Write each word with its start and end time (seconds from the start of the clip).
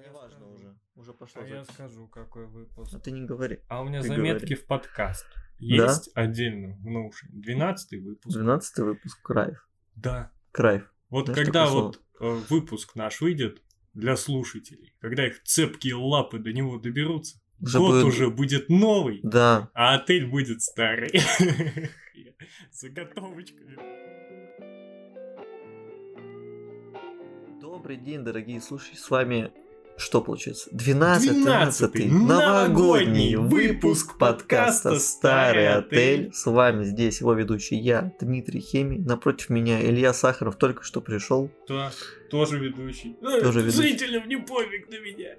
неважно 0.00 0.48
уже. 0.52 0.76
Уже 0.94 1.12
пошло. 1.14 1.42
А 1.42 1.46
я 1.46 1.64
скажу, 1.64 2.08
какой 2.08 2.46
выпуск. 2.46 2.92
А 2.94 2.98
ты 2.98 3.10
не 3.10 3.24
говори. 3.24 3.60
А 3.68 3.80
у 3.82 3.84
меня 3.84 4.02
Ты 4.02 4.08
заметки 4.08 4.44
говори. 4.46 4.54
в 4.56 4.66
подкаст. 4.66 5.26
Да? 5.32 5.36
Есть 5.58 6.10
отдельно 6.14 6.76
в 6.76 6.86
Notion. 6.86 7.28
12 7.32 8.02
выпуск. 8.02 8.34
12 8.36 8.78
выпуск. 8.78 9.22
Крайф. 9.22 9.68
Да. 9.94 10.32
Крайф. 10.52 10.92
Вот 11.10 11.26
Знаешь 11.26 11.44
когда 11.44 11.66
вот 11.68 12.00
э, 12.20 12.40
выпуск 12.48 12.94
наш 12.96 13.20
выйдет 13.20 13.62
для 13.94 14.16
слушателей, 14.16 14.94
когда 15.00 15.26
их 15.26 15.42
цепкие 15.42 15.94
лапы 15.96 16.38
до 16.38 16.52
него 16.52 16.78
доберутся, 16.78 17.40
Уже 17.60 17.78
год 17.78 17.90
будет- 17.90 18.04
уже 18.06 18.30
будет 18.30 18.68
новый, 18.68 19.20
Да. 19.22 19.70
а 19.74 19.94
отель 19.96 20.26
будет 20.30 20.62
старый. 20.62 21.10
Заготовочками. 22.72 23.76
Добрый 27.60 27.96
день, 27.96 28.24
дорогие 28.24 28.60
слушатели. 28.60 28.96
С 28.96 29.10
вами 29.10 29.52
что 29.96 30.20
получается? 30.22 30.68
12 30.72 31.30
12-й 31.30 32.06
новогодний 32.06 33.34
новогодний 33.34 33.36
выпуск 33.36 34.16
подкаста 34.18 34.98
«Старый 34.98 35.00
«Старый 35.00 35.68
отель». 35.74 35.98
отель». 35.98 36.34
С 36.34 36.46
вами 36.46 36.84
здесь 36.84 37.20
его 37.20 37.34
ведущий 37.34 37.76
я, 37.76 38.12
Дмитрий 38.20 38.60
Хемий. 38.60 38.98
Напротив 38.98 39.50
меня 39.50 39.80
Илья 39.82 40.12
Сахаров 40.12 40.56
только 40.56 40.84
что 40.84 41.00
пришел. 41.00 41.50
Да, 41.68 41.92
тоже 42.30 42.58
ведущий. 42.58 43.16
Э, 43.20 43.40
Тоже 43.42 43.60
ведущий. 43.60 43.78
Зрителям 43.78 44.28
не 44.28 44.36
пофиг 44.36 44.88
на 44.88 45.00
меня. 45.00 45.34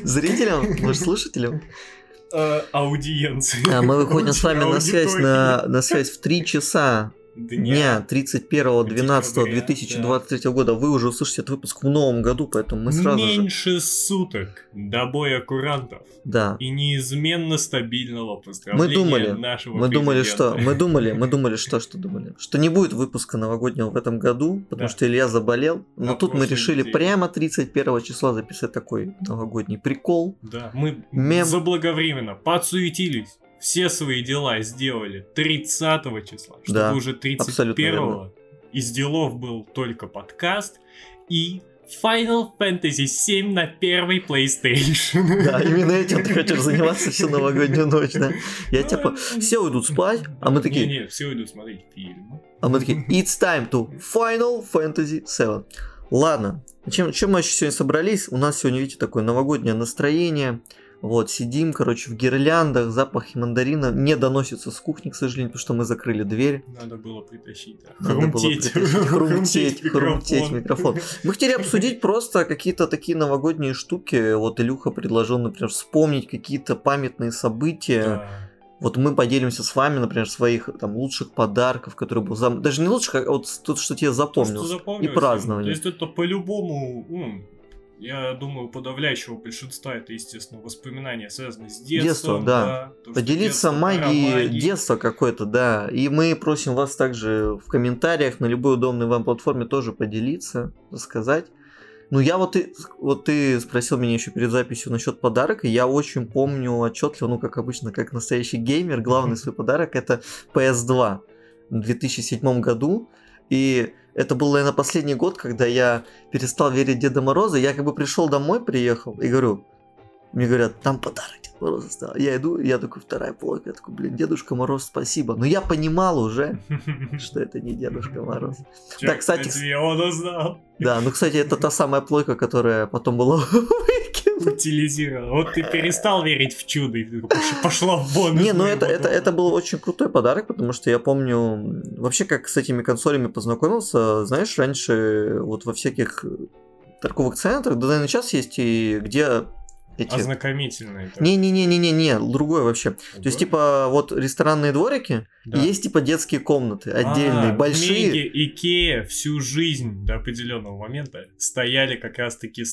Зрителям, 0.04 0.76
может, 0.80 1.02
слушателям? 1.02 1.62
Э, 2.32 2.62
Аудиенции. 2.72 3.72
А 3.72 3.82
мы 3.82 3.96
выходим 3.96 4.32
с 4.32 4.42
вами 4.42 4.64
на 4.64 4.80
связь, 4.80 5.14
на, 5.14 5.66
на 5.66 5.82
связь 5.82 6.10
в 6.10 6.20
3 6.20 6.44
часа 6.44 7.12
дня 7.36 8.04
31.12.2023 8.08 10.50
года. 10.52 10.74
Вы 10.74 10.90
уже 10.90 11.08
услышите 11.08 11.40
этот 11.42 11.50
выпуск 11.50 11.82
в 11.82 11.88
новом 11.88 12.22
году, 12.22 12.46
поэтому 12.48 12.82
мы 12.82 12.92
сразу 12.92 13.26
же... 13.26 13.40
Меньше 13.40 13.80
суток 13.80 14.66
до 14.72 15.06
боя 15.06 15.40
курантов 15.40 16.02
Да. 16.24 16.56
и 16.60 16.68
неизменно 16.70 17.58
стабильного 17.58 18.36
поздравления 18.36 18.94
думали, 18.94 19.30
нашего 19.30 19.76
Мы 19.76 19.88
думали, 19.88 20.22
что... 20.22 20.56
Мы 20.58 20.74
думали, 20.74 21.12
мы 21.12 21.26
думали, 21.28 21.56
что, 21.56 21.80
что 21.80 21.98
думали? 21.98 22.34
Что 22.38 22.58
не 22.58 22.68
будет 22.68 22.92
выпуска 22.92 23.38
новогоднего 23.38 23.90
в 23.90 23.96
этом 23.96 24.18
году, 24.18 24.62
потому 24.68 24.88
Да. 24.88 24.94
что 24.94 25.06
Илья 25.06 25.28
заболел. 25.28 25.84
Но 25.96 26.06
На 26.06 26.14
тут 26.14 26.34
мы 26.34 26.46
решили 26.46 26.78
неделе. 26.80 26.92
прямо 26.92 27.28
31 27.28 28.00
числа 28.02 28.32
записать 28.34 28.72
такой 28.72 29.14
новогодний 29.26 29.78
прикол. 29.78 30.36
Да, 30.42 30.70
мы 30.74 31.04
Мем. 31.12 31.46
заблаговременно 31.46 32.34
подсуетились. 32.34 33.38
Все 33.60 33.88
свои 33.90 34.22
дела 34.22 34.60
сделали 34.62 35.26
30 35.34 36.02
числа, 36.28 36.56
чтобы 36.62 36.78
Да, 36.78 36.94
уже 36.94 37.10
абсолютно 37.12 37.74
31 37.74 38.30
из 38.72 38.90
делов 38.90 39.34
был 39.36 39.64
только 39.64 40.06
подкаст 40.06 40.78
и 41.28 41.62
Final 42.02 42.50
Fantasy 42.58 43.06
7 43.06 43.52
на 43.52 43.66
первой 43.66 44.20
PlayStation. 44.20 45.44
Да, 45.44 45.60
именно 45.60 45.92
этим 45.92 46.22
ты 46.22 46.32
хочешь 46.32 46.60
заниматься 46.60 47.10
всю 47.10 47.28
новогоднюю 47.28 47.86
ночь, 47.88 48.12
да? 48.12 48.32
Я 48.70 48.82
типа, 48.82 49.16
все 49.16 49.58
уйдут 49.58 49.86
спать, 49.86 50.20
а 50.40 50.50
мы 50.50 50.60
такие, 50.60 50.86
Не-не, 50.86 51.06
все 51.08 51.32
идут 51.32 51.50
смотреть 51.50 51.84
фильмы. 51.94 52.40
А 52.60 52.68
мы 52.68 52.78
такие, 52.78 53.04
it's 53.08 53.40
time 53.40 53.68
to 53.68 53.90
Final 54.14 54.64
Fantasy 54.72 55.26
7. 55.26 55.64
Ладно, 56.10 56.64
чем, 56.90 57.12
чем 57.12 57.32
мы 57.32 57.40
еще 57.40 57.50
сегодня 57.50 57.76
собрались? 57.76 58.28
У 58.28 58.36
нас 58.36 58.58
сегодня, 58.60 58.80
видите, 58.80 58.98
такое 58.98 59.22
новогоднее 59.22 59.74
настроение. 59.74 60.60
Вот, 61.02 61.30
сидим, 61.30 61.72
короче, 61.72 62.10
в 62.10 62.14
гирляндах, 62.14 62.90
запахи 62.90 63.38
мандарина 63.38 63.90
не 63.90 64.16
доносится 64.16 64.70
с 64.70 64.78
кухни, 64.80 65.08
к 65.10 65.14
сожалению, 65.14 65.48
потому 65.50 65.60
что 65.60 65.72
мы 65.74 65.84
закрыли 65.84 66.24
дверь. 66.24 66.62
Надо 66.78 66.96
было 66.96 67.22
притащить. 67.22 67.80
да. 67.82 68.08
Надо 68.14 68.26
было 68.26 68.40
Хрумтеть. 68.42 68.72
притащить, 68.72 68.96
хрумтеть, 69.08 69.80
хрумтеть 69.90 70.50
микрофон. 70.50 70.96
Мы 71.24 71.32
хотели 71.32 71.52
обсудить 71.52 72.00
просто 72.02 72.44
какие-то 72.44 72.86
такие 72.86 73.16
новогодние 73.16 73.72
штуки. 73.72 74.34
Вот 74.34 74.60
Илюха 74.60 74.90
предложил, 74.90 75.38
например, 75.38 75.70
вспомнить 75.70 76.28
какие-то 76.28 76.76
памятные 76.76 77.32
события. 77.32 78.04
Да. 78.04 78.28
Вот 78.80 78.96
мы 78.98 79.14
поделимся 79.14 79.62
с 79.62 79.74
вами, 79.76 79.98
например, 79.98 80.28
своих 80.28 80.68
там 80.78 80.96
лучших 80.96 81.32
подарков, 81.32 81.96
которые 81.96 82.24
был 82.24 82.36
зам... 82.36 82.60
даже 82.62 82.82
не 82.82 82.88
лучших, 82.88 83.14
а 83.14 83.30
вот 83.30 83.46
тут 83.64 83.78
что 83.78 83.94
тебе 83.94 84.08
То, 84.10 84.14
что 84.14 84.26
запомнилось. 84.26 84.68
запомнилось, 84.68 85.10
И 85.10 85.14
празднование. 85.14 85.74
То 85.74 85.80
есть 85.80 85.96
это 85.96 86.06
по-любому, 86.06 87.06
м, 87.10 87.46
я 88.00 88.32
думаю, 88.32 88.68
подавляющего 88.68 89.36
большинства 89.36 89.94
это, 89.94 90.14
естественно, 90.14 90.60
воспоминания 90.60 91.28
связаны 91.28 91.68
с 91.68 91.80
детством. 91.80 92.08
Детство, 92.08 92.42
да. 92.42 92.92
то, 93.04 93.10
что 93.10 93.20
Поделиться 93.20 93.70
детство, 93.70 93.72
магией 93.72 94.32
магии. 94.46 94.60
детства 94.60 94.96
какой-то, 94.96 95.44
да. 95.44 95.88
И 95.92 96.08
мы 96.08 96.34
просим 96.34 96.74
вас 96.74 96.96
также 96.96 97.58
в 97.62 97.66
комментариях 97.68 98.40
на 98.40 98.46
любой 98.46 98.74
удобной 98.74 99.06
вам 99.06 99.24
платформе 99.24 99.66
тоже 99.66 99.92
поделиться, 99.92 100.72
рассказать. 100.90 101.46
Ну, 102.08 102.20
я 102.20 102.38
вот, 102.38 102.56
и, 102.56 102.72
вот 102.98 103.26
ты 103.26 103.60
спросил 103.60 103.98
меня 103.98 104.14
еще 104.14 104.30
перед 104.30 104.50
записью 104.50 104.90
насчет 104.90 105.20
подарка, 105.20 105.68
и 105.68 105.70
я 105.70 105.86
очень 105.86 106.26
помню 106.26 106.76
отчетливо, 106.78 107.28
ну, 107.28 107.38
как 107.38 107.58
обычно, 107.58 107.92
как 107.92 108.12
настоящий 108.12 108.56
геймер, 108.56 109.02
главный 109.02 109.36
свой 109.36 109.54
подарок 109.54 109.94
это 109.94 110.22
PS2 110.54 111.20
в 111.68 111.80
2007 111.80 112.60
году. 112.60 113.10
И 113.50 113.92
это 114.20 114.34
был, 114.34 114.52
наверное, 114.52 114.74
последний 114.74 115.14
год, 115.14 115.38
когда 115.38 115.64
я 115.64 116.04
перестал 116.30 116.70
верить 116.70 116.98
Деда 116.98 117.22
Мороза. 117.22 117.56
Я 117.56 117.72
как 117.72 117.86
бы 117.86 117.94
пришел 117.94 118.28
домой, 118.28 118.62
приехал, 118.62 119.12
и 119.12 119.28
говорю, 119.28 119.64
мне 120.32 120.46
говорят, 120.46 120.80
там 120.82 120.98
подарок 120.98 121.40
Дед 121.42 121.58
Мороза 121.60 121.90
стал. 121.90 122.14
Я 122.16 122.36
иду, 122.36 122.58
я 122.58 122.78
такой, 122.78 123.00
вторая 123.00 123.32
плойка, 123.32 123.70
я 123.70 123.72
такой, 123.72 123.94
блин, 123.94 124.16
Дедушка 124.16 124.54
Мороз, 124.54 124.84
спасибо. 124.84 125.34
Но 125.36 125.46
я 125.46 125.62
понимал 125.62 126.18
уже, 126.18 126.58
что 127.18 127.40
это 127.40 127.60
не 127.60 127.72
Дедушка 127.72 128.22
Мороз. 128.22 128.58
Да, 129.00 129.16
кстати, 129.16 129.74
он 129.74 130.00
узнал. 130.00 130.60
Да, 130.78 131.00
ну, 131.00 131.10
кстати, 131.10 131.36
это 131.36 131.56
та 131.56 131.70
самая 131.70 132.02
плойка, 132.02 132.36
которая 132.36 132.86
потом 132.86 133.16
была. 133.16 133.42
Утилизировал. 134.46 135.30
Вот 135.30 135.52
ты 135.54 135.62
перестал 135.62 136.24
верить 136.24 136.54
в 136.56 136.66
чудо 136.66 136.98
и 136.98 137.04
ты 137.04 137.20
такой, 137.20 137.36
«Пош- 137.38 137.62
пошла 137.62 137.96
вон. 137.96 138.36
Не, 138.36 138.52
ну 138.52 138.64
это, 138.64 138.86
это, 138.86 139.04
дома». 139.04 139.14
это 139.14 139.32
был 139.32 139.52
очень 139.52 139.78
крутой 139.78 140.08
подарок, 140.08 140.46
потому 140.46 140.72
что 140.72 140.90
я 140.90 140.98
помню, 140.98 141.82
вообще 141.98 142.24
как 142.24 142.48
с 142.48 142.56
этими 142.56 142.82
консолями 142.82 143.26
познакомился, 143.26 144.24
знаешь, 144.26 144.56
раньше 144.58 145.38
вот 145.40 145.64
во 145.64 145.72
всяких 145.72 146.24
торговых 147.02 147.34
центрах, 147.36 147.76
да, 147.78 147.86
наверное, 147.86 148.08
сейчас 148.08 148.32
есть 148.32 148.58
и 148.58 148.98
где 149.02 149.44
эти... 149.98 150.14
Ознакомительный. 150.14 151.08
такой. 151.10 151.26
Не-не-не-не-не, 151.28 152.18
другое 152.30 152.62
вообще. 152.62 152.90
То 152.92 153.22
есть, 153.24 153.38
типа, 153.38 153.86
вот 153.90 154.12
ресторанные 154.12 154.72
дворики, 154.72 155.26
Да. 155.44 155.58
и 155.58 155.66
есть, 155.66 155.82
типа, 155.82 156.00
детские 156.00 156.40
комнаты 156.40 156.90
отдельные, 156.90 157.50
А, 157.50 157.54
большие. 157.54 158.06
Меге, 158.06 158.30
Икея 158.46 159.04
всю 159.04 159.40
жизнь 159.40 160.04
до 160.06 160.16
определенного 160.16 160.78
момента 160.78 161.26
стояли 161.38 161.96
как 161.96 162.16
раз-таки 162.18 162.64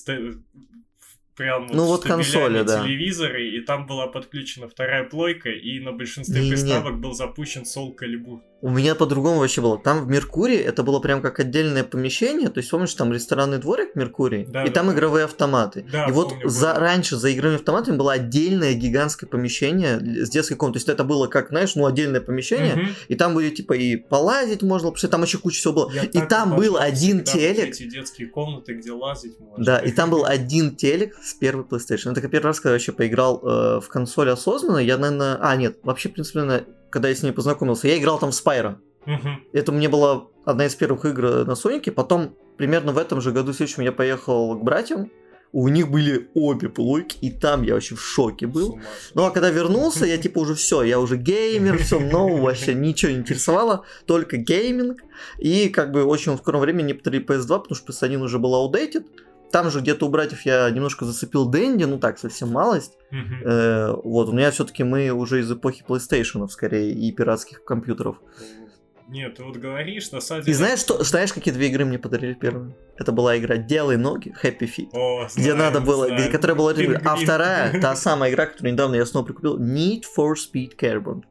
прям 1.37 1.67
Ну, 1.67 1.85
вот 1.85 2.03
консоли, 2.03 2.63
да. 2.63 2.83
телевизоры, 2.83 3.47
и 3.49 3.61
там 3.61 3.85
была 3.85 4.07
подключена 4.07 4.67
вторая 4.67 5.03
плойка, 5.03 5.49
и 5.49 5.79
на 5.79 5.91
большинстве 5.93 6.41
приставок 6.49 6.99
был 6.99 7.13
запущен 7.13 7.61
Soul 7.61 7.95
Calibur. 7.95 8.41
У 8.59 8.69
меня 8.69 8.95
по-другому 8.95 9.40
вообще 9.40 9.62
было. 9.62 9.78
Там 9.78 10.06
в 10.06 10.07
Меркурии 10.07 10.57
это 10.57 10.81
было 10.81 11.00
прям 11.00 11.22
как 11.22 11.40
отдельное 11.40 11.84
помещение. 11.84 12.50
То 12.50 12.59
есть, 12.59 12.72
помнишь, 12.72 12.94
там 12.95 13.13
ресторанный 13.13 13.59
дворик 13.59 13.95
Меркурий, 13.95 14.45
Да, 14.50 14.63
и 14.63 14.68
да, 14.68 14.73
там 14.73 14.88
да. 14.88 14.94
игровые 14.94 15.25
автоматы. 15.25 15.85
Да, 15.91 16.06
и 16.06 16.12
вот 16.12 16.29
помню, 16.29 16.50
за, 16.50 16.68
помню. 16.72 16.79
раньше 16.79 17.16
за 17.18 17.31
игровыми 17.34 17.59
автоматами 17.59 17.97
было 17.97 18.13
отдельное 18.13 18.73
гигантское 18.73 19.29
помещение 19.29 20.00
с 20.25 20.29
детской 20.29 20.56
комнатой. 20.56 20.79
То 20.79 20.84
есть 20.84 20.90
это 20.90 21.03
было 21.03 21.28
как, 21.28 21.50
знаешь, 21.50 21.75
ну 21.75 21.85
отдельное 21.85 22.19
помещение. 22.19 22.75
Мгм. 22.75 22.88
И 23.07 23.16
там 23.16 23.35
были 23.35 23.51
типа 23.51 23.73
и 23.73 23.95
полазить 23.95 24.63
можно, 24.63 24.88
потому 24.88 24.97
что 24.97 25.07
там 25.07 25.22
еще 25.22 25.38
куча 25.38 25.59
всего 25.59 25.74
было. 25.74 25.91
Я 25.91 26.03
и 26.03 26.28
там 26.28 26.56
был 26.56 26.78
один 26.78 27.24
телек. 27.24 27.69
Эти 27.69 27.88
детские 27.88 28.28
комнаты, 28.28 28.74
где 28.74 28.91
лазить 28.91 29.39
можно. 29.39 29.63
Да, 29.63 29.78
и 29.78 29.91
там 29.91 30.09
был 30.09 30.25
один 30.25 30.75
телек 30.75 31.16
с 31.22 31.35
первой 31.35 31.63
PlayStation. 31.63 32.12
Это 32.12 32.22
как 32.22 32.31
первый 32.31 32.47
раз, 32.47 32.59
когда 32.59 32.72
я 32.72 32.75
вообще 32.75 32.91
поиграл 32.91 33.39
э, 33.44 33.81
в 33.81 33.88
консоль 33.88 34.31
осознанно. 34.31 34.79
Я, 34.79 34.97
наверное... 34.97 35.38
А, 35.39 35.56
нет, 35.56 35.78
вообще, 35.84 36.09
в 36.09 36.13
принципе, 36.13 36.39
наверное, 36.39 36.66
когда 36.89 37.09
я 37.09 37.15
с 37.15 37.23
ней 37.23 37.31
познакомился, 37.31 37.87
я 37.87 37.97
играл 37.97 38.19
там 38.19 38.31
в 38.31 38.35
Spyro. 38.35 38.79
Мгм. 39.05 39.43
Это 39.53 39.71
мне 39.71 39.89
была 39.89 40.27
одна 40.45 40.65
из 40.65 40.75
первых 40.75 41.05
игр 41.05 41.45
на 41.45 41.55
Соньке. 41.55 41.91
Потом, 41.91 42.35
примерно 42.57 42.91
в 42.91 42.97
этом 42.97 43.21
же 43.21 43.31
году 43.31 43.53
следующем, 43.53 43.83
я 43.83 43.91
поехал 43.91 44.55
к 44.57 44.63
братьям. 44.63 45.09
У 45.53 45.69
них 45.69 45.89
были 45.89 46.29
обе 46.33 46.67
плойки, 46.67 47.17
и 47.21 47.31
там 47.31 47.63
я 47.63 47.75
вообще 47.75 47.95
в 47.95 48.01
шоке 48.01 48.47
был. 48.47 48.79
Ну 49.13 49.23
а 49.23 49.31
когда 49.31 49.50
вернулся, 49.50 50.06
я 50.06 50.17
типа 50.17 50.39
уже 50.39 50.56
все, 50.56 50.83
я 50.83 51.00
уже 51.00 51.15
геймер, 51.15 51.77
все 51.77 52.00
нового, 52.00 52.41
вообще 52.41 52.73
ничего 52.73 53.12
не 53.12 53.19
интересовало, 53.19 53.85
только 54.06 54.35
гейминг. 54.35 55.01
И 55.39 55.69
как 55.69 55.91
бы 55.91 56.03
очень 56.03 56.33
в 56.33 56.38
скором 56.38 56.59
времени 56.59 56.88
не 56.88 56.94
повторили 56.94 57.25
PS2, 57.25 57.47
потому 57.62 57.75
что 57.75 57.94
PS1 57.94 58.21
уже 58.21 58.39
был 58.39 58.53
outdated. 58.56 59.06
Там 59.51 59.71
же 59.71 59.79
где-то 59.79 60.05
у 60.05 60.09
братьев 60.09 60.41
я 60.45 60.69
немножко 60.69 61.05
зацепил 61.05 61.45
Дэнди, 61.45 61.85
ну 61.85 61.99
так, 61.99 62.19
совсем 62.19 62.49
малость. 62.49 62.97
Мгм. 63.11 63.41
Э, 63.45 63.94
вот, 64.03 64.29
у 64.29 64.33
меня 64.33 64.51
все-таки 64.51 64.83
мы 64.83 65.09
уже 65.11 65.39
из 65.39 65.51
эпохи 65.51 65.83
PlayStation, 65.88 66.47
скорее, 66.49 66.91
и 66.94 67.11
пиратских 67.13 67.63
компьютеров. 67.63 68.17
Нет, 69.07 69.35
ты 69.35 69.44
вот 69.44 69.55
говоришь, 69.55 70.11
на 70.11 70.19
самом 70.19 70.41
И 70.41 70.45
деле... 70.47 70.57
знаешь, 70.57 70.79
что, 70.79 71.01
знаешь, 71.01 71.31
какие 71.31 71.53
две 71.53 71.67
игры 71.69 71.85
мне 71.85 71.97
подарили 71.97 72.33
первые? 72.33 72.75
Это 72.97 73.13
была 73.13 73.38
игра 73.38 73.55
«Делай 73.55 73.95
ноги», 73.95 74.35
Happy 74.44 74.67
Feet. 74.67 74.89
О, 74.91 75.23
Где 75.33 75.53
знаем, 75.53 75.57
надо 75.59 75.79
было, 75.79 76.07
знаем. 76.07 76.21
где- 76.23 76.29
которая 76.31 76.57
была... 76.57 76.71
А 76.71 76.73
Пингвин. 76.73 77.00
вторая, 77.23 77.71
та 77.81 77.95
самая 77.95 78.31
игра, 78.31 78.47
которую 78.47 78.73
недавно 78.73 78.95
я 78.95 79.05
снова 79.05 79.25
прикупил, 79.25 79.57
Need 79.57 80.01
for 80.17 80.33
Speed 80.33 80.71
Carbon. 80.77 81.21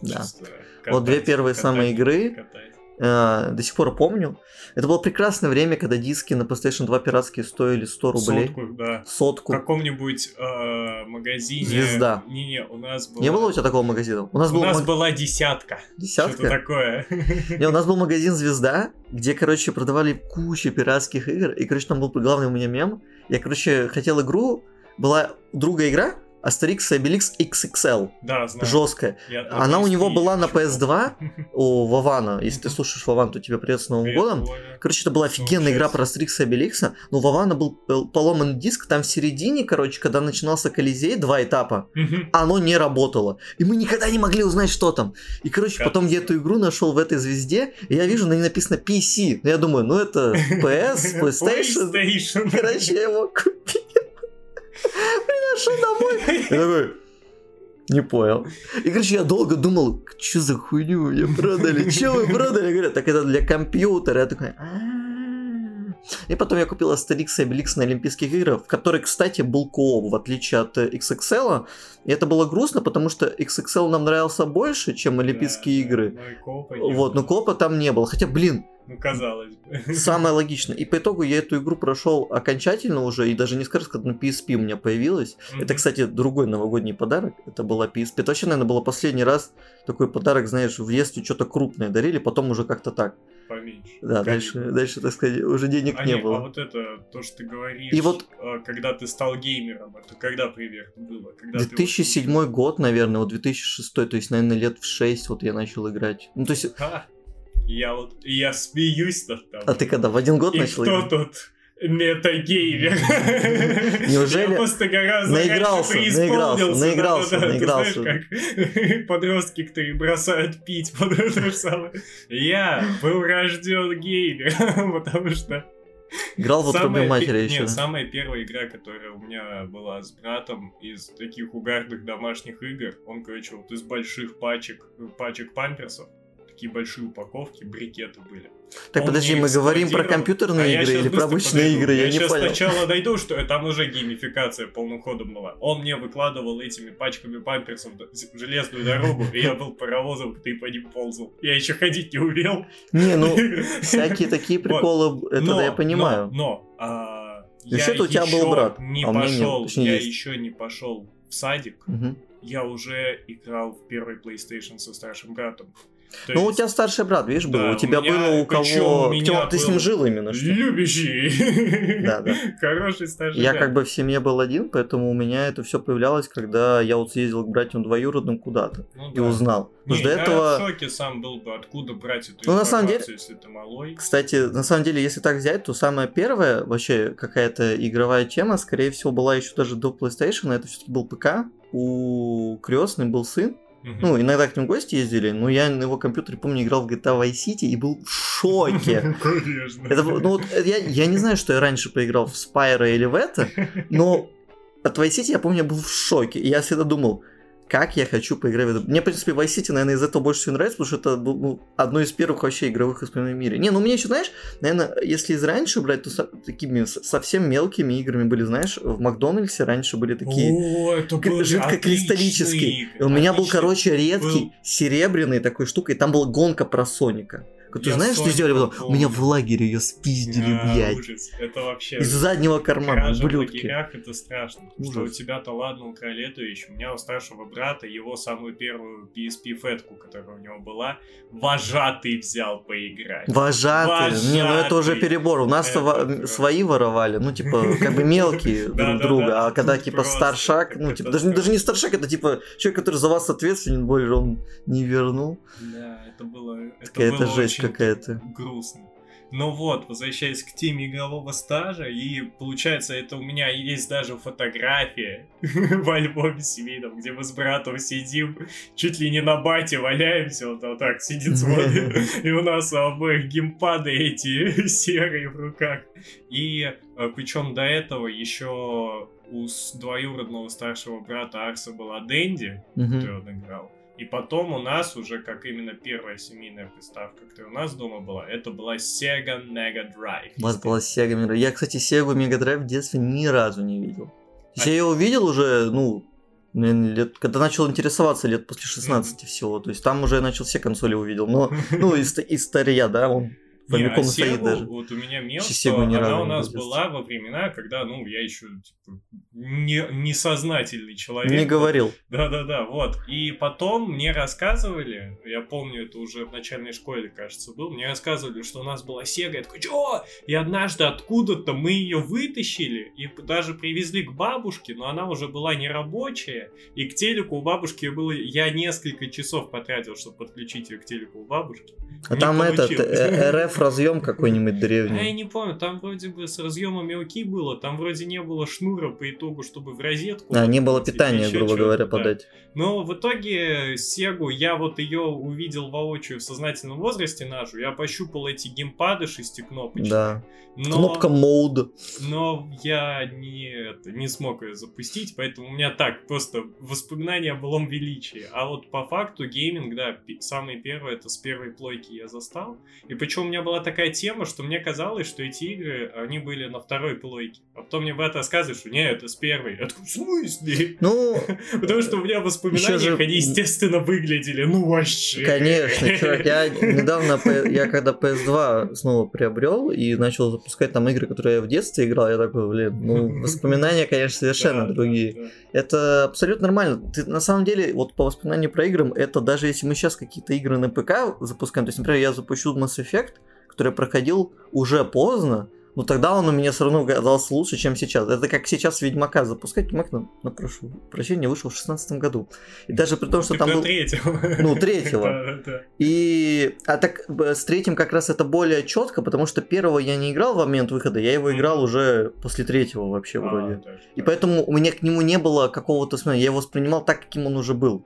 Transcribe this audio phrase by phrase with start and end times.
[0.00, 0.22] Да.
[0.22, 0.46] Чисто
[0.90, 2.30] Вот две катать, первые катать, самые игры.
[2.30, 2.73] катать.
[2.98, 4.38] Э, до сих пор помню.
[4.74, 8.46] Это было прекрасное время, когда диски на PlayStation 2 пиратские стоили 100 рублей.
[8.48, 9.04] Сотку, да.
[9.06, 9.52] Сотку.
[9.52, 11.64] В каком-нибудь э, магазине.
[11.64, 12.22] Звезда.
[12.26, 13.22] Не-не, у нас было...
[13.22, 14.28] Не было у тебя такого магазина?
[14.32, 15.76] У нас, У был нас маг- была десятка.
[15.76, 16.48] Что-то десятка.
[16.48, 17.06] такое.
[17.58, 21.50] Не, у нас был магазин Звезда, где, короче, продавали кучу пиратских игр.
[21.52, 23.02] И, короче, там был главный у меня мем.
[23.28, 24.64] Я, короче, хотел игру.
[24.98, 26.14] Была у друга игра
[26.44, 28.10] Астерикс и Обеликс XXL.
[28.22, 28.66] Да, знаю.
[28.66, 29.16] Жесткая.
[29.30, 30.62] Я на Она у него была на читал.
[30.62, 31.12] PS2
[31.54, 32.38] у Вована.
[32.42, 34.46] Если ты слушаешь Вован, то тебе привет с Новым Привет, годом.
[34.78, 38.54] Короче, это была офигенная игра про Астерикса и Обеликса, но у Вована был э, поломанный
[38.54, 41.88] диск, там в середине, короче, когда начинался Колизей, два этапа,
[42.32, 43.38] оно не работало.
[43.56, 45.14] И мы никогда не могли узнать, что там.
[45.44, 48.42] И, короче, потом я эту игру нашел в этой звезде, и я вижу, на ней
[48.42, 49.40] написано PC.
[49.42, 50.32] Ну, Я думаю, ну это
[50.62, 51.90] PS, PlayStation.
[51.90, 52.50] PlayStation.
[52.50, 53.83] Короче, я его купил.
[54.82, 56.46] Приношу домой.
[56.50, 56.92] Я такой,
[57.88, 58.46] не понял.
[58.84, 61.90] И, короче, я долго думал, что за хуйню мне продали?
[61.90, 62.72] Че вы продали?
[62.72, 64.20] Говорят, так это для компьютера.
[64.20, 64.93] Я такой, «А-а-а».
[66.28, 70.10] И потом я купил Астерикс и Обеликс на Олимпийских играх, в которой, кстати, был кооп,
[70.10, 71.66] в отличие от э, XXL.
[72.04, 76.10] И это было грустно, потому что XXL нам нравился больше, чем Олимпийские Да, игры.
[76.10, 77.28] но коопа Вот, но было.
[77.28, 78.06] копа там не было.
[78.06, 79.94] Хотя, блин, Ну, казалось бы.
[79.94, 80.76] Самое логичное.
[80.76, 84.14] И по итогу я эту игру прошел окончательно уже, и даже не скажу, когда на
[84.14, 85.36] PSP у меня появилась.
[85.54, 85.76] Это, Мгм.
[85.76, 87.32] кстати, другой новогодний подарок.
[87.46, 88.20] Это была PSP.
[88.20, 89.52] Это вообще, наверное, было последний раз
[89.86, 93.14] такой подарок, знаешь, в детстве что-то крупное дарили, потом уже как-то так.
[93.48, 93.90] Поменьше.
[94.02, 94.60] Да, Конечно.
[94.62, 96.38] дальше, дальше, так сказать, уже денег А не не, было.
[96.38, 100.14] а вот это, то, что ты говоришь, И вот- э, когда ты стал геймером, это
[100.14, 101.32] когда примерно было?
[101.32, 105.42] Когда ты вот 2007 год, наверное, вот 2006, то есть, наверное, лет в 6 вот
[105.42, 106.30] я начал играть.
[106.34, 107.06] Ну, то есть, Ха,
[107.66, 109.66] я вот, я смеюсь над тобой.
[109.66, 111.10] а ты когда, в один год И начал кто играть?
[111.10, 111.36] тут
[111.88, 112.92] метагеймер?
[114.08, 114.50] Неужели?
[114.50, 117.46] Я просто гораздо Наигрался, раньше наигрался, преисполнился, наигрался, да-да-да.
[117.46, 118.02] Ты наигрался.
[118.02, 121.92] знаешь, как подростки, которые бросают пить, под это самое.
[122.28, 125.64] Я был рожден геймером, потому что
[126.36, 127.60] Играл в Самая матери еще.
[127.60, 132.96] Нет, самая первая игра, которая у меня была с братом из таких угарных домашних игр,
[133.06, 134.84] он, короче, вот из больших пачек,
[135.18, 136.08] пачек памперсов,
[136.54, 138.50] такие большие упаковки, брикеты были.
[138.92, 141.80] Так, он подожди, мы говорим про компьютерные А я игры или про обычные подойду.
[141.80, 141.94] игры?
[141.94, 142.46] Я, не щас понял.
[142.46, 145.56] сначала дойду, что там уже геймификация полным ходом была.
[145.60, 147.92] Он мне выкладывал этими пачками памперсов
[148.34, 151.32] железную дорогу, и я был паровозом, ты по ним ползал.
[151.42, 152.66] Я еще ходить не умел.
[152.92, 153.36] Не, ну,
[153.82, 156.30] всякие такие приколы, это я понимаю.
[156.32, 161.08] Но, а, я у тебя был еще брат, Не а пошел, я еще не пошел
[161.28, 161.84] в садик.
[162.42, 165.72] Я уже играл в первый PlayStation со старшим братом.
[166.26, 167.58] То Ну, у есть тебя старший брат, видишь, был.
[167.60, 169.08] Да, у тебя у меня- было у кого...
[169.08, 172.34] у меня ты с ним жил именно, что любящий, Да, да.
[172.60, 173.62] хороший старший Я брат.
[173.62, 177.12] как бы в семье был один, поэтому у меня это все появлялось, когда я вот
[177.12, 179.22] съездил к братьям двоюродным куда-то Ну и да.
[179.22, 179.70] узнал.
[179.84, 180.56] Потому Не, что до этого...
[180.58, 183.94] в шоке сам был бы, откуда брать эту Ну, на самом информацию, если ты малой.
[183.94, 188.90] Кстати, на самом деле, если так взять, то самая первая вообще какая-то игровая тема, скорее
[188.90, 190.52] всего, была еще даже до PlayStation.
[190.54, 191.44] Это все-таки был ПК.
[191.72, 193.56] У крестный был сын.
[193.84, 197.20] Ну, иногда к в гости ездили, но я на его компьютере, помню, играл в GTA
[197.20, 199.14] Vice City и был в шоке.
[199.22, 199.86] Конечно.
[199.86, 203.04] Это, ну, вот, э, я, я не знаю, что я раньше поиграл в Spyro или
[203.04, 203.48] в это,
[203.90, 204.30] но
[204.82, 206.38] от Vice City я помню, я был в шоке.
[206.38, 207.24] И я всегда думал,
[207.68, 208.80] как я хочу поиграть в это.
[208.88, 211.60] Мне, в принципе, Vice City, наверное, из этого больше всего нравится, потому что это ну,
[211.76, 213.58] одно из первых вообще игровых воспоминаний в мире.
[213.58, 214.30] Не, ну мне еще, знаешь,
[214.60, 219.64] наверное, если из раньше брать, то со- такими совсем мелкими играми были, знаешь, в Макдональдсе
[219.64, 222.88] раньше были такие О, это жидкокристаллические.
[222.98, 224.52] И у меня был, короче, редкий Был.
[224.62, 227.46] серебряный такой штукой, и там была гонка про Соника.
[227.78, 228.90] Ты Я знаешь, что сделали потом?
[228.90, 230.98] У меня в лагере ее спиздили, А, блядь.
[230.98, 231.30] ужас.
[231.38, 231.98] Это вообще...
[231.98, 234.62] Из заднего кармана, Кража в лагерях это страшно.
[234.82, 235.16] Что у Ужас.
[235.16, 236.66] тебя-то ладно украли эту вещь.
[236.68, 240.98] У меня у старшего брата его самую первую PSP фетку, которая у него была,
[241.30, 243.28] вожатый взял поиграть.
[243.28, 244.12] Вожатые.
[244.32, 245.00] Не, ну это уже Вожатый.
[245.08, 245.40] перебор.
[245.40, 246.26] У нас Это просто.
[246.26, 251.10] свои воровали, ну типа как бы мелкие друг друга, а когда типа старшак, ну типа
[251.10, 255.38] даже, даже не старшак, это типа человек, который за вас ответственен, более он не вернул.
[255.60, 256.58] Да, это было...
[256.80, 258.20] Это Какая-то было жесть очень какая-то.
[258.36, 258.82] грустно.
[259.30, 265.26] Ну вот, возвращаясь к теме игрового стажа, и получается, это у меня есть даже фотография
[265.42, 268.38] в альбоме семейном, где мы с братом сидим,
[268.76, 272.76] чуть ли не на бате валяемся, вот, вот так сидит, смотрит, и у нас у
[272.76, 275.80] обоих геймпады эти серые в руках.
[276.30, 276.72] И
[277.16, 283.72] причем до этого еще у двоюродного старшего брата Арса была Дэнди, который он играл.
[283.96, 288.28] И потом у нас уже, как именно первая семейная приставка, которая у нас дома была,
[288.28, 290.32] это была Sega Mega Drive.
[290.38, 291.36] У вас была Sega Mega Drive.
[291.36, 294.12] Я, кстати, Sega Mega Drive в детстве ни разу не видел.
[294.56, 296.04] А- Я ее увидел уже, ну,
[296.54, 299.26] лет, когда начал интересоваться лет после 16 mm-hmm.
[299.26, 299.60] всего.
[299.60, 301.28] То есть там уже я начал все консоли увидел.
[301.28, 303.36] Но, ну, из, из стария, да, он
[303.70, 304.64] Famicom не, а стоит даже.
[304.66, 308.46] Вот у меня мел, что она у нас была во времена, когда, ну, я еще
[308.62, 309.00] типа,
[309.32, 311.32] не, несознательный человек.
[311.32, 311.92] Не говорил.
[312.08, 312.98] Да-да-да, вот.
[313.08, 318.42] И потом мне рассказывали, я помню, это уже в начальной школе, кажется, был, мне рассказывали,
[318.42, 320.04] что у нас была Сега, я такой, чё?
[320.26, 325.54] И однажды откуда-то мы ее вытащили и даже привезли к бабушке, но она уже была
[325.54, 330.84] нерабочая, и к телеку у бабушки было, я несколько часов потратил, чтобы подключить ее к
[330.84, 331.74] телеку у бабушки.
[332.08, 332.70] А не там получилось.
[332.72, 334.98] этот э, Разъем какой-нибудь древний.
[334.98, 338.46] А я не помню, там вроде бы с разъемами окей было, там вроде не было
[338.46, 340.34] шнура по итогу, чтобы в розетку.
[340.34, 342.26] А, не было питания, грубо говоря, подать.
[342.54, 348.26] Но в итоге Сегу, я вот ее увидел воочию в сознательном возрасте нашу, я пощупал
[348.28, 349.90] эти геймпады шестикнопочные.
[349.90, 350.24] Да.
[350.56, 351.74] Но, Кнопка мод.
[352.00, 357.34] Но я не, это, не смог ее запустить, поэтому у меня так, просто воспоминания о
[357.34, 358.26] былом величии.
[358.32, 362.56] А вот по факту гейминг, да, самый первый, это с первой плойки я застал.
[362.88, 366.46] И причем у меня была такая тема, что мне казалось, что эти игры, они были
[366.46, 367.40] на второй плойке.
[367.54, 369.56] А потом мне брат рассказывает, что нет, это с первой.
[369.58, 370.76] Я такой, в смысле?
[370.80, 371.20] Ну...
[371.60, 372.96] Потому что у меня в воспоминаниях же...
[372.96, 375.24] они, естественно, выглядели, ну вообще.
[375.24, 381.36] Конечно, чувак, я недавно, я когда PS2 снова приобрел и начал запускать там игры, которые
[381.36, 385.30] я в детстве играл, я такой, блин, ну, воспоминания, конечно, совершенно другие.
[385.52, 386.90] Это абсолютно нормально.
[386.92, 390.32] Ты, на самом деле, вот по воспоминанию про игры, это даже если мы сейчас какие-то
[390.32, 393.14] игры на ПК запускаем, то есть, например, я запущу Mass Effect,
[393.54, 398.08] который проходил уже поздно, но тогда он у меня все равно казался лучше, чем сейчас.
[398.08, 399.66] Это как сейчас Ведьмака запускать.
[399.66, 402.28] Ведьмак, на, на прошу прощения, вышел в шестнадцатом году.
[402.68, 403.62] И даже при том, что там был...
[403.62, 404.20] третьего.
[404.40, 405.42] Ну, третьего.
[405.78, 406.56] И...
[406.66, 410.34] А так с третьим как раз это более четко, потому что первого я не играл
[410.34, 413.62] в момент выхода, я его играл уже после третьего вообще а, вроде.
[413.96, 415.98] И поэтому у меня к нему не было какого-то...
[416.04, 417.84] Я его воспринимал так, каким он уже был.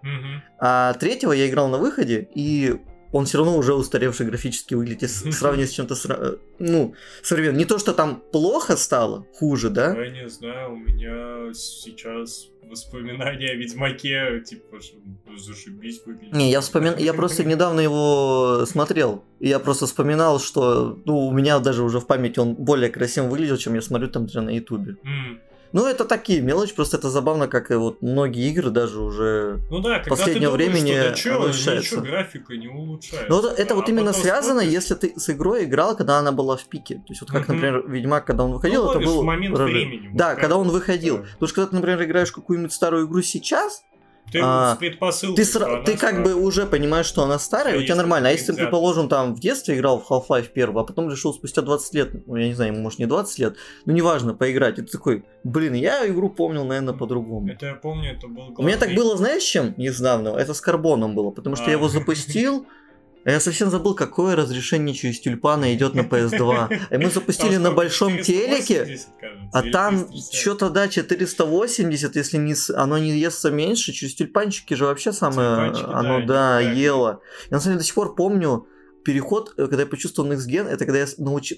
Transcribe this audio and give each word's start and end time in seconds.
А 0.58 0.92
третьего 0.94 1.32
я 1.32 1.48
играл 1.48 1.68
на 1.68 1.78
выходе, 1.78 2.28
и 2.34 2.80
он 3.12 3.24
все 3.24 3.38
равно 3.38 3.56
уже 3.56 3.74
устаревший 3.74 4.26
графически 4.26 4.74
выглядит, 4.74 5.10
сравнивать 5.10 5.70
с 5.70 5.74
чем-то, 5.74 5.94
сра... 5.94 6.36
ну, 6.58 6.94
современным. 7.22 7.58
Не 7.58 7.64
то, 7.64 7.78
что 7.78 7.94
там 7.94 8.22
плохо 8.32 8.76
стало, 8.76 9.26
хуже, 9.34 9.70
да? 9.70 9.96
Я 9.96 10.10
не 10.10 10.28
знаю, 10.28 10.72
у 10.72 10.76
меня 10.76 11.52
сейчас 11.54 12.50
воспоминания 12.68 13.50
о 13.50 13.54
Ведьмаке, 13.54 14.42
типа, 14.44 14.80
что 14.80 14.96
зашибись 15.38 16.02
выглядит. 16.04 16.34
Не, 16.34 16.50
я 16.50 16.60
вспомин... 16.60 16.96
я 16.98 17.14
просто 17.14 17.44
недавно 17.44 17.80
его 17.80 18.64
смотрел, 18.66 19.24
и 19.40 19.48
я 19.48 19.58
просто 19.58 19.86
вспоминал, 19.86 20.38
что, 20.38 20.98
ну, 21.04 21.26
у 21.26 21.32
меня 21.32 21.58
даже 21.60 21.82
уже 21.82 22.00
в 22.00 22.06
памяти 22.06 22.38
он 22.38 22.54
более 22.54 22.90
красиво 22.90 23.26
выглядел, 23.26 23.56
чем 23.56 23.74
я 23.74 23.82
смотрю 23.82 24.08
там 24.08 24.26
на 24.34 24.50
ютубе. 24.50 24.96
Mm. 25.04 25.38
Ну, 25.72 25.86
это 25.86 26.04
такие 26.04 26.40
мелочи, 26.40 26.74
просто 26.74 26.96
это 26.96 27.10
забавно, 27.10 27.48
как 27.48 27.70
и 27.70 27.74
вот 27.74 28.02
многие 28.02 28.48
игры 28.50 28.70
даже 28.70 29.00
уже 29.00 29.60
ну 29.70 29.80
да, 29.80 30.02
последнее 30.08 30.50
времени 30.50 30.92
что, 30.92 31.08
да 31.08 31.14
чё, 31.14 31.38
улучшается. 31.42 32.00
графика 32.00 32.56
не 32.56 32.68
улучшается. 32.68 33.26
Ну, 33.28 33.38
это, 33.40 33.62
это 33.62 33.74
а 33.74 33.76
вот 33.76 33.88
именно 33.88 34.12
связано, 34.12 34.60
смотришь... 34.60 34.72
если 34.72 34.94
ты 34.94 35.12
с 35.18 35.30
игрой 35.30 35.64
играл, 35.64 35.96
когда 35.96 36.18
она 36.18 36.32
была 36.32 36.56
в 36.56 36.64
пике. 36.64 36.96
То 36.96 37.10
есть, 37.10 37.20
вот 37.20 37.30
как, 37.30 37.48
например, 37.48 37.84
Ведьмак, 37.88 38.24
когда 38.24 38.44
он 38.44 38.52
выходил, 38.52 38.84
ну, 38.84 38.90
это 38.90 39.00
был... 39.00 39.22
момент 39.22 39.58
времени. 39.58 40.10
Да, 40.14 40.30
вот 40.30 40.40
когда 40.40 40.56
он 40.56 40.68
выходил. 40.68 41.18
Да. 41.18 41.24
Потому 41.32 41.48
что 41.48 41.54
когда 41.54 41.70
ты, 41.70 41.76
например, 41.76 42.02
играешь 42.04 42.32
какую-нибудь 42.32 42.72
старую 42.72 43.06
игру 43.06 43.22
сейчас, 43.22 43.84
ты 44.32 44.40
а, 44.42 44.74
с 44.74 44.78
предпосылкой. 44.78 45.44
Ты, 45.44 45.50
сра- 45.50 45.84
ты 45.84 45.96
как 45.96 46.22
бы 46.22 46.34
уже 46.34 46.66
понимаешь, 46.66 47.06
что 47.06 47.22
она 47.22 47.38
старая, 47.38 47.78
у 47.78 47.82
тебя 47.82 47.96
нормально. 47.96 48.28
А 48.28 48.32
если 48.32 48.52
ты, 48.52 48.58
предположим, 48.58 49.08
там 49.08 49.34
в 49.34 49.40
детстве 49.40 49.76
играл 49.76 50.00
в 50.00 50.10
Half-Life 50.10 50.50
1, 50.54 50.76
а 50.76 50.84
потом 50.84 51.10
решил 51.10 51.32
спустя 51.32 51.62
20 51.62 51.94
лет, 51.94 52.26
ну 52.26 52.36
я 52.36 52.48
не 52.48 52.54
знаю, 52.54 52.74
может 52.74 52.98
не 52.98 53.06
20 53.06 53.38
лет, 53.38 53.56
ну 53.86 53.92
неважно, 53.92 54.34
поиграть, 54.34 54.78
и 54.78 54.82
ты 54.82 54.88
такой, 54.88 55.24
блин, 55.44 55.74
я 55.74 56.06
игру 56.08 56.30
помнил, 56.30 56.64
наверное, 56.64 56.94
по-другому. 56.94 57.48
Это 57.50 57.66
я 57.66 57.74
помню, 57.74 58.12
это 58.12 58.28
был 58.28 58.54
У 58.56 58.62
меня 58.62 58.76
так 58.76 58.94
было, 58.94 59.16
знаешь, 59.16 59.42
чем 59.42 59.74
недавно? 59.76 60.28
Это 60.30 60.54
с 60.54 60.60
карбоном 60.60 61.14
было, 61.14 61.30
потому 61.30 61.56
что 61.56 61.66
а. 61.66 61.68
я 61.68 61.72
его 61.72 61.88
запустил, 61.88 62.66
а 62.66 62.72
я 63.24 63.40
совсем 63.40 63.70
забыл, 63.70 63.94
какое 63.94 64.36
разрешение 64.36 64.94
через 64.94 65.20
тюльпана 65.20 65.74
идет 65.74 65.94
на 65.94 66.00
PS2. 66.00 66.80
И 66.90 66.96
мы 66.96 67.10
запустили 67.10 67.56
на 67.56 67.72
большом 67.72 68.18
телеке, 68.22 68.98
а 69.52 69.62
там 69.62 70.08
что-то, 70.32 70.70
да, 70.70 70.88
480, 70.88 72.16
если 72.16 72.36
не, 72.38 72.54
оно 72.74 72.98
не 72.98 73.18
естся 73.18 73.50
меньше, 73.50 73.92
через 73.92 74.14
тюльпанчики 74.14 74.74
же 74.74 74.84
вообще 74.84 75.12
самое, 75.12 75.72
оно, 75.72 76.24
да, 76.26 76.60
ело. 76.60 77.20
Я 77.50 77.56
на 77.56 77.60
самом 77.60 77.74
деле 77.74 77.78
до 77.78 77.84
сих 77.84 77.94
пор 77.94 78.14
помню, 78.14 78.66
переход, 79.04 79.54
э, 79.56 79.66
когда 79.66 79.82
я 79.82 79.86
почувствовал 79.86 80.30
Next 80.30 80.48
Gen, 80.48 80.68
это 80.68 80.84
когда 80.84 80.98
я 80.98 81.06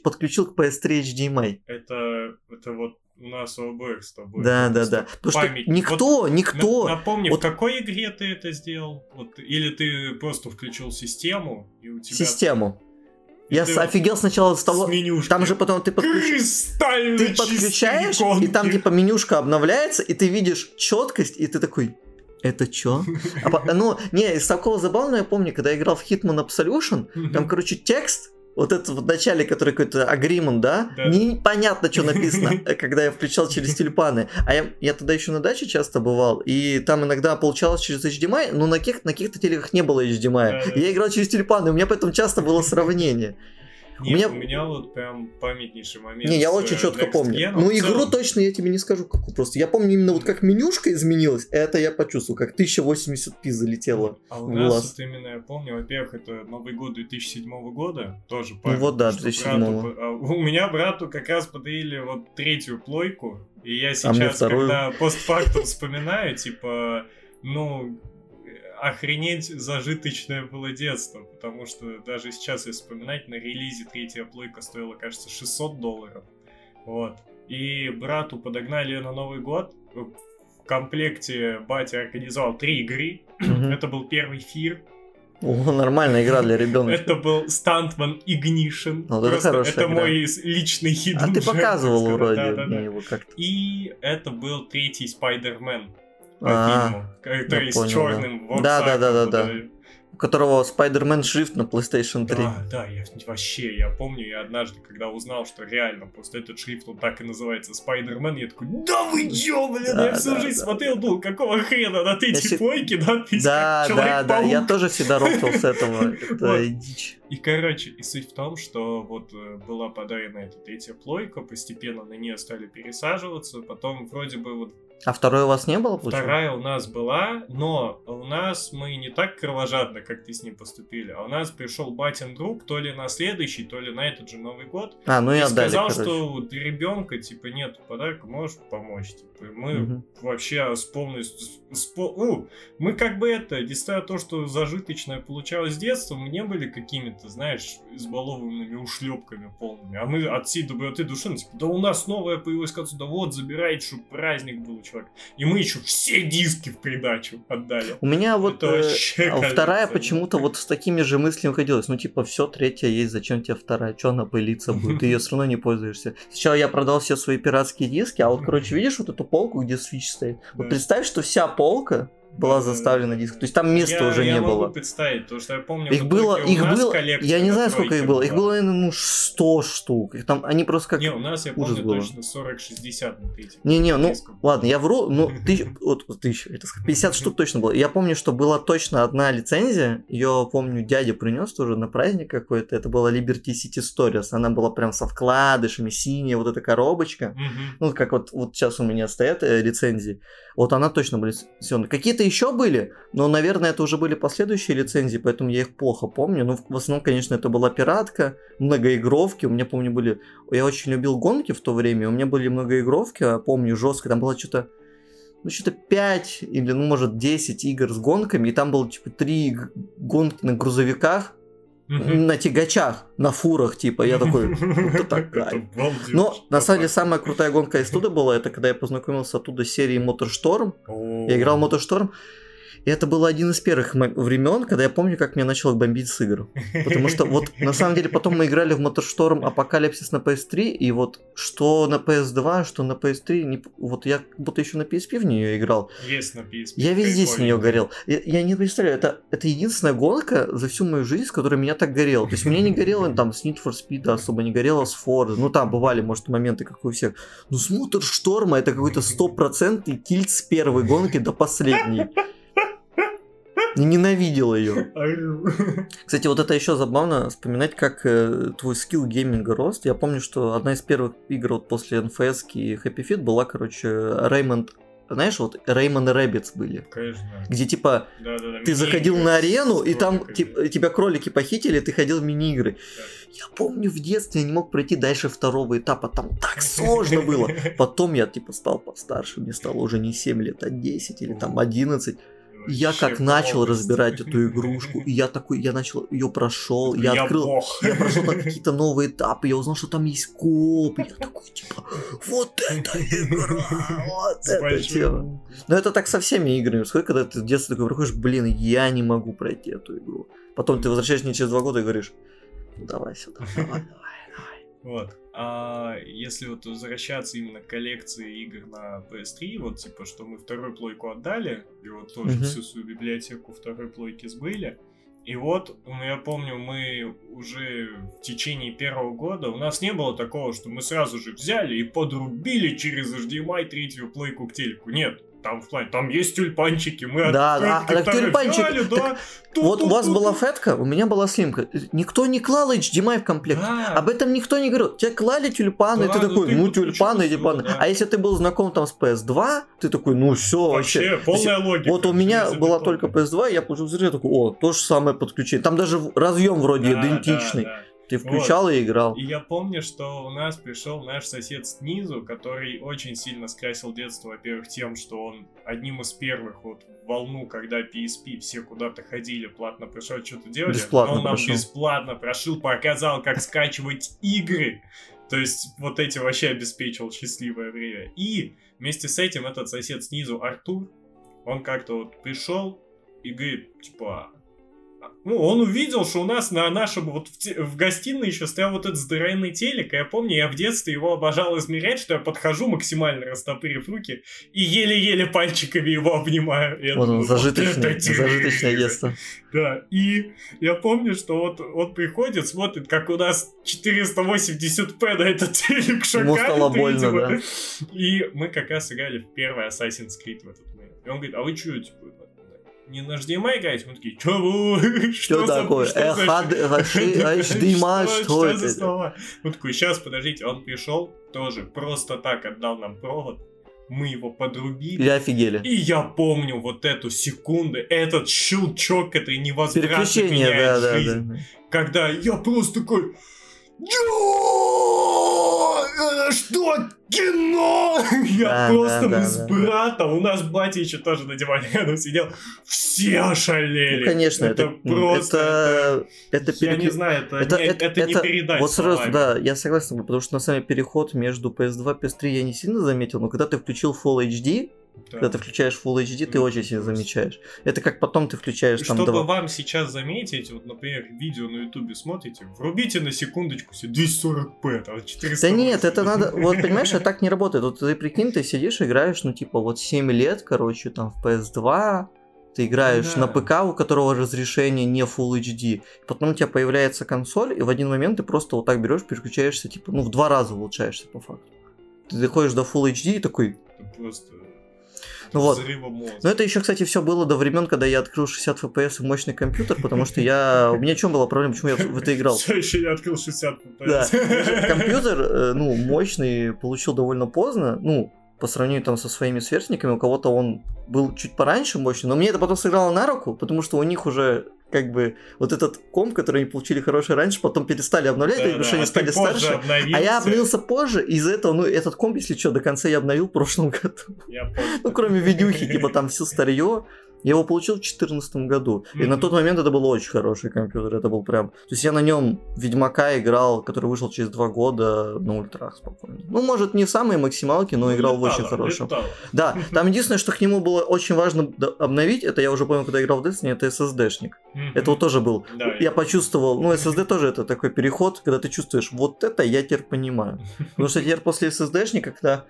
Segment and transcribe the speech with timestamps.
[0.04, 1.60] подключил к PS3 HDMI.
[1.66, 4.42] Это, это вот у нас у обоих с тобой.
[4.42, 5.06] Да, да, да.
[5.20, 5.64] Потому память.
[5.64, 6.88] что никто, вот, никто...
[6.88, 7.40] Напомни, вот...
[7.40, 9.06] в какой игре ты это сделал?
[9.14, 12.16] Вот, или ты просто включил систему, и у тебя...
[12.16, 12.80] Систему.
[13.50, 14.88] И я ты офигел сначала с того...
[14.90, 17.18] С там же потом ты подключаешь...
[17.18, 21.96] Ты подключаешь, и там типа менюшка обновляется, и ты видишь четкость, и ты такой...
[22.42, 23.04] Это чё?
[23.44, 27.46] А, ну, не, из такого забавного я помню, когда я играл в Hitman Absolution, там,
[27.46, 30.90] короче, текст вот это в начале, который какой-то агримент, да?
[30.97, 31.07] да?
[31.09, 34.28] Непонятно, что написано, когда я включал через тюльпаны.
[34.47, 38.52] А я, я тогда еще на даче часто бывал, и там иногда получалось через HDMI,
[38.52, 40.50] но на, каких, на каких-то телеках не было HDMI.
[40.50, 40.80] Да, да.
[40.80, 43.37] Я играл через тюльпаны, у меня поэтому часто было сравнение.
[44.02, 44.28] Нет, у меня...
[44.28, 46.30] у меня вот прям памятнейший момент.
[46.30, 47.38] Не, я очень четко помню.
[47.38, 48.11] Gen, ну, игру целом...
[48.11, 49.59] точно я тебе не скажу, какую просто.
[49.59, 54.50] Я помню именно вот как менюшка изменилась, это я почувствовал, как 1080p залетело а у
[54.50, 54.90] нас глаз.
[54.90, 59.12] вот именно я помню, во-первых, это Новый год 2007 года, тоже память, Ну вот да,
[59.12, 63.95] 2007 брату, а У меня брату как раз подарили вот третью плойку, и я а
[63.95, 67.07] сейчас, а когда постфактум вспоминаю, типа,
[67.42, 68.00] ну,
[68.80, 74.94] охренеть зажиточное было детство, потому что даже сейчас, если вспоминать, на релизе третья плойка стоила,
[74.94, 76.25] кажется, 600 долларов.
[76.87, 77.18] Вот.
[77.49, 79.75] И брату подогнали ее на Новый год.
[79.94, 83.22] В комплекте батя организовал три игры.
[83.38, 84.82] Это был первый Фир,
[85.42, 86.92] о, нормальная игра для ребенка.
[86.92, 89.06] Это был Stuntman Ignition.
[89.08, 89.94] Ну, это хорошая Это игра.
[90.02, 91.16] мой личный хит.
[91.18, 92.80] А ты показывал вроде да, да, да.
[92.80, 93.32] его как-то.
[93.37, 95.90] И это был третий Spider-Man.
[96.40, 97.04] По А, фильму,
[97.64, 97.88] я с понял, да.
[97.88, 99.50] черным Да, да, да, да, да.
[100.12, 102.37] У которого Spider-Man шрифт на PlayStation 3.
[102.37, 106.88] Да, да, я вообще, я помню, я однажды, когда узнал, что реально просто этот шрифт,
[106.88, 110.40] он так и называется, Спайдермен, я такой, да вы чё, блин, Да, я всю да,
[110.40, 110.64] жизнь да.
[110.64, 115.18] смотрел, думал, какого хрена на эти си- плойки надпись Да, да, да, я тоже всегда
[115.20, 116.12] рофтал с этого.
[116.30, 117.18] Это дичь.
[117.30, 122.02] И, короче, и суть в том, что вот э, была подарена эта третья плойка, постепенно
[122.04, 124.75] на нее стали пересаживаться, потом вроде бы вот
[125.07, 126.21] А второй у вас не было, получается?
[126.21, 130.57] Вторая у нас была, но у нас мы не так кровожадно, как ты с ним
[130.57, 134.28] поступили, а у нас пришел батин друг то ли на следующий, то ли на этот
[134.28, 136.02] же Новый год, А, ну и и отдали, сказал, короче.
[136.02, 139.09] что ребенка, типа, нет подарка, можешь помочь.
[139.09, 140.04] Типа, мы Мгм.
[140.23, 141.49] вообще с полностью...
[141.73, 146.14] с по- ну, мы как бы это, несмотря на то, что зажиточное получалось с детства,
[146.14, 149.97] мы не были какими-то, знаешь, избалованными ушлепками полными.
[149.99, 153.04] А мы от всей доброты души, ну, типа, да у нас новое появилось концу, да
[153.04, 155.06] вот, забирайте, чтобы праздник был, чувак.
[155.37, 157.97] И мы еще все диски в придачу отдали.
[158.00, 161.54] У меня вот Это э, вообще а кажется, вторая почему-то вот с такими же мыслями
[161.54, 161.88] ходилась.
[161.88, 163.94] Ну, типа, все, третья есть, зачем тебе вторая?
[163.94, 165.00] Че она пылиться будет?
[165.00, 166.14] Ты ее все равно не пользуешься.
[166.30, 169.75] Сначала я продал все свои пиратские диски, а вот, короче, видишь вот эту полку, где
[169.75, 170.38] Switch стоит?
[170.54, 173.20] Вот представь, что вся полка была заставлена да.
[173.20, 173.40] диском.
[173.40, 174.68] То есть там места я, уже я не могу было.
[174.68, 178.06] представить, потому что я помню, Их было, их было, я не на знаю, сколько их
[178.06, 178.22] было.
[178.22, 180.14] Их было, наверное, ну, 100 штук.
[180.14, 181.00] Их там, они просто как...
[181.00, 181.96] Не, у нас, я ужас помню, было.
[182.00, 183.60] точно 40-60 на третьем.
[183.64, 184.38] Не-не, ну, диском.
[184.42, 187.72] ладно, я вру, ну, тысяч, вот, тысяча, это сказать, 50 штук точно было.
[187.72, 192.75] Я помню, что была точно одна лицензия, ее, помню, дядя принес тоже на праздник какой-то,
[192.75, 197.37] это была Liberty City Stories, она была прям со вкладышами, синяя вот эта коробочка,
[197.80, 200.20] ну, как вот, вот сейчас у меня стоят э, лицензии,
[200.56, 201.88] вот она точно была лицензионная.
[201.88, 206.44] Какие-то еще были, но, наверное, это уже были последующие лицензии, поэтому я их плохо помню,
[206.44, 211.18] ну, в основном, конечно, это была пиратка, многоигровки, у меня, помню, были, я очень любил
[211.18, 214.68] гонки в то время, у меня были многоигровки, а помню, жестко, там было что-то
[215.42, 219.56] ну, что-то 5 или, ну, может, 10 игр с гонками, и там было, типа, 3
[219.96, 221.34] гонки на грузовиках,
[221.90, 222.26] Мгм.
[222.26, 224.52] на тягачах, на фурах, типа, я такой,
[224.94, 225.28] это
[225.76, 226.09] балдеж.
[226.12, 229.64] Но, на самом деле, самая крутая гонка из туда была, это когда я познакомился оттуда
[229.64, 232.12] с серией Моторшторм, я играл Моторшторм,
[232.85, 236.21] и это было один из первых времен, когда я помню, как меня начало бомбить с
[236.21, 236.49] игр.
[236.85, 240.91] Потому что вот на самом деле потом мы играли в Моторшторм Апокалипсис на PS3, и
[240.93, 245.19] вот что на PS2, что на PS3, не вот я как будто еще на PSP
[245.19, 245.91] в нее играл.
[246.06, 246.75] Есть на PSP.
[246.76, 247.91] Я везде с нее горел.
[248.06, 251.75] Я, я не представляю, это, это единственная гонка за всю мою жизнь, с которой меня
[251.75, 252.26] так горело.
[252.26, 255.35] То есть мне не горело там с Need for Speed особо, не горело с Ford.
[255.37, 257.15] Ну там бывали, может, моменты, как у всех.
[257.50, 262.09] Но с Моторшторма это какой-то стопроцентный тильт с первой гонки до последней.
[263.80, 264.93] Я Ненавидел ее.
[266.04, 269.86] Кстати, вот это еще забавно вспоминать, как э, твой скилл гейминга рост.
[269.86, 273.88] Я помню, что одна из первых игр вот после NFS и Happy Feet была, короче,
[273.88, 274.73] Rayman...
[275.08, 276.86] Знаешь, вот Rayman и Rabbids были.
[276.90, 277.25] Конечно.
[277.49, 282.21] Где типа Да-да-да, ты заходил на арену, и там типа, тебя кролики похитили, ты ходил
[282.21, 282.76] в мини-игры.
[283.32, 287.49] Я помню в детстве я не мог пройти дальше второго этапа, там так сложно было.
[287.78, 291.58] Потом я типа стал постарше, мне стало уже не 7 лет, а 10 или там
[291.58, 292.19] 11.
[292.68, 297.23] Я как начал разбирать эту игрушку, и я такой, я начал, ее прошел, я, Я
[297.25, 297.64] открыл, бог.
[297.82, 301.84] я прошел там какие-то новые этапы, я узнал, что там есть коп, я такой, типа,
[302.26, 303.66] вот это игра,
[304.08, 305.42] вот это тема.
[305.68, 306.84] Ну это так со всеми играми.
[306.84, 310.28] Сколько, когда ты в детстве такой приходишь, блин, я не могу пройти эту игру.
[310.56, 312.12] Потом ты возвращаешься не через два года и говоришь,
[312.76, 314.66] «Ну, давай сюда, давай, давай, давай.
[314.82, 315.16] Вот.
[315.42, 320.74] А если вот возвращаться именно к коллекции игр на PS3, вот типа, что мы вторую
[320.74, 322.44] плойку отдали, и вот тоже Мгм.
[322.44, 324.78] всю свою библиотеку второй плойки сбыли.
[325.24, 330.14] И вот, ну, я помню, мы уже в течение первого года, у нас не было
[330.14, 334.90] такого, что мы сразу же взяли и подрубили через HDMI третью плойку к телеку.
[334.90, 338.98] Нет, там в плане, там есть тюльпанчики, мы Да, от- да, так тюльпанчик, взяли, так
[338.98, 339.16] да,
[339.62, 341.66] Вот у вас была фетка, у меня была слимка.
[341.92, 343.60] Никто не клал HDMI в комплект.
[343.60, 343.94] Да.
[343.94, 344.96] Об этом никто не говорил.
[344.96, 347.62] Тебе клали тюльпаны, и Да, ты ну такой, ты ну тюльпаны, тюльпаны.
[347.64, 347.76] да.
[347.80, 351.10] А если ты был знаком там с PS2, ты такой, ну все вообще.
[351.16, 351.88] Вообще, полная логика.
[351.90, 355.62] Вот у меня была только PS2, я получил взрыв, такой, о, то же самое подключение.
[355.62, 357.64] Там даже разъем вроде Да, идентичный.
[357.64, 357.84] да, да.
[358.10, 359.14] Ты включал и играл.
[359.14, 364.30] И я помню, что у нас пришел наш сосед снизу, который очень сильно скрасил детство,
[364.30, 369.86] во-первых, тем, что он одним из первых вот волну, когда PSP все куда-то ходили, платно
[369.86, 370.73] пришел, что-то делали.
[370.73, 371.54] Бесплатно он нам прошел.
[371.54, 374.82] бесплатно прошил, показал, как скачивать игры.
[375.28, 378.12] То есть вот этим вообще обеспечил счастливое время.
[378.16, 380.90] И вместе с этим этот сосед снизу, Артур,
[381.46, 382.82] он как-то вот пришел
[383.23, 384.32] и говорит, типа,
[385.25, 388.73] ну, он увидел, что у нас на нашем, вот в, те- в гостиной еще стоял
[388.73, 392.21] вот этот здоровенный телек, и я помню, я в детстве его обожал измерять, что я
[392.21, 396.82] подхожу максимально растопырив руки и еле-еле пальчиками его обнимаю.
[396.82, 399.15] Я Вот он, думаю, вот зажиточное, детство.
[399.52, 405.52] Да, и я помню, что вот он приходит, смотрит, как у нас 480p на этот
[405.52, 407.39] телек Ему шагает, стало больно, да.
[407.93, 410.95] И мы как раз играли в первый Assassin's Creed в этот момент.
[411.04, 411.97] И он говорит, а вы что, типа,
[412.90, 413.86] не на HDMI играете?
[413.88, 415.12] Мы такие, чё вы?
[415.12, 415.86] Что за- такое?
[415.86, 419.14] что Э, за HD, HDMI, что, что это?
[419.44, 423.38] Он такой, сейчас, подождите, он пришел, тоже просто так отдал нам провод,
[423.88, 425.02] мы его подрубили.
[425.02, 425.60] Или офигели.
[425.64, 431.36] И я помню вот эту секунду, этот щелчок, это невозвратно Переключение, да, да, да.
[431.70, 433.14] Когда я просто такой...
[436.00, 436.28] «Ё!
[436.28, 436.76] Э, Что?
[437.10, 437.99] Кино!
[438.39, 441.97] Я Да, просто да, мы с братом, у нас батя еще тоже на диване рядом
[441.97, 442.28] сидел,
[442.65, 444.00] все ошалели.
[444.04, 446.06] Ну, конечно, это, это просто...
[446.30, 448.97] это, это, Я не знаю, это, это, не, это, это не это- передать Вот сразу,
[448.97, 449.13] словами.
[449.13, 452.52] да, я согласен, потому что на самом деле переход между PS2 и PS3 я не
[452.54, 454.71] сильно заметил, но когда ты включил Full HD,
[455.06, 455.19] Да.
[455.19, 457.39] когда ты включаешь Full HD, ты очень сильно замечаешь.
[457.65, 461.65] Это как потом ты включаешь там Чтобы два- вам сейчас заметить, вот, например, видео на
[461.65, 466.93] ютубе смотрите, врубите на секундочку себе 240p, там 400 Да нет, это надо, вот понимаешь,
[466.93, 467.65] это так не работает.
[467.65, 472.06] Вот ты прикинь, ты сидишь, играешь, ну типа вот 7 лет, короче, там в PS2,
[472.54, 473.21] ты играешь Да.
[473.21, 477.69] на ПК, у которого разрешение не Full HD, потом у тебя появляется консоль, и в
[477.69, 481.21] один момент ты просто вот так берешь, переключаешься, типа, ну в два раза улучшаешься по
[481.21, 481.45] факту.
[482.08, 484.32] Ты доходишь до Full HD и такой, Это просто
[485.32, 485.60] Ну вот.
[486.23, 489.34] но это еще, кстати, все было до времен, когда я открыл 60 FPS и мощный
[489.34, 490.71] компьютер, потому что я...
[490.73, 492.36] У меня в чем была проблема, почему я в это играл?
[492.36, 494.02] Все еще не открыл 60 Да.
[494.02, 494.66] FPS.
[494.66, 499.98] Компьютер, э, ну, мощный, получил довольно поздно, ну, по сравнению там со своими сверстниками, у
[499.98, 503.76] кого-то он был чуть пораньше мощный, но мне это потом сыграло на руку, потому что
[503.76, 508.08] у них уже как бы вот этот комп, который они получили хороший раньше, потом перестали
[508.08, 509.46] обновлять, Да, потому что они а стали старше.
[509.46, 509.96] обновился.
[509.96, 512.98] А я обновился позже, и из-за этого, ну, этот комп, если что, до конца я
[512.98, 514.16] обновил в прошлом году.
[514.28, 514.52] Я.
[514.82, 516.84] Ну, кроме видюхи, типа там все старье.
[517.23, 518.85] Я его получил в 2014 году.
[518.95, 520.95] И на тот момент это был очень хороший компьютер.
[520.95, 521.49] Это был прям...
[521.50, 526.21] То есть я на нем Ведьмака играл, который вышел через два года на ультрах спокойно.
[526.28, 528.87] Ну, может, не самые максималки, но играл в очень Летало, хорошем.
[528.87, 529.04] летало.
[529.33, 533.02] Да, там единственное, что к нему было очень важно обновить, это я уже понял, когда
[533.02, 534.30] играл в Destiny, это SSD-шник.
[534.54, 534.73] Мгм.
[534.75, 535.45] Это вот тоже был.
[535.59, 539.63] Да, Я почувствовал, ну, SSD тоже это такой переход, когда ты чувствуешь, вот это я
[539.63, 540.39] теперь понимаю.
[540.71, 542.45] Потому что теперь после SSD-шника, когда,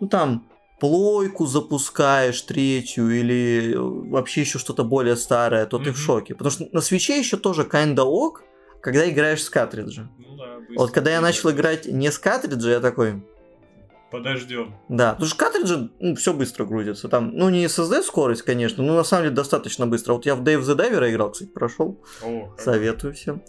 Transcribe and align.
ну, 0.00 0.08
там, 0.08 0.46
плойку 0.80 1.46
запускаешь 1.46 2.40
третью 2.42 3.10
или 3.10 3.74
э, 3.74 3.78
вообще 3.78 4.42
еще 4.42 4.58
что-то 4.58 4.84
более 4.84 5.16
старое, 5.16 5.66
то 5.66 5.78
ты 5.78 5.92
в 5.92 5.96
шоке. 5.98 6.34
Потому 6.34 6.50
что 6.50 6.68
на 6.72 6.80
свече 6.80 7.18
еще 7.18 7.36
тоже 7.36 7.62
kinda 7.62 8.02
ок, 8.02 8.42
когда 8.82 9.08
играешь 9.08 9.42
с 9.42 9.50
картриджа. 9.50 10.08
Ну 10.18 10.36
да, 10.36 10.58
Вот 10.76 10.90
когда 10.92 11.10
я 11.10 11.20
начал 11.20 11.50
играть 11.50 11.86
не 11.86 12.10
с 12.10 12.18
картриджа, 12.18 12.70
я 12.70 12.80
такой, 12.80 13.22
Подождем. 14.10 14.74
да, 14.88 15.12
потому 15.12 15.28
что 15.28 15.36
картриджи, 15.38 15.90
ну, 15.98 16.14
все 16.14 16.32
быстро 16.32 16.64
грузится. 16.64 17.08
Там, 17.08 17.32
ну, 17.34 17.48
не 17.48 17.64
SSD 17.64 18.02
скорость, 18.02 18.42
конечно, 18.42 18.84
но 18.84 18.94
на 18.94 19.02
самом 19.04 19.24
деле 19.24 19.34
достаточно 19.34 19.86
быстро. 19.86 20.12
Вот 20.12 20.26
я 20.26 20.36
в 20.36 20.42
Dave 20.42 20.60
the 20.60 20.76
Diver 20.76 21.10
играл, 21.10 21.32
кстати, 21.32 21.50
прошел. 21.50 21.98
О, 22.22 22.52
Советую 22.58 23.14
всем. 23.14 23.42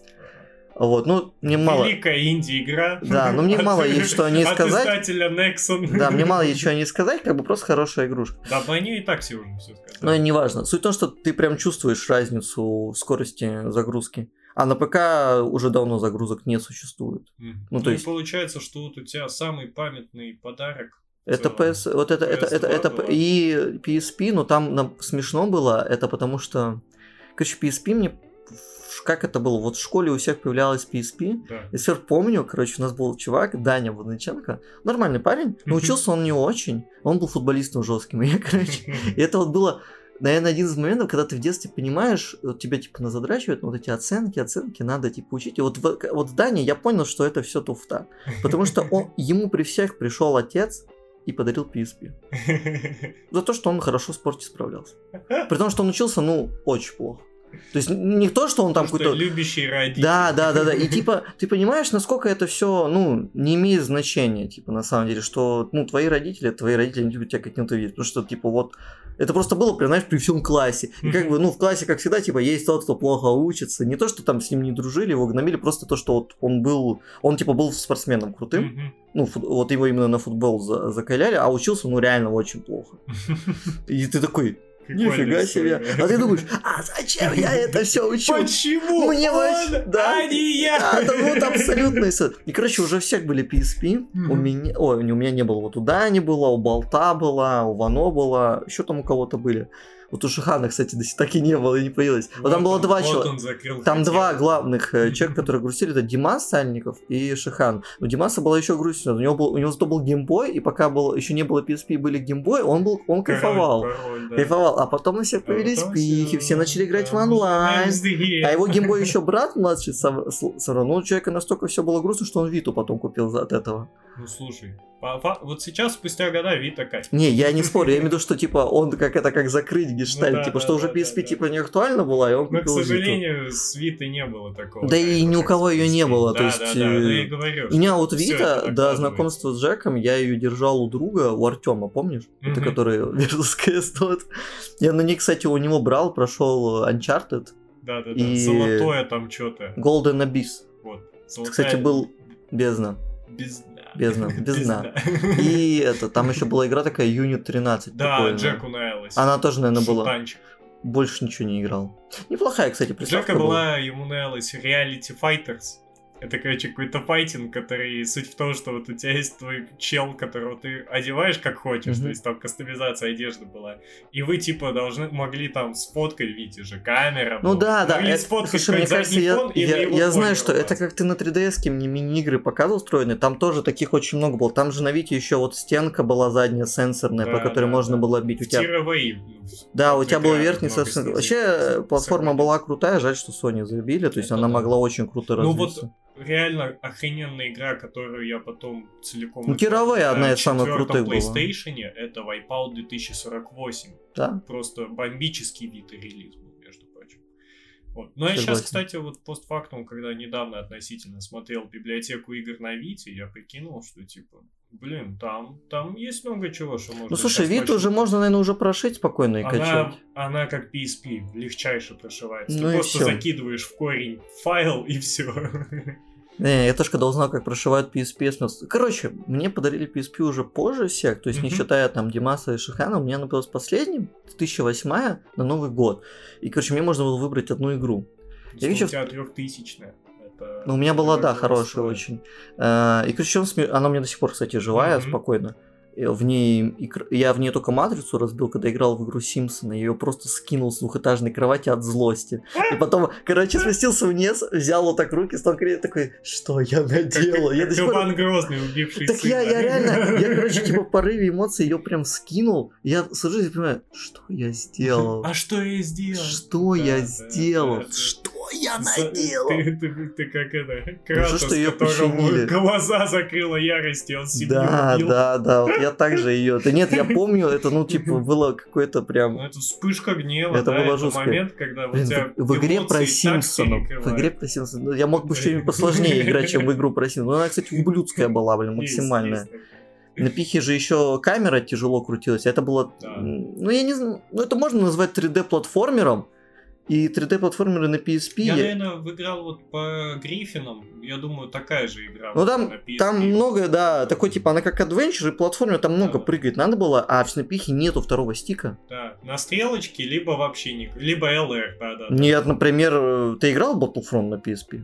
Вот, 0.79 1.07
ну, 1.07 1.33
мне 1.41 1.57
мало... 1.57 1.85
Великая 1.85 2.23
инди-игра. 2.29 2.99
Да, 3.01 3.31
но 3.31 3.41
мне 3.41 3.55
От- 3.57 3.63
мало 3.63 3.83
есть 3.83 4.11
что 4.11 4.25
о 4.25 4.29
ней 4.29 4.43
от 4.45 4.53
сказать. 4.53 4.81
издателя 4.81 5.29
Nexon. 5.29 5.97
Да, 5.97 6.11
мне 6.11 6.23
мало 6.25 6.41
есть 6.41 6.59
что 6.59 6.69
о 6.69 6.75
ней 6.75 6.85
сказать, 6.85 7.23
как 7.23 7.35
бы 7.35 7.43
просто 7.43 7.65
хорошая 7.65 8.07
игрушка. 8.07 8.37
Да, 8.49 8.61
по 8.61 8.73
ней 8.79 8.99
и 8.99 9.03
так 9.03 9.21
все 9.21 9.37
уже 9.37 9.49
все 9.59 9.75
сказали. 9.75 9.97
Но 10.01 10.15
не 10.17 10.31
важно. 10.31 10.65
Суть 10.65 10.81
в 10.81 10.83
том, 10.83 10.93
что 10.93 11.07
ты 11.07 11.33
прям 11.33 11.57
чувствуешь 11.57 12.07
разницу 12.09 12.91
в 12.91 12.95
скорости 12.95 13.69
загрузки. 13.71 14.29
А 14.53 14.65
на 14.65 14.75
ПК 14.75 15.43
уже 15.51 15.69
давно 15.69 15.97
загрузок 15.99 16.45
не 16.45 16.59
существует. 16.59 17.23
Мгм. 17.37 17.67
ну, 17.71 17.77
Ну, 17.79 17.83
то 17.83 17.91
есть- 17.91 18.05
получается, 18.05 18.59
что 18.59 18.83
вот 18.83 18.97
у 18.97 19.03
тебя 19.03 19.29
самый 19.29 19.67
памятный 19.67 20.33
подарок. 20.41 21.01
Это. 21.25 21.49
PS, 21.49 21.91
вот 21.93 22.11
это, 22.11 22.23
это, 22.25 22.45
это, 22.45 22.67
PS2 22.67 22.69
это, 22.69 22.89
была. 22.91 23.05
и 23.09 23.77
PSP, 23.83 24.31
но 24.31 24.43
там 24.45 24.73
нам 24.75 24.95
смешно 24.99 25.45
было, 25.47 25.85
это 25.87 26.07
потому 26.07 26.37
что, 26.39 26.81
короче, 27.35 27.57
PSP 27.61 27.93
мне, 27.95 28.11
как 29.07 29.23
это 29.23 29.39
было, 29.39 29.57
вот 29.59 29.77
в 29.77 29.81
школе 29.81 30.11
у 30.11 30.17
всех 30.17 30.41
появлялась 30.41 30.87
PSP, 30.91 31.47
Да. 31.47 31.61
Я 31.71 31.77
теперь 31.77 31.95
помню, 31.95 32.43
короче, 32.43 32.75
у 32.77 32.81
нас 32.81 32.91
был 32.91 33.15
чувак, 33.15 33.61
Даня 33.63 33.93
Водниченко, 33.93 34.59
нормальный 34.83 35.19
парень, 35.19 35.57
но 35.65 35.75
учился 35.75 36.11
он 36.11 36.23
не 36.23 36.33
очень, 36.33 36.85
он 37.03 37.17
был 37.17 37.27
футболистом 37.27 37.83
жестким, 37.83 38.21
и 38.23 38.27
я, 38.27 38.37
короче, 38.37 38.93
и 39.15 39.21
это 39.21 39.37
вот 39.37 39.49
было, 39.49 39.81
наверное, 40.19 40.51
один 40.51 40.65
из 40.65 40.75
моментов, 40.75 41.09
когда 41.09 41.25
ты 41.25 41.37
в 41.37 41.39
детстве 41.39 41.71
понимаешь, 41.73 42.35
вот 42.43 42.59
тебя 42.59 42.77
типа 42.77 43.01
на 43.01 43.09
задрачивают, 43.09 43.61
вот 43.61 43.75
эти 43.75 43.89
оценки, 43.89 44.39
оценки, 44.39 44.83
надо 44.83 45.09
типа 45.09 45.35
учить. 45.35 45.57
И 45.57 45.61
вот, 45.61 45.77
в, 45.77 45.99
вот 46.11 46.29
в 46.29 46.35
Дании 46.35 46.63
я 46.63 46.75
понял, 46.75 47.05
что 47.05 47.25
это 47.25 47.41
все 47.41 47.61
туфта. 47.61 48.07
Потому 48.43 48.65
что 48.65 48.81
он, 48.91 49.11
ему 49.17 49.49
при 49.49 49.63
всех 49.63 49.97
пришел 49.97 50.35
отец 50.35 50.85
и 51.25 51.31
подарил 51.31 51.65
PSP. 51.65 52.11
За 53.31 53.41
то, 53.41 53.53
что 53.53 53.69
он 53.69 53.79
хорошо 53.79 54.11
в 54.13 54.15
спорте 54.15 54.45
справлялся. 54.45 54.95
При 55.49 55.57
том, 55.57 55.69
что 55.69 55.83
он 55.83 55.89
учился, 55.89 56.21
ну, 56.21 56.51
очень 56.65 56.95
плохо. 56.95 57.21
То 57.73 57.77
есть 57.77 57.89
не 57.89 58.29
то, 58.29 58.47
что 58.47 58.63
он 58.63 58.73
там 58.73 58.85
какой-то... 58.85 59.13
любящий 59.13 59.67
родитель. 59.67 60.01
Да, 60.01 60.31
да, 60.33 60.53
да, 60.53 60.63
да. 60.63 60.73
И 60.73 60.87
типа, 60.87 61.23
ты 61.37 61.47
понимаешь, 61.47 61.91
насколько 61.91 62.29
это 62.29 62.47
все, 62.47 62.87
ну, 62.87 63.29
не 63.33 63.55
имеет 63.55 63.83
значения, 63.83 64.47
типа, 64.47 64.71
на 64.71 64.83
самом 64.83 65.07
деле, 65.07 65.21
что, 65.21 65.69
ну, 65.71 65.85
твои 65.85 66.07
родители, 66.07 66.49
твои 66.51 66.75
родители 66.75 67.03
не 67.03 67.11
любят 67.11 67.29
тебя 67.29 67.41
каким-то 67.41 67.75
видеть. 67.75 67.91
Потому 67.91 68.05
что, 68.05 68.23
типа, 68.23 68.49
вот, 68.49 68.73
это 69.17 69.33
просто 69.33 69.55
было, 69.55 69.73
прям, 69.73 69.89
знаешь, 69.89 70.05
при 70.05 70.17
всем 70.17 70.41
классе. 70.43 70.91
И 71.01 71.11
как 71.11 71.29
бы, 71.29 71.39
ну, 71.39 71.51
в 71.51 71.57
классе, 71.57 71.85
как 71.85 71.99
всегда, 71.99 72.21
типа, 72.21 72.37
есть 72.37 72.65
тот, 72.65 72.83
кто 72.83 72.95
плохо 72.95 73.27
учится. 73.27 73.85
Не 73.85 73.95
то, 73.95 74.07
что 74.07 74.23
там 74.23 74.41
с 74.41 74.51
ним 74.51 74.61
не 74.63 74.71
дружили, 74.71 75.11
его 75.11 75.27
гнобили, 75.27 75.55
просто 75.55 75.85
то, 75.85 75.95
что 75.95 76.13
вот 76.13 76.35
он 76.39 76.61
был, 76.61 77.01
он, 77.21 77.37
типа, 77.37 77.53
был 77.53 77.71
спортсменом 77.71 78.33
крутым. 78.33 78.93
Ну, 79.13 79.25
фут- 79.25 79.47
вот 79.47 79.71
его 79.71 79.87
именно 79.87 80.07
на 80.07 80.19
футбол 80.19 80.59
за- 80.59 80.91
закаляли, 80.91 81.35
а 81.35 81.47
учился, 81.47 81.87
ну, 81.87 81.99
реально 81.99 82.31
очень 82.31 82.61
плохо. 82.61 82.97
И 83.87 84.05
ты 84.05 84.19
такой, 84.19 84.59
нифига 84.89 85.45
себе. 85.45 85.81
А 86.01 86.07
ты 86.07 86.17
думаешь, 86.17 86.41
а 86.63 86.81
зачем 86.83 87.33
я 87.33 87.53
это 87.53 87.83
все 87.83 88.07
учу? 88.07 88.33
Почему 88.33 89.07
Мне 89.07 89.31
он, 89.31 89.55
да. 89.87 90.17
а 90.17 90.27
не 90.27 90.61
я? 90.61 90.79
Да, 90.79 91.01
да, 91.01 91.13
вот 91.17 91.43
абсолютно. 91.43 92.09
И, 92.45 92.51
короче, 92.51 92.81
уже 92.81 92.97
у 92.97 92.99
всех 92.99 93.25
были 93.25 93.43
PSP. 93.43 94.07
У 94.13 94.17
Мгм. 94.17 94.43
меня... 94.43 94.73
Ой, 94.77 94.97
у 94.97 95.15
меня 95.15 95.31
не 95.31 95.43
было. 95.43 95.61
Вот 95.61 95.77
у 95.77 95.81
Дани 95.81 96.19
было, 96.19 96.47
у 96.47 96.57
Болта 96.57 97.13
была, 97.13 97.63
у 97.65 97.75
Вано 97.75 98.09
была. 98.11 98.63
Еще 98.67 98.83
там 98.83 98.99
у 98.99 99.03
кого-то 99.03 99.37
были. 99.37 99.69
Вот 100.09 100.23
у 100.23 100.29
Шихана, 100.29 100.69
кстати, 100.69 100.95
до 100.95 101.03
сих 101.03 101.17
так 101.17 101.35
и 101.35 101.41
не 101.41 101.57
было, 101.57 101.75
и 101.75 101.83
не 101.83 101.89
появилось. 101.89 102.29
Вот, 102.39 102.49
там 102.51 102.63
было 102.63 102.75
он- 102.75 102.81
два 102.81 102.99
вот 103.01 103.05
человека. 103.05 103.83
Там 103.83 103.97
хотел. 103.99 104.13
два 104.13 104.33
главных 104.33 104.93
э, 104.95 105.11
человека, 105.11 105.41
которые 105.41 105.61
грустили, 105.61 105.91
это 105.91 106.01
Димас 106.01 106.47
Сальников 106.47 106.97
и 107.09 107.35
Шихан. 107.35 107.83
У 107.99 108.07
Димаса 108.07 108.39
была 108.41 108.57
еще 108.57 108.77
грустно, 108.77 109.13
у 109.15 109.19
него 109.19 109.35
был, 109.35 109.47
у 109.51 109.57
него 109.57 109.71
зато 109.71 109.85
был 109.85 109.99
геймбой, 110.01 110.51
и 110.51 110.59
пока 110.61 110.89
был, 110.89 111.13
еще 111.15 111.33
не 111.33 111.43
было 111.43 111.61
PSP, 111.61 111.97
были 111.97 112.19
геймбой, 112.19 112.61
он 112.61 112.83
был, 112.85 113.01
он 113.07 113.23
Король, 113.23 113.41
кайфовал. 113.41 113.81
король, 113.81 114.29
да. 114.29 114.35
Кайфовал, 114.37 114.79
а 114.79 114.87
потом 114.87 115.17
на 115.17 115.23
всех 115.23 115.41
А 115.43 115.45
появились 115.47 115.79
потом 115.79 115.93
пихи, 115.95 116.37
все 116.37 116.55
начали 116.55 116.85
играть 116.85 117.09
в 117.09 117.11
да, 117.11 117.23
онлайн. 117.23 117.89
MSD. 117.89 118.41
А 118.45 118.51
его 118.51 118.67
геймбой 118.67 119.01
еще 119.01 119.19
брат 119.21 119.55
младший 119.57 119.93
сов- 119.93 120.33
с- 120.33 120.59
собрал. 120.63 120.85
Ну, 120.85 120.93
у 120.95 121.03
человека 121.03 121.31
настолько 121.31 121.67
все 121.67 121.83
было 121.83 122.01
грустно, 122.01 122.25
что 122.25 122.39
он 122.39 122.49
Виту 122.49 122.71
потом 122.71 122.97
купил 122.99 123.35
от 123.35 123.51
этого. 123.51 123.89
Ну 124.19 124.25
слушай, 124.27 124.73
вот 125.43 125.61
сейчас, 125.61 125.93
спустя 125.93 126.31
года, 126.31 126.55
Вита 126.55 126.85
кайф. 126.85 127.11
Не, 127.11 127.29
я 127.29 127.51
не 127.51 127.61
спорю, 127.61 127.89
я 127.91 127.97
имею 127.97 128.09
в 128.09 128.13
виду, 128.13 128.19
что 128.19 128.35
типа 128.35 128.59
он 128.65 128.89
как 128.91 129.15
это 129.15 129.31
как 129.31 129.47
закрыть 129.49 129.91
гештальт, 129.91 130.31
Ну 130.33 130.37
да, 130.39 130.43
типа 130.43 130.57
да, 130.59 130.65
что 130.65 130.75
уже 130.75 130.87
да, 130.87 130.93
PSP 130.93 131.15
да, 131.17 131.21
типа 131.21 131.45
не 131.45 131.59
актуальна 131.59 132.03
была, 132.03 132.31
и 132.31 132.33
он 132.33 132.47
Но, 132.49 132.59
к 132.59 132.61
купил 132.63 132.77
Виту. 132.77 132.87
сожалению, 132.87 133.51
с 133.51 133.75
Витой 133.75 134.09
не 134.09 134.25
было 134.25 134.55
такого. 134.55 134.87
Да 134.87 134.97
и 134.97 135.21
ни 135.21 135.35
у 135.35 135.43
кого 135.43 135.69
её 135.69 135.87
не 135.87 136.01
PSP. 136.01 136.09
было, 136.09 136.33
то 136.33 136.43
есть, 136.43 136.59
Да, 136.59 136.73
да, 136.73 136.79
э, 136.79 137.13
я 137.13 137.23
и 137.23 137.27
говорю. 137.27 137.67
У 137.69 137.73
меня 137.73 137.95
вот 137.95 138.13
Вита 138.13 138.67
до 138.71 138.95
знакомства 138.95 139.53
с 139.53 139.61
Джеком, 139.61 139.95
я 139.95 140.15
ее 140.15 140.35
держал 140.35 140.81
у 140.81 140.89
друга, 140.89 141.31
у 141.31 141.45
Артема, 141.45 141.89
помнишь? 141.89 142.23
Это 142.41 142.59
который 142.61 142.99
CS 143.27 143.93
тот. 143.99 144.21
Я 144.79 144.93
на 144.93 145.01
ней, 145.01 145.15
кстати, 145.15 145.45
у 145.45 145.57
него 145.57 145.79
брал, 145.79 146.11
прошел 146.11 146.85
Uncharted, 146.87 147.49
Да, 147.83 148.01
да, 148.01 148.05
да. 148.05 148.11
и- 148.13 148.35
Золотое 148.37 149.03
там 149.05 149.29
что-то. 149.29 149.73
Golden 149.77 150.23
Abyss. 150.27 150.63
Вот. 150.83 151.01
Кстати, 151.49 151.75
был 151.75 152.09
бездна. 152.49 152.97
Бездна. 153.29 153.76
Бездна, 153.95 154.27
бездна. 154.39 154.93
И 155.39 155.77
это, 155.79 156.09
там 156.09 156.29
еще 156.29 156.45
была 156.45 156.67
игра 156.67 156.83
такая 156.83 157.07
Unit 157.07 157.43
13. 157.43 157.95
Да. 157.95 158.31
Джеку 158.31 158.67
нравилось. 158.67 159.17
Она 159.17 159.37
тоже, 159.37 159.61
наверное, 159.61 159.85
была. 159.85 160.19
Больше 160.83 161.25
ничего 161.25 161.47
не 161.47 161.61
играл. 161.61 161.99
Неплохая, 162.29 162.69
кстати, 162.69 162.93
приставка 162.93 163.31
Джека 163.33 163.39
была. 163.39 163.47
была, 163.47 163.77
ему 163.77 164.05
нравилась 164.05 164.53
Reality 164.53 165.15
Fighters. 165.19 165.79
Это, 166.19 166.39
короче, 166.39 166.69
какой-то 166.69 166.99
файтинг, 167.01 167.53
который 167.53 168.03
суть 168.05 168.31
в 168.31 168.35
том, 168.35 168.53
что 168.53 168.71
вот 168.71 168.89
у 168.89 168.93
тебя 168.93 169.11
есть 169.11 169.37
твой 169.37 169.67
чел, 169.77 170.13
которого 170.13 170.57
ты 170.59 170.79
одеваешь 170.89 171.37
как 171.37 171.57
хочешь, 171.57 171.97
то 171.99 172.07
есть 172.09 172.23
там 172.23 172.39
кастомизация 172.39 173.11
одежды 173.11 173.45
была. 173.45 173.77
И 174.11 174.23
вы, 174.23 174.37
типа, 174.37 174.73
должны 174.73 175.09
могли 175.09 175.47
там 175.47 175.75
сфоткать, 175.75 176.27
видите 176.29 176.63
же, 176.63 176.79
камера. 176.79 177.39
Ну 177.43 177.49
была. 177.49 177.59
да, 177.59 177.85
да. 177.85 177.95
Могли 177.97 178.11
это- 178.13 178.21
сфоткать 178.23 178.61
слушай, 178.61 178.79
мне 178.79 178.87
кажется, 178.87 179.19
я, 179.19 179.35
фон, 179.35 179.51
я, 179.53 180.11
знаю, 180.11 180.35
что 180.35 180.53
это 180.53 180.75
как 180.75 180.93
ты 180.93 181.03
на 181.03 181.13
3DS 181.13 181.69
мне 181.69 181.87
мини-игры 181.87 182.39
показывал 182.39 182.79
встроенные, 182.79 183.17
там 183.17 183.37
тоже 183.37 183.61
таких 183.61 183.93
очень 183.93 184.17
много 184.17 184.37
было. 184.37 184.51
Там 184.51 184.71
же 184.71 184.81
на 184.83 184.91
Вите 184.91 185.15
еще 185.15 185.35
вот 185.35 185.55
стенка 185.55 186.03
была 186.03 186.31
задняя 186.31 186.65
сенсорная, 186.65 187.25
по 187.27 187.39
которой 187.39 187.65
да, 187.65 187.71
можно 187.71 187.95
да. 187.95 188.01
было 188.01 188.21
бить. 188.21 188.41
У 188.41 188.43
В 188.45 188.47
тебя... 188.47 188.61
Ну, 188.61 189.47
Да, 189.73 189.95
у 189.95 190.03
тебя 190.03 190.19
был 190.19 190.33
верхний 190.35 190.67
много 190.69 190.85
сенсор. 190.85 191.03
снизу. 191.03 191.11
Вообще 191.15 191.35
э, 191.45 191.81
платформа 191.83 192.33
была 192.33 192.57
крутая, 192.59 192.99
жаль, 192.99 193.15
что 193.15 193.31
Sony 193.31 193.65
забили, 193.65 194.07
то 194.09 194.19
есть 194.19 194.31
она 194.31 194.47
могла 194.47 194.77
очень 194.77 195.07
круто 195.07 195.35
Ну 195.35 195.51
развиться. 195.53 195.81
вот 195.81 195.91
реально 196.17 196.77
охрененная 196.81 197.49
игра, 197.51 197.75
которую 197.75 198.27
я 198.27 198.39
потом 198.39 198.89
целиком... 199.01 199.45
Ну, 199.47 199.55
играл 199.55 199.93
одна 199.93 200.15
на 200.15 200.33
из 200.33 200.41
самых 200.41 200.65
крутых 200.73 201.05
была. 201.05 201.15
PlayStation, 201.15 201.77
это 201.81 202.21
Wipeout 202.21 202.75
2048. 202.75 203.91
Да? 204.15 204.43
Просто 204.47 204.87
бомбический 204.87 205.67
вид 205.67 205.91
и 205.93 205.97
релиз 205.97 206.35
был, 206.35 206.53
между 206.59 206.85
прочим. 206.87 207.19
Вот. 207.93 208.15
Но 208.15 208.25
я 208.25 208.35
сейчас, 208.35 208.45
Согласен. 208.45 208.65
кстати, 208.65 208.95
вот 208.97 209.23
постфактум, 209.23 209.85
когда 209.85 210.13
недавно 210.13 210.59
относительно 210.59 211.21
смотрел 211.21 211.65
библиотеку 211.65 212.33
игр 212.33 212.59
на 212.59 212.75
Вите, 212.75 213.11
я 213.11 213.27
прикинул, 213.27 213.83
что 213.83 214.03
типа, 214.03 214.43
блин, 214.71 215.17
там, 215.17 215.59
там 215.69 215.95
есть 215.95 216.23
много 216.25 216.49
чего, 216.51 216.77
что 216.77 216.93
можно... 216.93 217.07
Ну 217.09 217.15
слушай, 217.15 217.45
Виту 217.45 217.75
уже 217.75 217.89
можно, 217.89 218.19
наверное, 218.19 218.41
уже 218.41 218.53
прошить 218.53 218.95
спокойно 218.95 219.37
и 219.37 219.41
Она, 219.41 219.51
качать. 219.51 219.95
она 220.13 220.45
как 220.47 220.73
PSP, 220.73 221.33
легчайше 221.35 221.95
прошивается. 221.95 222.59
Ну 222.59 222.67
Ты 222.69 222.73
просто 222.75 222.97
всё. 222.97 223.05
закидываешь 223.05 223.63
в 223.63 223.75
корень 223.75 224.21
файл 224.43 224.85
и 224.85 224.99
все. 224.99 225.33
Не, 226.39 226.67
я 226.67 226.73
тоже 226.73 226.91
когда 226.91 227.07
узнал, 227.07 227.29
как 227.31 227.43
прошивают 227.43 227.93
PSP. 227.95 228.31
Короче, 228.69 229.11
мне 229.25 229.49
подарили 229.49 229.91
PSP 229.91 230.21
уже 230.23 230.43
позже 230.43 230.87
всех, 230.87 231.21
то 231.21 231.29
есть 231.29 231.41
не 231.41 231.49
Мгм. 231.49 231.57
считая 231.57 231.89
там 231.89 232.11
Димаса 232.11 232.53
и 232.53 232.57
Шихана, 232.57 232.99
у 232.99 233.03
меня 233.03 233.15
она 233.15 233.25
была 233.25 233.41
с 233.41 233.47
последним, 233.47 234.09
2008 234.27 235.19
на 235.35 235.43
Новый 235.43 235.69
год. 235.71 236.03
И, 236.41 236.49
короче, 236.49 236.73
мне 236.73 236.83
можно 236.83 237.03
было 237.05 237.17
выбрать 237.17 237.49
одну 237.49 237.73
игру. 237.75 238.05
Я 238.53 238.67
Я 238.67 238.73
вижу- 238.73 238.85
у 238.85 238.87
тебя 238.89 239.05
трехтысячная. 239.05 239.95
Это 240.25 240.63
Ну, 240.67 240.75
у 240.75 240.77
меня 240.77 240.93
была, 240.93 241.17
да, 241.17 241.33
хорошая 241.33 241.65
стоит. 241.65 241.85
очень. 241.91 242.21
Э, 242.57 243.03
И, 243.07 243.13
короче, 243.13 243.39
он 243.39 243.45
сме- 243.45 243.67
она 243.69 243.87
у 243.87 243.91
меня 243.91 244.01
до 244.01 244.07
сих 244.07 244.19
пор, 244.19 244.31
кстати, 244.31 244.57
живая, 244.57 244.99
Мгм. 244.99 245.09
спокойно. 245.09 245.55
И 245.97 246.05
В 246.05 246.23
ней 246.23 246.75
я 247.09 247.33
в 247.33 247.39
ней 247.39 247.49
только 247.49 247.71
матрицу 247.71 248.19
разбил, 248.19 248.49
когда 248.49 248.69
играл 248.69 248.95
в 248.95 249.03
игру 249.03 249.19
Симпсона. 249.19 249.73
Я 249.73 249.79
ее 249.79 249.95
просто 249.95 250.27
скинул 250.27 250.71
с 250.71 250.77
двухэтажной 250.77 251.31
кровати 251.31 251.69
от 251.69 251.83
злости. 251.83 252.43
И 252.71 252.75
потом, 252.75 253.09
короче, 253.25 253.57
спустился 253.59 254.05
вниз, 254.05 254.43
взял 254.51 254.83
вот 254.83 254.97
так 254.97 255.11
руки, 255.11 255.35
стал 255.37 255.57
кривить, 255.57 255.81
такой, 255.81 256.13
что 256.23 256.59
я 256.59 256.81
наделал? 256.83 257.51
Я 257.51 257.65
до 257.65 257.73
сих 257.73 257.85
пор 257.85 258.13
Грозный, 258.13 258.61
убивший 258.63 259.07
Так 259.07 259.23
я, 259.23 259.39
сына. 259.41 259.51
я 259.51 259.61
реально, 259.63 260.17
я, 260.19 260.35
короче, 260.35 260.61
типа 260.61 260.81
в 260.83 260.91
порыве 260.91 261.29
эмоций 261.29 261.65
ее 261.65 261.79
прям 261.79 262.05
скинул. 262.05 262.71
Я 262.83 263.05
сажусь 263.11 263.47
и 263.47 263.49
понимаю, 263.49 263.81
что 263.91 264.21
я 264.29 264.51
сделал? 264.51 265.25
А 265.25 265.33
что 265.33 265.61
я 265.63 265.81
сделал? 265.81 266.23
Что 266.23 266.75
Да, 266.75 266.83
я 266.83 266.97
да, 266.99 267.05
сделал? 267.05 267.77
да. 267.79 267.85
Что 267.91 268.31
я 268.53 268.77
наделал? 268.79 269.49
Ты, 269.49 269.77
ты- 269.81 270.07
ты 270.15 270.25
как 270.25 270.53
это, 270.53 270.99
Хорошо, 271.07 271.31
Кратос, 271.31 271.41
что 271.41 271.55
её 271.55 271.71
которому 271.71 272.17
починили. 272.27 272.45
глаза 272.45 273.07
закрыла 273.07 273.55
ярость, 273.57 274.09
и 274.09 274.15
он 274.15 274.27
семью 274.27 274.53
Да, 274.53 274.93
убил. 274.95 275.07
да, 275.09 275.37
да, 275.39 275.61
вот 275.63 275.71
я 275.81 275.86
также 275.91 276.31
ее. 276.31 276.59
Да 276.63 276.71
нет, 276.71 276.91
я 276.91 277.03
помню, 277.03 277.47
это, 277.47 277.69
ну, 277.69 277.85
типа, 277.85 278.19
было 278.19 278.53
какое-то 278.53 278.99
Ну, 279.01 279.05
прям. 279.05 279.39
это 279.39 279.59
вспышка 279.59 280.15
гнева, 280.15 280.55
Это 280.55 280.65
да, 280.65 280.71
было 280.73 280.93
это 280.93 280.97
жестко. 280.97 281.19
момент, 281.19 281.53
когда 281.53 281.87
у 281.87 281.91
Блин, 281.91 282.05
тебя 282.05 282.33
в, 282.35 282.45
в 282.45 282.57
игре 282.57 282.81
про 282.81 283.05
Симпсонов. 283.05 283.87
В 283.87 284.15
игре 284.15 284.31
про 284.31 284.47
Симпсонов. 284.47 284.85
Ну, 284.87 284.93
я 284.93 285.07
мог 285.07 285.25
бы 285.25 285.35
что-нибудь 285.35 285.65
посложнее 285.67 286.21
играть, 286.21 286.49
чем 286.49 286.65
в 286.65 286.73
игру 286.73 286.91
про 286.91 287.05
Симпсонов. 287.09 287.27
Ну, 287.27 287.37
она, 287.39 287.49
кстати, 287.49 287.73
ублюдская 287.73 288.29
была, 288.29 288.57
блин, 288.57 288.75
максимальная. 288.75 289.47
На 290.15 290.29
пихе 290.31 290.61
же 290.61 290.73
еще 290.73 291.19
камера 291.21 291.59
тяжело 291.59 292.01
крутилась. 292.01 292.47
Это 292.47 292.63
было... 292.63 292.91
Да. 293.01 293.17
Ну, 293.17 293.69
я 293.69 293.83
не 293.83 293.93
знаю... 293.93 294.21
Ну, 294.31 294.41
это 294.41 294.55
можно 294.55 294.81
назвать 294.81 295.11
3D-платформером. 295.15 296.25
И 296.87 297.07
3D-платформеры 297.09 297.87
на 297.87 297.97
PSP... 297.97 298.43
Я, 298.43 298.55
я- 298.55 298.75
наверное, 298.75 299.13
играл 299.13 299.43
вот 299.43 299.69
по 299.69 300.15
Гриффинам. 300.21 300.85
Я 301.01 301.17
думаю, 301.17 301.49
такая 301.49 301.87
же 301.87 302.05
игра. 302.05 302.31
Ну 302.33 302.45
там, 302.45 302.71
там 302.97 303.19
много, 303.29 303.67
да, 303.67 304.05
такой 304.05 304.29
типа, 304.29 304.51
она 304.51 304.61
как 304.61 304.79
адвенчер 304.79 305.29
и 305.29 305.31
платформер, 305.31 305.79
там 305.79 305.93
много 305.95 306.13
Да. 306.13 306.19
прыгать 306.19 306.55
надо 306.57 306.77
было, 306.77 307.01
а 307.07 307.23
в 307.23 307.29
Снапихе 307.29 307.71
нету 307.71 308.01
второго 308.01 308.33
стика. 308.35 308.77
Да, 308.89 309.17
на 309.23 309.37
стрелочке, 309.37 310.03
либо 310.03 310.31
вообще 310.31 310.73
не... 310.73 310.91
Либо 310.95 311.27
LR, 311.33 311.77
да-да. 311.79 312.05
Нет, 312.09 312.45
например, 312.45 312.93
э, 312.95 313.35
ты 313.39 313.51
играл 313.51 313.77
в 313.79 313.83
Battlefront 313.83 314.29
на 314.29 314.35
PSP? 314.35 314.83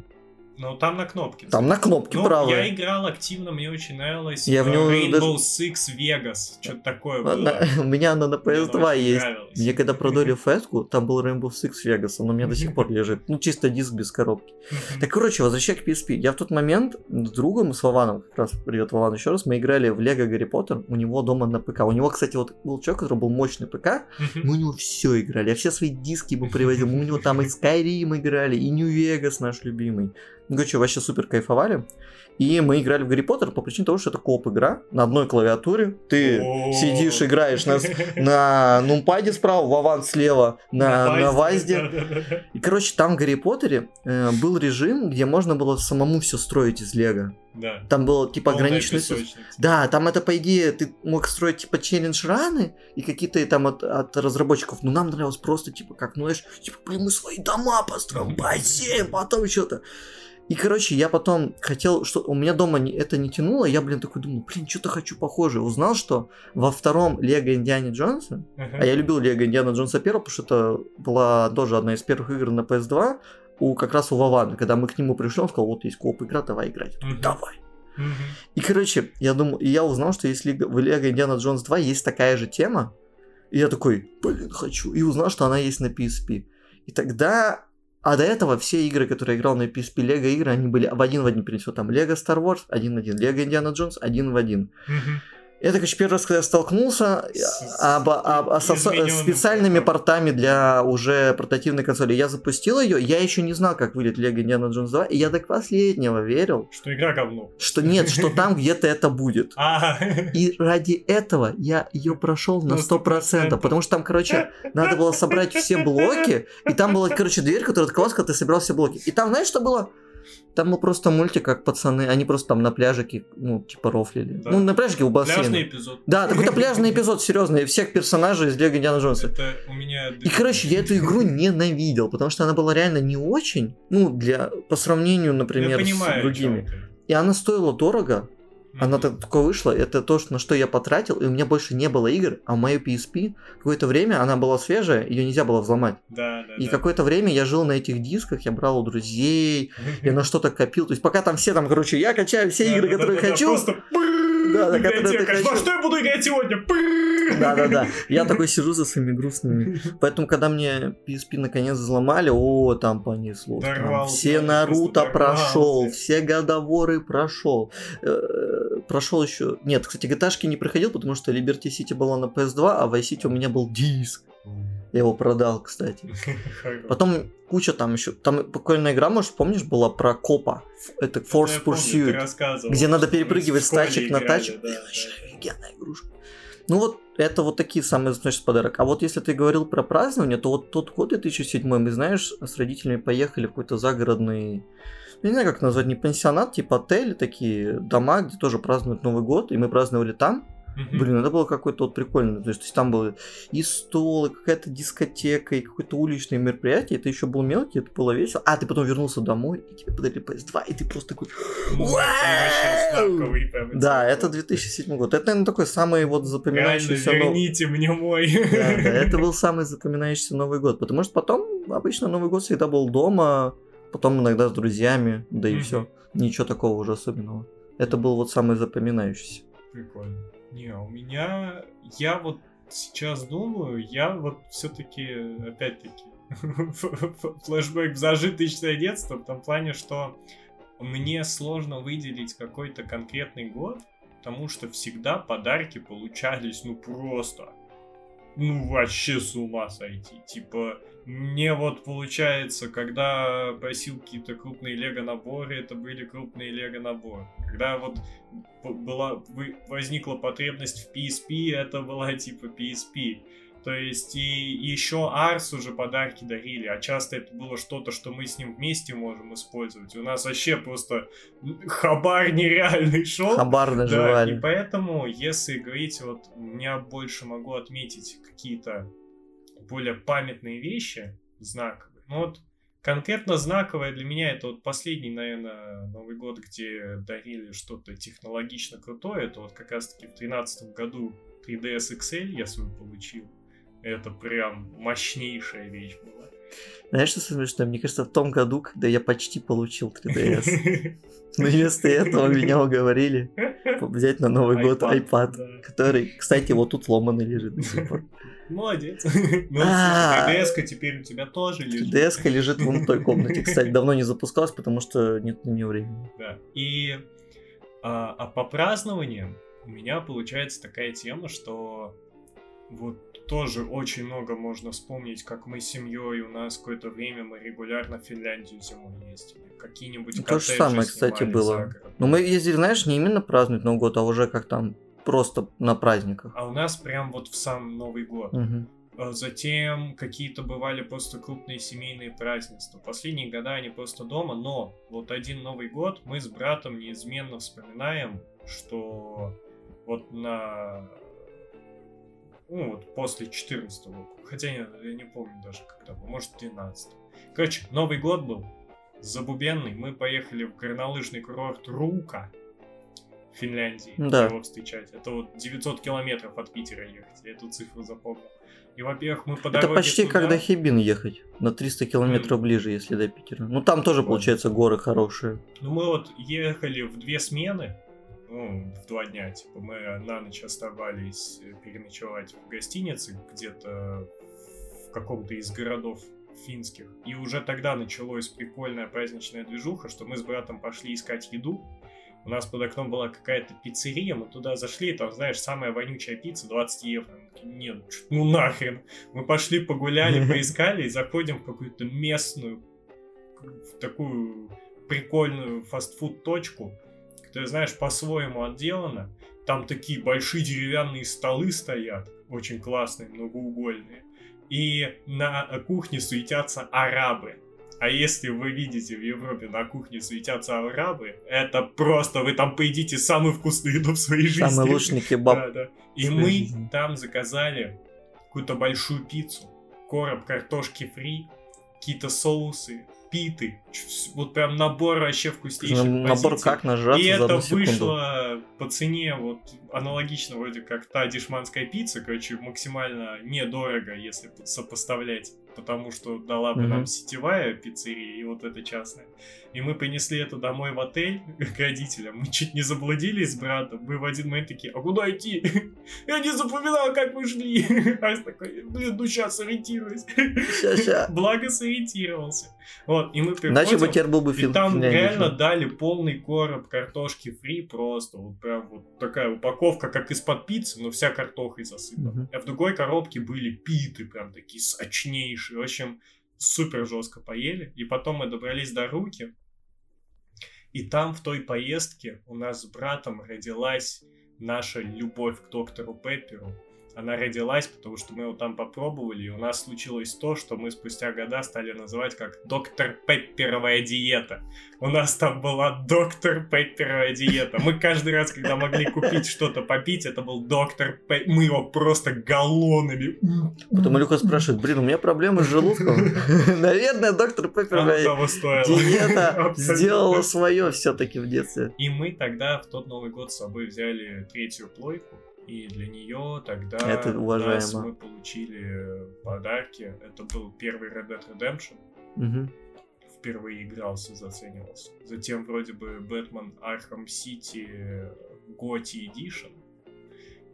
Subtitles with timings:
[0.58, 1.48] Ну, там на кнопке.
[1.48, 2.66] Там на кнопке Ну, правая.
[2.66, 4.48] я играл активно, мне очень нравилось.
[4.48, 6.62] Я в э, него Rainbow Six Vegas.
[6.62, 7.34] Что-то такое было.
[7.34, 9.26] Она- У меня она на Мне она PS2 очень есть.
[9.58, 12.92] Мне когда продали фетку, там был Rainbow Six Vegas, он у меня до сих пор
[12.92, 13.28] лежит.
[13.28, 14.54] Ну, чисто диск без коробки.
[15.00, 16.16] Так, короче, возвращаясь к PSP.
[16.16, 19.58] Я в тот момент с другом, с Вованом, как раз, привет, Вован, еще раз, мы
[19.58, 21.82] играли в Лего Гарри Поттер у него дома на ПК.
[21.82, 24.04] У него, кстати, вот был человек, который был мощный ПК,
[24.36, 25.50] мы у него все играли.
[25.50, 26.88] Я все свои диски ему привозил.
[26.88, 30.12] Мы у него там и Skyrim играли, и New Vegas наш любимый.
[30.50, 31.86] Ну, короче, вообще супер кайфовали.
[32.40, 35.28] И мы играли в Гарри Поттер по причине того, что это коп игра на одной
[35.28, 35.98] клавиатуре.
[36.10, 36.40] Ты
[36.74, 37.78] сидишь, играешь на,
[38.16, 41.32] на нумпаде справа, Вован слева, на, на.
[41.32, 42.44] Да-да-да.
[42.54, 46.82] И, короче, там в Гарри Поттере э, был режим, где можно было самому все строить
[46.82, 47.34] из Лего.
[47.54, 47.84] Да.
[47.88, 49.38] Там было типа песочница.
[49.60, 53.84] Да, там это, по идее, ты мог строить, типа, челлендж раны и какие-то там от,
[53.84, 54.82] от разработчиков.
[54.82, 59.08] Но нам нравилось просто, типа, как, ну, знаешь, типа, блин, мы свои дома построим, бассейн,
[59.12, 59.84] потом что-то.
[60.50, 64.00] И, короче, я потом хотел, что у меня дома не, это не тянуло, я, блин,
[64.02, 65.62] такой думал, блин, что-то хочу похожее.
[65.62, 68.78] Узнал, что во втором Лего Индиане Джонса, Ага.
[68.82, 72.30] а я любил Лего Индиана Джонса первого, потому что это была тоже одна из первых
[72.30, 73.18] игр на PS2,
[73.60, 76.22] у как раз у Вована, когда мы к нему пришли, он сказал, вот есть коп
[76.24, 76.96] игра, давай играть.
[76.96, 77.22] Я такой.
[77.22, 77.56] Давай.
[77.96, 78.14] Мгм.
[78.56, 81.78] И, короче, я думаю, и я узнал, что есть Лига- в Лего Индиана Джонс 2
[81.78, 82.94] есть такая же тема.
[83.52, 84.94] И я такой, блин, хочу.
[84.94, 86.46] И узнал, что она есть на PSP.
[86.88, 87.66] И тогда
[88.04, 91.02] а до этого все игры, которые я играл на PSP, Лего игры, они были в
[91.02, 91.76] один в один принесет.
[91.76, 94.70] Там Лего Star Wars один в один, Лего Индиана Джонс один в один.
[94.88, 95.22] Мгм.
[95.64, 99.80] Это, короче, первый раз, когда я столкнулся С- а, об- об- а со- изменённым специальными
[99.80, 102.14] портами для уже портативной консоли.
[102.14, 105.30] Я запустил ее, я еще не знал, как выйдет Лего Индиана Джонс 2, и я
[105.30, 107.52] до последнего верил, Что игра говно.
[107.58, 109.54] что нет, что там где-то это будет.
[109.56, 109.98] А,
[110.34, 113.58] И ради этого я ее прошел на На 100%, 100%.
[113.58, 117.88] потому что там, короче, надо было собрать все блоки, и там была, короче, дверь, которая
[117.88, 119.02] открывалась, когда ты собирал все блоки.
[119.06, 119.90] И там, знаешь, что было?
[120.56, 124.42] Там был просто мультик, как пацаны, они просто там на пляжике, ну, типа, рофлили.
[124.44, 124.52] Да.
[124.52, 125.42] Ну, на пляжике у бассейна.
[125.42, 126.02] пляжный эпизод.
[126.06, 129.28] Да, какой-то пляжный эпизод, серьезно, и всех персонажей из Лего Индиана Джонса.
[129.28, 130.10] Это у меня...
[130.10, 134.52] И, короче, я эту игру ненавидел, потому что она была реально не очень, ну, для,
[134.70, 136.70] по сравнению, Я например, понимаю, с другими.
[137.08, 138.30] И она стоила дорого,
[138.80, 141.90] она так такое вышла, это то, на что я потратил, и у меня больше не
[141.90, 145.96] было игр, а мою PSP какое-то время она была свежая, ее нельзя было взломать.
[146.10, 146.72] Да, да, И да.
[146.72, 150.86] какое-то время я жил на этих дисках, я брал у друзей, я на что-то копил.
[150.88, 153.28] То есть пока там все там, короче, я качаю все Да, игры, да, которые да,
[153.28, 153.58] да, хочу.
[154.54, 155.44] Да, да, которые ты.
[155.44, 156.64] Во что я буду играть сегодня?
[157.40, 157.88] Да-да-да.
[158.10, 159.82] Я такой сижу за своими грустными.
[160.00, 163.64] Поэтому, когда мне PSP наконец взломали, о, там понеслось.
[164.08, 167.72] Все Наруто прошел, все годоворы прошел.
[168.88, 169.58] Прошел еще.
[169.64, 173.28] Нет, кстати, GTA не проходил, потому что Liberty City была на PS2, а Vice City
[173.28, 174.24] у меня был диск.
[174.92, 176.14] Я его продал, кстати.
[176.88, 178.12] Потом куча там еще.
[178.12, 180.64] Там прикольная игра, может, помнишь, была про копа.
[181.00, 182.70] Это Force ты Pursuit.
[182.70, 184.62] где надо перепрыгивать с тачек на тачек.
[184.62, 186.08] да, офигенная игрушка.
[186.68, 188.80] Ну вот, это вот такие самые значит подарок.
[188.80, 192.58] А вот если ты говорил про празднование, то вот тот год 2007, мы, знаешь, с
[192.58, 194.64] родителями поехали в какой-то загородный,
[195.24, 199.52] не знаю, как назвать, не пансионат, типа отель, такие дома, где тоже празднуют Новый год,
[199.52, 200.46] и мы праздновали там.
[200.76, 201.00] Мгм.
[201.00, 202.42] Блин, это было какое-то вот прикольно.
[202.42, 203.16] То есть, то есть там было
[203.52, 206.98] и стол, и какая-то дискотека, и какое-то уличное мероприятие.
[206.98, 208.42] Это еще был мелкий, это было весело.
[208.46, 211.28] А, ты потом вернулся домой, и тебе подарили PS2, и ты просто такой...
[211.78, 213.20] Ну, Вау!
[213.20, 214.06] Да, экземпляр.
[214.08, 215.14] это 2007 год.
[215.14, 217.12] Это, наверное, такой самый вот Реально, запоминающийся...
[217.12, 218.32] нов- верните мне мой.
[218.52, 220.80] Да, да, это был самый запоминающийся Новый год.
[220.80, 223.54] Потому что потом обычно Новый год всегда был дома,
[223.94, 225.88] потом иногда с друзьями, да и все.
[226.14, 227.46] Ничего такого уже особенного.
[227.78, 229.44] Это был вот самый запоминающийся.
[229.72, 230.20] Прикольно.
[230.52, 231.64] Не, у меня,
[231.98, 236.04] я вот сейчас думаю, я вот все-таки, опять-таки,
[237.46, 240.18] флешбэк в зажиточное детство, в том плане, что
[240.80, 243.80] мне сложно выделить какой-то конкретный год,
[244.18, 247.50] потому что всегда подарки получались, ну, просто,
[248.36, 250.22] ну, вообще с ума сойти.
[250.28, 257.28] Типа, мне вот получается, когда просил какие-то крупные лего-наборы, это были крупные лего-наборы.
[257.48, 257.98] Когда вот
[258.64, 259.22] была,
[259.68, 263.22] возникла потребность в PSP, это была типа PSP.
[263.64, 268.26] То есть и еще Арс уже подарки дарили, а часто это было что-то, что мы
[268.28, 269.96] с ним вместе можем использовать.
[269.96, 271.08] У нас вообще просто
[271.68, 273.38] хабар нереальный шел.
[273.38, 274.36] Хабар Да, наживали.
[274.36, 276.26] и поэтому, если говорить, вот,
[276.60, 278.92] я больше могу отметить какие-то
[279.68, 282.04] более памятные вещи, знаковые.
[282.08, 282.40] Ну вот,
[282.82, 289.28] конкретно знаковое для меня это вот последний, наверное, Новый год, где дарили что-то технологично крутое.
[289.28, 291.14] Это вот как раз-таки в тринадцатом году
[291.48, 293.26] 3DS XL я свой получил.
[293.82, 296.30] Это прям мощнейшая вещь была.
[296.92, 297.66] Знаешь, что смешно?
[297.66, 300.96] Мне кажется, в том году, когда я почти получил 3DS,
[301.38, 303.32] но вместо этого меня уговорили
[303.94, 305.48] взять на Новый год iPad, iPad, да.
[305.62, 308.04] который, кстати, вот тут ломаный лежит до сих пор.
[308.50, 309.06] Молодец.
[309.50, 310.28] Ну, А.
[310.30, 311.94] 3DS-ка теперь у тебя тоже лежит.
[311.94, 315.68] 3DS лежит вон в той комнате, кстати, давно не запускалась, потому что нет на нее
[315.68, 316.12] времени.
[316.20, 316.38] Да.
[316.54, 317.00] И
[317.84, 321.96] а, а по празднованиям у меня получается такая тема, что
[322.70, 322.98] вот
[323.28, 328.00] тоже очень много можно вспомнить, как мы с семьей, у нас какое-то время мы регулярно
[328.00, 329.44] в Финляндию зимой ездили.
[329.60, 331.74] Какие-нибудь Ну, то же самое, кстати, было.
[332.00, 335.76] Но мы ездили, знаешь, не именно праздновать Новый год, а уже как там просто на
[335.76, 336.34] праздниках.
[336.36, 338.34] А у нас прям вот в сам Новый год.
[338.96, 342.78] А Затем какие-то бывали просто крупные семейные празднества.
[342.78, 348.20] Последние года они просто дома, но вот один Новый год мы с братом неизменно вспоминаем,
[348.46, 349.34] что
[349.86, 350.88] вот на...
[352.54, 354.08] Ну, вот после 14 года.
[354.26, 356.92] Хотя я, я не помню даже когда был, может 12
[357.34, 358.46] Короче, Новый год был
[359.02, 359.74] забубенный.
[359.74, 362.30] Мы поехали в горнолыжный курорт Рука
[363.34, 363.96] в Финляндии.
[363.98, 364.26] Да.
[364.26, 364.92] Его встречать.
[364.94, 367.24] Это вот 900 километров от Питера ехать.
[367.24, 368.22] Я эту цифру запомнил.
[368.76, 371.22] И, во-первых, мы по Это почти туда- как до Хибин ехать.
[371.40, 373.46] На 300 километров ближе, если до Питера.
[373.46, 374.08] Ну там тоже, Вот.
[374.10, 375.40] получается, горы хорошие.
[375.62, 377.76] Ну, мы вот ехали в две смены.
[378.34, 379.32] Ну, в два дня.
[379.32, 384.10] Типа мы на ночь оставались переночевать в гостинице где-то
[384.88, 386.02] в каком-то из городов
[386.46, 386.88] финских.
[387.06, 391.64] И уже тогда началась прикольная праздничная движуха, что мы с братом пошли искать еду.
[392.26, 396.48] У нас под окном была какая-то пиццерия, мы туда зашли, там, знаешь, самая вонючая пицца,
[396.48, 397.20] 20 евро.
[397.44, 398.82] Нет, ну нахрен.
[399.14, 402.64] Мы пошли погуляли, поискали и заходим в какую-то местную,
[403.42, 404.50] в такую
[404.88, 406.72] прикольную фастфуд-точку,
[407.34, 409.10] которая, знаешь, по-своему отделана.
[409.48, 414.04] Там такие большие деревянные столы стоят, очень классные, многоугольные.
[414.52, 417.40] И на кухне суетятся арабы.
[417.80, 423.00] А если вы видите в Европе на кухне светятся арабы, это просто вы там поедите
[423.00, 424.48] самую вкусную еду в своей жизни.
[424.48, 425.36] Самый лучший кебаб.
[425.36, 425.70] Да, да.
[425.96, 426.70] И мы жизни.
[426.72, 427.80] там заказали
[428.26, 429.50] какую-то большую пиццу,
[429.90, 431.28] короб картошки фри,
[431.74, 433.62] какие-то соусы, питы.
[434.16, 437.66] Вот прям набор вообще вкуснейших Набор как нажраться И за это секунду.
[437.72, 439.40] вышло по цене вот
[439.72, 446.64] аналогично вроде как та дешманская пицца, короче, максимально недорого, если сопоставлять потому что дала бы
[446.64, 446.68] mm-hmm.
[446.68, 449.06] нам сетевая пиццерия и вот эта частная.
[449.54, 452.20] И мы принесли это домой в отель к родителям.
[452.20, 453.82] Мы чуть не заблудились с братом.
[453.84, 455.44] Мы в один момент такие, а куда идти?
[456.08, 457.64] Я не запоминал, как мы шли.
[458.02, 460.06] Ась такой, блин, ну сейчас сориентируюсь.
[461.10, 462.48] Благо сориентировался.
[462.88, 463.54] Вот, и мы приходим.
[463.54, 464.52] Иначе бы теперь был бы фильм.
[464.52, 468.18] И там реально дали полный короб картошки фри просто.
[468.18, 472.28] Вот прям вот такая упаковка, как из-под пиццы, но вся картохой засыпана.
[472.32, 475.43] А в другой коробке были питы, прям такие сочнейшие.
[475.52, 476.02] В общем,
[476.38, 477.74] супер жестко поели.
[477.76, 479.36] И потом мы добрались до руки.
[480.72, 484.04] И там в той поездке у нас с братом родилась
[484.40, 486.54] наша любовь к доктору Пепперу
[486.96, 490.72] она родилась, потому что мы его там попробовали, и у нас случилось то, что мы
[490.72, 494.44] спустя года стали называть как доктор Пепперовая диета.
[494.80, 497.58] У нас там была доктор Пепперовая диета.
[497.64, 501.34] Мы каждый раз, когда могли купить что-то попить, это был доктор Пеппер.
[501.34, 503.18] Мы его просто галлонами.
[503.76, 505.96] Потом Илюха спрашивает, блин, у меня проблемы с желудком.
[506.60, 511.74] Наверное, доктор Пепперовая диета сделала свое все-таки в детстве.
[511.78, 515.16] И мы тогда в тот Новый год с собой взяли третью плойку.
[515.48, 517.56] И для нее тогда Это уважаемо.
[517.56, 519.94] Нас мы получили подарки.
[520.02, 521.76] Это был первый Red Dead Redemption.
[522.16, 522.50] Угу.
[523.18, 524.92] Впервые игрался, заценивался.
[525.06, 528.10] Затем вроде бы Бэтмен Arkham City
[528.58, 529.52] Gotti Edition.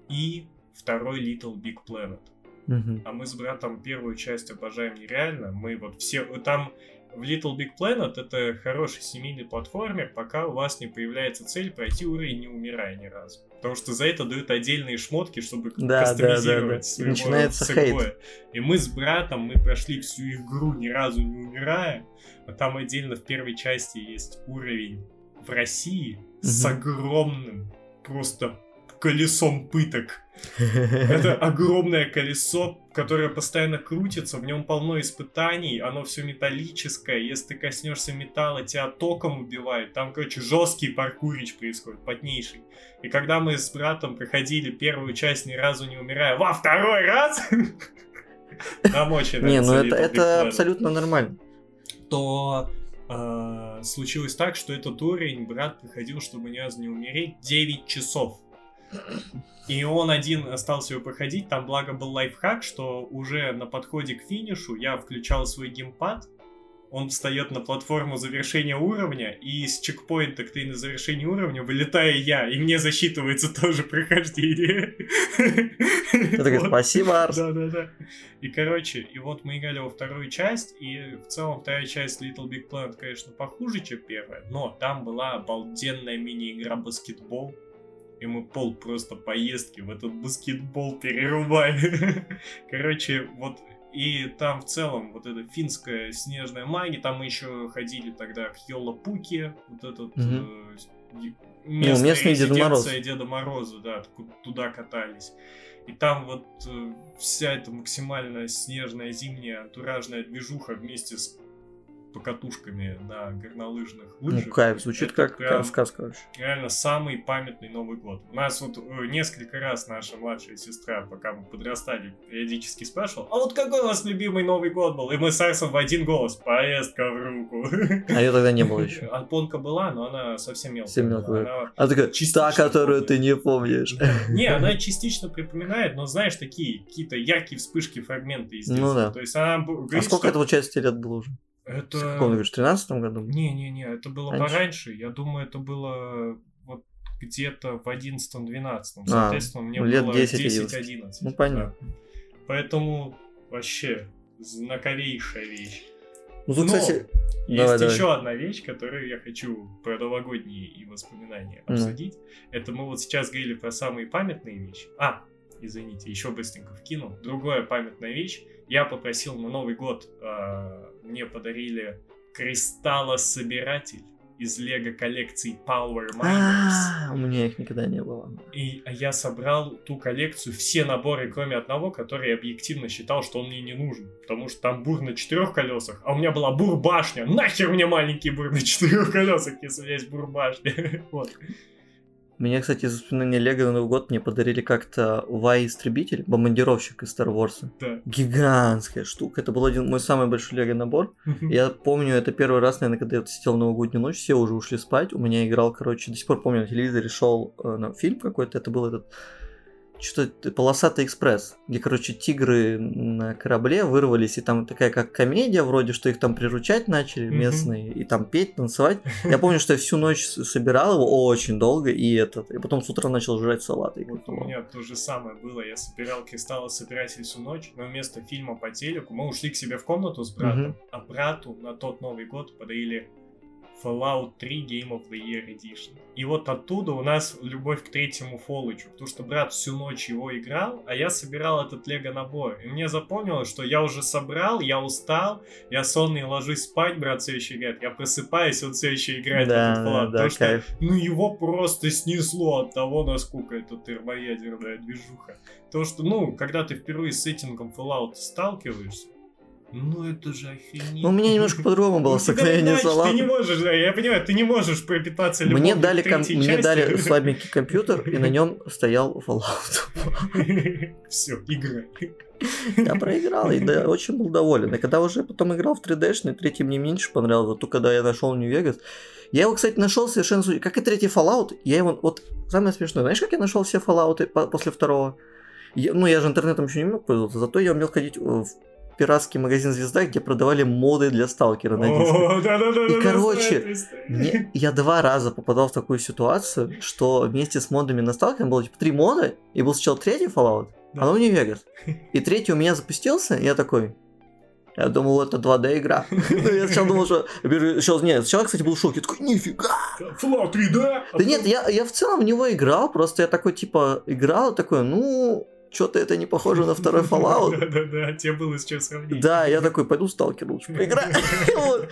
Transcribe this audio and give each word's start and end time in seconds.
И 0.10 0.48
второй 0.74 1.20
Little 1.22 1.56
Big 1.56 1.78
Planet. 1.88 2.20
Угу. 2.68 3.02
А 3.06 3.12
мы 3.12 3.26
с 3.26 3.36
братом 3.36 3.82
первую 3.82 4.16
часть 4.16 4.52
обожаем 4.52 4.96
нереально. 4.96 5.52
Мы 5.52 5.76
вот 5.78 6.00
все... 6.02 6.24
Там 6.40 6.72
в 7.16 7.22
Little 7.22 7.58
Big 7.58 7.72
Planet 7.80 8.14
это 8.18 8.58
хороший 8.62 9.02
семейный 9.02 9.46
платформер, 9.46 10.12
пока 10.14 10.48
у 10.48 10.54
вас 10.54 10.80
не 10.80 10.88
появляется 10.88 11.46
цель 11.46 11.72
пройти 11.72 12.06
уровень, 12.06 12.42
не 12.42 12.48
умирая 12.48 12.96
ни 12.96 13.08
разу. 13.08 13.40
Потому 13.56 13.76
что 13.76 13.94
за 13.94 14.08
это 14.08 14.24
дают 14.24 14.50
отдельные 14.52 14.98
шмотки, 14.98 15.42
чтобы 15.42 15.72
да, 15.76 16.02
кастомизировать 16.02 16.96
да, 16.98 16.98
да, 16.98 17.04
да. 17.04 17.10
Начинается 17.10 17.74
хейт. 17.74 18.18
И 18.54 18.60
мы 18.60 18.78
с 18.78 18.88
братом, 18.88 19.42
мы 19.42 19.56
прошли 19.56 20.00
всю 20.00 20.24
игру 20.30 20.74
ни 20.74 20.88
разу 20.88 21.22
не 21.22 21.46
умирая. 21.46 22.06
А 22.48 22.54
там 22.54 22.78
отдельно 22.78 23.16
в 23.16 23.24
первой 23.24 23.56
части 23.56 23.98
есть 23.98 24.40
уровень 24.48 25.06
в 25.46 25.50
России 25.50 26.16
угу. 26.16 26.24
с 26.42 26.66
огромным 26.66 27.72
просто 28.04 28.60
колесом 29.00 29.68
пыток. 29.68 30.22
Это 30.60 31.36
огромное 31.36 32.10
колесо, 32.10 32.80
которое 32.94 33.30
постоянно 33.30 33.78
крутится, 33.78 34.38
в 34.38 34.46
нем 34.46 34.64
полно 34.64 35.00
испытаний, 35.00 35.80
оно 35.80 36.04
все 36.04 36.24
металлическое, 36.24 37.18
если 37.18 37.50
ты 37.50 37.56
коснешься 37.56 38.14
металла, 38.14 38.64
тебя 38.64 38.88
током 38.88 39.40
убивает. 39.42 39.94
Там, 39.94 40.12
короче, 40.14 40.42
жесткий 40.42 40.90
паркурич 40.90 41.56
происходит, 41.56 42.04
потнейший. 42.04 42.62
И 43.02 43.10
когда 43.10 43.40
мы 43.40 43.58
с 43.58 43.72
братом 43.72 44.16
проходили 44.16 44.72
первую 44.72 45.14
часть 45.14 45.46
ни 45.46 45.54
разу 45.54 45.86
не 45.86 45.98
умирая, 45.98 46.38
во 46.38 46.54
второй 46.54 47.06
раз, 47.06 47.42
нам 48.84 49.12
очень 49.14 49.40
Не, 49.42 49.62
ну 49.62 49.74
это, 49.74 49.96
это 49.96 50.42
абсолютно 50.42 50.90
нормально. 50.90 51.38
То 52.10 52.70
э, 53.08 53.84
случилось 53.84 54.36
так, 54.36 54.56
что 54.56 54.74
этот 54.74 55.02
уровень 55.02 55.46
брат 55.46 55.80
проходил, 55.80 56.20
чтобы 56.20 56.50
ни 56.50 56.58
разу 56.58 56.82
не 56.82 56.90
умереть, 56.90 57.40
9 57.42 57.86
часов. 57.86 58.42
И 59.68 59.84
он 59.84 60.10
один 60.10 60.48
остался 60.48 60.94
его 60.96 61.04
проходить. 61.04 61.48
Там, 61.48 61.66
благо, 61.66 61.94
был 61.94 62.10
лайфхак, 62.10 62.64
что 62.64 63.06
уже 63.06 63.52
на 63.52 63.68
подходе 63.68 64.16
к 64.16 64.24
финишу 64.24 64.76
я 64.76 64.98
включал 64.98 65.46
свой 65.46 65.70
геймпад, 65.70 66.28
он 66.92 67.10
встает 67.10 67.52
на 67.52 67.60
платформу 67.60 68.18
завершения 68.18 68.76
уровня, 68.76 69.32
и 69.32 69.68
с 69.68 69.80
чекпоинта 69.80 70.44
к 70.44 70.56
на 70.56 70.74
завершении 70.74 71.26
уровня 71.26 71.64
вылетаю 71.64 72.22
я, 72.22 72.50
и 72.50 72.58
мне 72.58 72.80
засчитывается 72.80 73.54
тоже 73.62 73.84
прохождение. 73.84 74.96
Ты 75.38 76.38
такой, 76.38 76.60
спасибо, 76.60 77.24
Арс. 77.24 77.38
Да-да-да. 77.38 77.92
И, 78.42 78.50
короче, 78.50 79.02
и 79.02 79.20
вот 79.20 79.44
мы 79.44 79.60
играли 79.60 79.80
во 79.80 79.90
вторую 79.90 80.30
часть, 80.30 80.76
и 80.80 81.18
в 81.24 81.28
целом 81.28 81.62
вторая 81.62 81.86
часть 81.86 82.22
Little 82.22 82.50
Big 82.50 82.70
Planet, 82.70 82.96
конечно, 82.98 83.32
похуже, 83.32 83.82
чем 83.82 84.00
первая, 84.00 84.44
но 84.50 84.76
там 84.80 85.04
была 85.04 85.34
обалденная 85.34 86.18
мини-игра 86.18 86.76
баскетбол, 86.76 87.56
и 88.20 88.26
мы 88.26 88.44
пол 88.44 88.76
просто 88.76 89.16
поездки 89.16 89.82
в 89.82 89.90
этот 89.90 90.14
баскетбол 90.14 91.00
перерубали. 91.00 92.26
Короче, 92.70 93.30
вот 93.38 93.60
и 93.94 94.28
там 94.38 94.62
в 94.62 94.66
целом 94.66 95.14
вот 95.14 95.26
эта 95.26 95.48
финская 95.52 96.12
снежная 96.12 96.66
магия, 96.66 97.00
там 97.00 97.20
мы 97.20 97.26
еще 97.26 97.70
ходили 97.70 98.12
тогда 98.12 98.50
к 98.50 98.58
Йолапуке, 98.68 99.56
вот 99.68 99.84
этот 99.84 100.16
mm-hmm. 100.16 100.76
э, 101.14 101.30
ну, 101.66 101.82
местный 102.00 102.36
Дед 102.36 102.56
Мороз. 102.58 102.86
Деда 102.86 103.26
Мороза, 103.26 103.80
да, 103.80 104.04
туда 104.44 104.70
катались. 104.70 105.34
И 105.88 105.94
там 105.94 106.26
вот 106.26 106.46
э, 106.68 106.94
вся 107.18 107.54
эта 107.54 107.72
максимально 107.72 108.48
снежная 108.48 109.12
зимняя 109.12 109.62
антуражная 109.62 110.24
движуха 110.24 110.76
вместе 110.76 111.18
с 111.18 111.36
покатушками 112.14 113.00
на 113.08 113.32
горнолыжных 113.32 114.06
ну, 114.22 114.28
лыжах. 114.28 114.48
Ну, 114.48 114.54
кайф, 114.54 114.82
звучит 114.82 115.12
это 115.12 115.28
как 115.28 115.38
прям 115.38 115.64
сказка 115.64 116.02
вообще. 116.02 116.22
Реально 116.38 116.70
самый 116.70 117.18
памятный 117.18 117.70
Новый 117.70 117.98
год. 117.98 118.22
У 118.32 118.36
нас 118.36 118.62
вот 118.62 118.78
э, 118.78 119.08
несколько 119.08 119.60
раз 119.60 119.88
наша 119.88 120.18
младшая 120.18 120.58
сестра, 120.58 121.06
пока 121.10 121.34
мы 121.34 121.44
подрастали, 121.46 122.14
периодически 122.30 122.84
спрашивала, 122.84 123.28
а 123.32 123.36
вот 123.36 123.54
какой 123.54 123.82
у 123.82 123.86
вас 123.86 124.06
любимый 124.06 124.44
Новый 124.44 124.72
год 124.72 124.96
был? 124.96 125.12
И 125.12 125.18
мы 125.18 125.32
с 125.32 125.40
Арсом 125.42 125.72
в 125.72 125.78
один 125.78 126.06
голос, 126.06 126.36
поездка 126.36 127.10
в 127.10 127.24
руку. 127.24 127.68
А 128.10 128.20
ее 128.20 128.32
тогда 128.32 128.52
не 128.52 128.64
было 128.64 128.82
еще. 128.82 129.06
Альпонка 129.12 129.58
была, 129.58 129.92
но 129.92 130.10
она 130.10 130.38
совсем 130.38 130.74
мелкая. 130.74 130.88
Совсем 130.88 131.10
мелкая. 131.10 131.42
Она, 131.42 131.72
она 131.76 131.88
такая, 131.88 132.12
та, 132.34 132.52
которую 132.52 133.02
ты 133.04 133.20
не 133.20 133.36
помнишь. 133.36 133.96
Не, 134.30 134.48
она 134.48 134.78
частично 134.78 135.30
припоминает, 135.30 135.96
но 135.96 136.06
знаешь, 136.06 136.36
такие 136.36 136.84
какие-то 136.86 137.16
яркие 137.16 137.60
вспышки, 137.60 138.02
фрагменты 138.02 138.58
из 138.58 138.68
Ну 138.68 138.94
да. 138.94 139.12
То 139.12 139.20
есть 139.20 139.36
она 139.36 139.66
А 139.92 140.02
сколько 140.02 140.28
этого 140.28 140.48
части 140.48 140.80
лет 140.80 140.98
было 140.98 141.16
уже? 141.16 141.32
Это... 141.70 141.98
В 141.98 142.02
каком, 142.14 142.28
говоришь, 142.30 142.52
в 142.52 142.56
13 142.56 142.92
году? 142.92 143.22
Не-не-не, 143.22 143.86
это 143.86 144.10
было 144.10 144.32
Раньше? 144.32 144.54
пораньше. 144.54 144.94
Я 144.94 145.10
думаю, 145.10 145.46
это 145.46 145.60
было 145.60 146.38
вот 146.64 146.84
где-то 147.22 147.78
в 147.78 147.88
11-12. 147.88 148.84
Соответственно, 149.06 149.64
мне 149.64 149.80
лет 149.80 150.06
было 150.06 150.14
10-11. 150.14 151.12
Ну, 151.22 151.32
понятно. 151.34 151.76
Да. 151.80 151.94
Поэтому 152.48 153.18
вообще 153.52 154.08
знаковейшая 154.40 155.46
вещь. 155.46 155.84
Ну, 156.48 156.56
тут, 156.56 156.66
Но 156.68 156.74
кстати... 156.80 157.06
Есть 157.48 157.64
Давай, 157.64 157.80
давай. 157.80 157.94
еще 157.96 158.14
одна 158.14 158.34
вещь, 158.36 158.64
которую 158.64 159.08
я 159.08 159.18
хочу 159.20 159.68
про 159.84 159.98
новогодние 159.98 160.66
и 160.68 160.86
воспоминания 160.86 161.64
Ну. 161.68 161.74
обсудить. 161.74 162.16
Это 162.52 162.72
мы 162.72 162.86
вот 162.86 163.00
сейчас 163.02 163.30
говорили 163.30 163.56
про 163.56 163.72
самые 163.72 164.06
памятные 164.06 164.58
вещи. 164.58 164.88
А, 165.00 165.24
извините, 165.62 166.10
еще 166.10 166.32
быстренько 166.32 166.74
вкину. 166.76 167.18
Другая 167.24 167.64
памятная 167.64 168.12
вещь. 168.12 168.44
Я 168.68 168.86
попросил 168.86 169.36
на 169.36 169.50
Новый 169.50 169.76
год, 169.76 170.08
а, 170.22 170.92
мне 171.04 171.26
подарили 171.26 172.00
кристаллособиратель 172.34 174.04
из 174.40 174.58
лего 174.58 174.94
коллекции 174.94 175.60
Power 175.68 176.08
Miners. 176.16 176.72
А, 176.72 177.10
у 177.12 177.18
меня 177.18 177.46
их 177.46 177.60
никогда 177.60 177.86
не 177.88 178.02
было. 178.02 178.32
И 178.54 178.82
а 178.86 178.92
я 178.92 179.12
собрал 179.12 179.72
ту 179.86 179.98
коллекцию, 179.98 180.54
все 180.54 180.86
наборы, 180.86 181.30
кроме 181.30 181.58
одного, 181.58 181.92
который 181.92 182.30
я 182.30 182.36
объективно 182.36 182.88
считал, 182.88 183.22
что 183.22 183.42
он 183.42 183.48
мне 183.48 183.62
не 183.62 183.74
нужен. 183.74 184.10
Потому 184.22 184.48
что 184.48 184.62
там 184.62 184.84
бур 184.84 185.02
на 185.02 185.14
четырех 185.14 185.54
колесах, 185.54 186.02
а 186.06 186.14
у 186.14 186.18
меня 186.18 186.32
была 186.32 186.52
бур-башня. 186.52 187.26
Нахер 187.26 187.70
мне 187.70 187.86
маленький 187.86 188.30
бур 188.30 188.50
на 188.52 188.62
четырех 188.62 189.12
колесах, 189.12 189.56
если 189.62 189.92
есть 189.92 190.10
бур-башня. 190.10 191.06
Вот. 191.12 191.30
Мне, 192.40 192.62
кстати, 192.62 192.86
из 192.86 192.94
воспоминаний 192.94 193.38
Лего 193.38 193.66
на 193.66 193.74
Новый 193.74 193.90
год 193.90 194.10
мне 194.10 194.22
подарили 194.22 194.62
как-то 194.62 195.26
Y-истребитель, 195.28 196.24
бомбардировщик 196.26 197.04
из 197.04 197.14
Star 197.14 197.28
Wars. 197.28 197.70
Да. 197.82 198.00
Гигантская 198.06 199.04
штука. 199.04 199.42
Это 199.42 199.52
был 199.52 199.66
один 199.66 199.88
мой 199.88 200.00
самый 200.00 200.28
большой 200.28 200.60
Лего 200.60 200.74
набор. 200.74 201.14
Я 201.42 201.70
помню, 201.70 202.16
это 202.16 202.32
первый 202.32 202.62
раз, 202.62 202.80
наверное, 202.80 203.00
когда 203.00 203.18
я 203.18 203.22
вот 203.22 203.30
сидел 203.30 203.54
в 203.54 203.58
новогоднюю 203.58 204.02
ночь, 204.02 204.18
все 204.18 204.36
уже 204.36 204.54
ушли 204.54 204.78
спать. 204.78 205.14
У 205.14 205.20
меня 205.20 205.46
играл, 205.46 205.74
короче, 205.74 206.12
до 206.12 206.18
сих 206.18 206.26
пор 206.28 206.42
помню, 206.42 206.62
на 206.62 206.68
телевизоре 206.68 207.10
шел 207.10 207.54
э, 207.62 207.94
фильм 207.98 208.20
какой-то. 208.20 208.58
Это 208.58 208.72
был 208.72 208.86
этот 208.86 209.08
что-то 210.02 210.52
полосатый 210.52 211.06
экспресс, 211.06 211.58
где, 211.68 211.80
короче, 211.80 212.14
тигры 212.14 212.80
на 212.80 213.34
корабле 213.36 213.84
вырвались, 213.84 214.38
и 214.38 214.42
там 214.42 214.66
такая 214.66 214.90
как 214.92 215.12
комедия 215.12 215.64
вроде, 215.64 215.94
что 215.94 216.10
их 216.10 216.20
там 216.20 216.36
приручать 216.36 216.88
начали 216.88 217.28
Мгм. 217.28 217.38
местные, 217.40 217.92
и 217.92 218.04
там 218.04 218.26
петь, 218.26 218.56
танцевать. 218.56 219.00
Я 219.24 219.38
помню, 219.38 219.60
что 219.60 219.74
я 219.74 219.80
всю 219.80 219.98
ночь 219.98 220.26
собирал 220.26 220.96
его 220.96 221.26
очень 221.26 221.60
долго, 221.60 221.90
и 221.92 222.14
этот, 222.16 222.50
и 222.52 222.60
потом 222.60 222.82
с 222.82 222.90
утра 222.90 223.10
начал 223.10 223.40
жрать 223.40 223.62
салат. 223.64 223.98
и 223.98 224.06
Вот 224.06 224.22
у 224.28 224.32
меня 224.46 224.62
то 224.62 224.82
же 224.82 224.96
самое 224.96 225.36
было. 225.36 225.62
Я 225.66 225.76
собирал 225.76 226.24
кристаллы 226.24 226.70
собиратель 226.70 227.24
всю 227.24 227.42
ночь, 227.42 227.72
но 227.76 227.86
вместо 227.86 228.22
фильма 228.22 228.56
по 228.56 228.72
телеку 228.72 229.14
мы 229.14 229.28
ушли 229.28 229.50
к 229.50 229.56
себе 229.56 229.78
в 229.78 229.84
комнату 229.84 230.24
с 230.24 230.32
братом, 230.34 230.62
Мгм. 230.62 230.76
а 230.92 231.00
брату 231.00 231.58
на 231.62 231.74
тот 231.74 232.02
Новый 232.02 232.26
год 232.26 232.58
подарили 232.58 233.10
Fallout 233.84 234.34
3 234.40 234.66
Game 234.66 234.90
of 234.90 235.10
the 235.10 235.18
Year 235.20 235.46
Edition. 235.48 235.98
И 236.16 236.26
вот 236.26 236.50
оттуда 236.50 236.92
у 236.92 237.02
нас 237.02 237.38
любовь 237.42 237.84
к 237.84 237.90
третьему 237.90 238.38
Фоллычу, 238.40 238.90
потому 238.92 239.08
что 239.08 239.24
брат 239.24 239.54
всю 239.54 239.78
ночь 239.78 240.10
его 240.10 240.38
играл, 240.38 240.84
а 240.86 240.96
я 240.96 241.10
собирал 241.10 241.66
этот 241.66 241.88
лего 241.88 242.12
набор. 242.12 242.60
И 242.64 242.68
мне 242.68 242.88
запомнилось, 242.90 243.50
что 243.50 243.64
я 243.64 243.82
уже 243.82 244.04
собрал, 244.04 244.60
я 244.60 244.82
устал, 244.82 245.44
я 245.70 245.84
сонный 245.84 246.24
ложусь 246.24 246.64
спать, 246.64 247.00
брат 247.00 247.22
все 247.22 247.36
еще 247.36 247.56
играет. 247.56 247.82
Я 247.82 247.92
просыпаюсь, 247.92 248.62
он 248.64 248.74
все 248.74 248.92
еще 248.92 249.20
играет 249.20 249.48
в 249.48 249.50
Да, 249.50 249.72
этот 249.72 249.84
да, 249.86 249.90
Fallout. 249.90 250.06
да, 250.06 250.12
потому 250.12 250.30
что 250.30 250.40
кайф. 250.40 250.68
ну 250.82 250.94
его 250.94 251.34
просто 251.36 251.90
снесло 251.90 252.60
от 252.66 252.74
того, 252.74 253.04
насколько 253.06 253.56
это 253.56 253.78
термоядерная 253.78 254.78
движуха. 254.78 255.38
То, 255.72 255.84
что, 255.86 256.04
ну, 256.04 256.36
когда 256.36 256.64
ты 256.64 256.76
впервые 256.76 257.12
с 257.12 257.22
сеттингом 257.22 257.74
Fallout 257.78 258.16
сталкиваешься, 258.16 259.08
ну 259.74 260.04
это 260.10 260.34
же 260.34 260.48
охренеть. 260.50 261.04
Ну, 261.04 261.10
у 261.10 261.12
меня 261.12 261.34
немножко 261.34 261.62
по-другому 261.64 262.00
было 262.00 262.16
У 262.16 262.20
тебя 262.20 262.34
состояние 262.36 262.72
иначе 262.74 262.84
салата. 262.84 263.10
Ты 263.12 263.16
не 263.16 263.22
можешь, 263.24 263.60
да, 263.60 263.72
я 263.72 263.94
понимаю, 263.94 264.26
ты 264.26 264.34
не 264.34 264.44
можешь 264.44 264.86
пропитаться 264.86 265.44
любовью 265.44 265.62
Мне 265.64 265.76
дали, 265.76 266.02
ком- 266.02 266.24
третьей 266.24 266.38
мне 266.38 266.48
части. 266.48 266.62
дали 266.64 266.96
слабенький 266.98 267.50
компьютер, 267.50 268.02
и 268.10 268.18
на 268.18 268.28
нем 268.30 268.60
стоял 268.68 269.24
Fallout. 269.26 269.82
Все, 271.10 271.36
играй. 271.48 271.86
Я 272.78 272.96
проиграл, 272.96 273.52
и 273.52 273.60
да, 273.60 273.88
очень 273.88 274.18
был 274.18 274.30
доволен. 274.30 274.74
И 274.74 274.78
когда 274.78 275.02
уже 275.02 275.24
потом 275.24 275.54
играл 275.54 275.76
в 275.76 275.82
3D-шный, 275.82 276.34
третий 276.34 276.64
мне 276.64 276.78
меньше 276.78 277.12
понравился, 277.12 277.60
только 277.60 277.78
когда 277.80 277.94
я 277.94 278.02
нашел 278.04 278.34
Нью-Вегас. 278.36 278.78
Я 279.32 279.42
его, 279.44 279.54
кстати, 279.54 279.78
нашел 279.78 280.08
совершенно... 280.08 280.44
Как 280.60 280.78
и 280.78 280.82
третий 280.82 281.08
Fallout, 281.08 281.56
я 281.64 281.78
его... 281.78 282.00
Вот 282.02 282.22
самое 282.48 282.74
смешное, 282.74 283.04
знаешь, 283.04 283.20
как 283.20 283.32
я 283.34 283.38
нашел 283.38 283.64
все 283.64 283.78
Fallout 283.80 284.26
после 284.50 284.72
второго? 284.72 285.18
Я- 285.76 285.94
ну, 285.94 286.08
я 286.08 286.20
же 286.22 286.28
интернетом 286.28 286.66
еще 286.66 286.80
не 286.80 286.86
мог 286.92 287.06
пользоваться, 287.06 287.40
зато 287.40 287.60
я 287.60 287.74
умел 287.74 287.90
ходить 287.90 288.18
в 288.18 288.46
пиратский 289.00 289.40
магазин 289.40 289.72
«Звезда», 289.72 290.04
где 290.06 290.20
продавали 290.20 290.64
моды 290.64 291.10
для 291.10 291.28
сталкера 291.28 291.78
на 291.78 291.88
диске. 291.88 292.98
И, 293.00 293.02
короче, 293.02 293.76
Мне- 294.10 294.52
я 294.54 294.72
два 294.74 295.02
раза 295.02 295.32
попадал 295.32 295.70
в 295.70 295.72
такую 295.72 296.00
ситуацию, 296.00 296.74
что 296.82 297.22
вместе 297.22 297.62
с 297.62 297.72
модами 297.72 298.02
на 298.02 298.12
сталкере 298.14 298.50
было 298.50 298.62
типа 298.64 298.78
три 298.78 298.92
мода, 298.92 299.34
и 299.54 299.62
был 299.62 299.74
сначала 299.74 299.98
третий 299.98 300.28
Fallout, 300.28 300.68
Да. 300.94 301.02
а 301.02 301.06
потом 301.06 301.20
не 301.20 301.32
Вегас. 301.32 301.60
И 302.14 302.20
третий 302.20 302.52
у 302.52 302.56
меня 302.58 302.76
запустился, 302.76 303.36
и 303.36 303.46
я 303.46 303.56
такой... 303.56 303.96
Я 304.78 304.88
думал, 304.88 305.22
это 305.22 305.38
2D 305.38 305.78
игра. 305.80 306.06
Ну, 306.12 306.54
я 306.54 306.66
сначала 306.66 306.88
думал, 306.88 307.06
что... 307.06 307.26
Сейчас, 307.44 308.02
нет, 308.02 308.22
сначала, 308.22 308.44
кстати, 308.46 308.64
был 308.64 308.76
в 308.76 308.80
шоке. 308.80 308.98
Я 308.98 309.02
такой, 309.02 309.20
нифига! 309.26 309.76
Fallout 310.22 310.52
3, 310.52 310.70
да? 310.74 311.04
Да 311.14 311.24
нет, 311.24 311.46
я, 311.46 311.68
я 311.70 311.84
в 311.86 311.92
целом 311.92 312.20
в 312.20 312.24
него 312.24 312.50
играл, 312.52 312.92
просто 312.92 313.22
я 313.24 313.28
такой, 313.28 313.54
типа, 313.54 314.04
играл, 314.06 314.54
такой, 314.56 314.84
ну, 314.84 315.48
что-то 315.72 316.00
это 316.00 316.18
не 316.18 316.26
похоже 316.26 316.66
на 316.66 316.74
второй 316.74 317.02
Fallout. 317.04 317.58
Да-да-да, 317.60 318.14
тебе 318.14 318.34
было 318.34 318.58
с 318.58 318.66
чем 318.66 318.80
сравнить. 318.80 319.20
Да, 319.22 319.46
я 319.46 319.62
такой, 319.62 319.86
пойду 319.86 320.08
сталкер 320.08 320.52
лучше 320.52 320.74
поиграю. 320.74 321.14
Вот. 321.56 321.90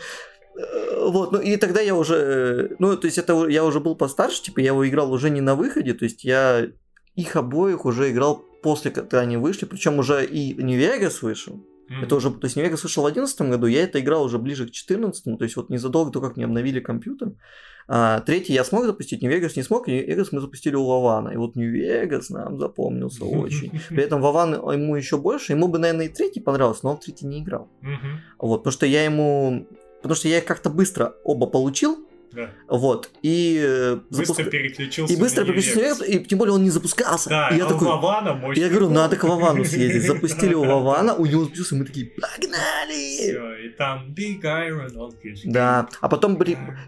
Э, 0.58 1.10
Вот, 1.10 1.32
ну 1.32 1.40
и 1.40 1.58
тогда 1.58 1.82
я 1.82 1.96
уже, 1.96 2.16
э, 2.16 2.76
ну 2.80 2.98
то 2.98 3.06
есть 3.06 3.18
это 3.18 3.48
я 3.48 3.64
уже 3.64 3.80
был 3.80 3.96
постарше, 3.96 4.42
типа 4.42 4.60
я 4.60 4.68
его 4.68 4.88
играл 4.88 5.12
уже 5.12 5.30
не 5.30 5.42
на 5.42 5.56
выходе, 5.56 5.94
то 5.94 6.06
есть 6.06 6.24
я 6.24 6.68
их 7.16 7.36
обоих 7.36 7.86
уже 7.86 8.12
играл 8.12 8.44
после, 8.64 8.92
когда 8.92 9.22
они 9.22 9.38
вышли, 9.38 9.66
причем 9.66 10.00
уже 10.00 10.26
и 10.26 10.54
Нью-Вегас 10.54 11.22
вышел. 11.22 11.64
Мгм. 11.90 12.04
Это 12.04 12.16
уже, 12.16 12.32
то 12.32 12.46
есть 12.46 12.56
Нью-Вегас 12.56 12.84
вышел 12.84 13.04
в 13.04 13.14
2011 13.14 13.42
году, 13.52 13.68
я 13.68 13.84
это 13.84 14.00
играл 14.00 14.24
уже 14.24 14.40
ближе 14.40 14.64
к 14.64 14.74
2014, 14.74 15.38
то 15.38 15.44
есть 15.44 15.56
вот 15.56 15.70
незадолго 15.70 16.12
до 16.12 16.22
как 16.22 16.36
мне 16.36 16.46
обновили 16.46 16.80
компьютер. 16.80 17.34
А, 17.90 18.20
третий 18.20 18.54
я 18.54 18.64
смог 18.64 18.86
запустить, 18.86 19.22
Нью-Вегас 19.22 19.56
не 19.56 19.64
смог, 19.64 19.88
и 19.88 19.92
Нью-Вегас 19.92 20.32
мы 20.32 20.42
запустили 20.42 20.76
у 20.76 20.86
Вована. 20.86 21.30
И 21.30 21.38
вот 21.38 21.56
Нью-Вегас 21.56 22.30
нам 22.30 22.60
запомнился 22.60 23.24
очень. 23.24 23.72
При 23.90 24.04
этом 24.04 24.22
Вован 24.22 24.54
ему 24.54 24.96
еще 24.96 25.18
больше, 25.18 25.54
ему 25.54 25.68
бы, 25.68 25.80
наверное, 25.80 26.08
и 26.08 26.10
третий 26.10 26.42
понравился, 26.42 26.82
но 26.84 26.92
он 26.92 26.98
в 26.98 27.00
третий 27.02 27.26
не 27.26 27.42
играл. 27.42 27.70
Вот, 28.40 28.58
потому 28.60 28.72
что 28.72 28.86
я 28.86 29.04
ему... 29.06 29.66
Потому 30.02 30.16
что 30.16 30.28
я 30.28 30.38
их 30.38 30.46
как-то 30.46 30.70
быстро 30.70 31.16
оба 31.24 31.48
получил, 31.48 31.98
Да. 32.32 32.52
вот, 32.68 33.10
и... 33.22 33.60
э, 33.64 34.00
Быстро 34.10 34.44
запуска- 34.44 34.50
переключился 34.50 35.14
И 35.14 35.18
быстро 35.18 35.46
переключился 35.46 36.06
и 36.06 36.24
тем 36.24 36.40
более 36.40 36.54
он 36.54 36.64
не 36.64 36.70
запускался. 36.70 37.30
Да, 37.30 37.50
и 37.50 37.58
я 37.58 37.66
такой... 37.66 37.88
у 37.88 37.92
Вована 37.92 38.34
мощный 38.34 38.62
Я 38.62 38.70
говорю, 38.70 38.90
надо 38.90 39.16
к 39.16 39.24
Вовану 39.24 39.66
съездить. 39.66 40.04
Запустили 40.04 40.54
у 40.54 40.64
да. 40.64 41.16
у 41.18 41.26
него 41.26 41.44
запустился, 41.44 41.76
мы 41.76 41.86
такие, 41.86 42.08
погнали! 42.08 43.32
Всё, 43.32 43.56
и 43.56 43.70
там 43.70 44.14
Big 44.16 44.42
Iron 44.42 44.94
on 44.96 45.14
his 45.24 45.40
Да, 45.46 45.90
а 46.02 46.10
потом, 46.10 46.38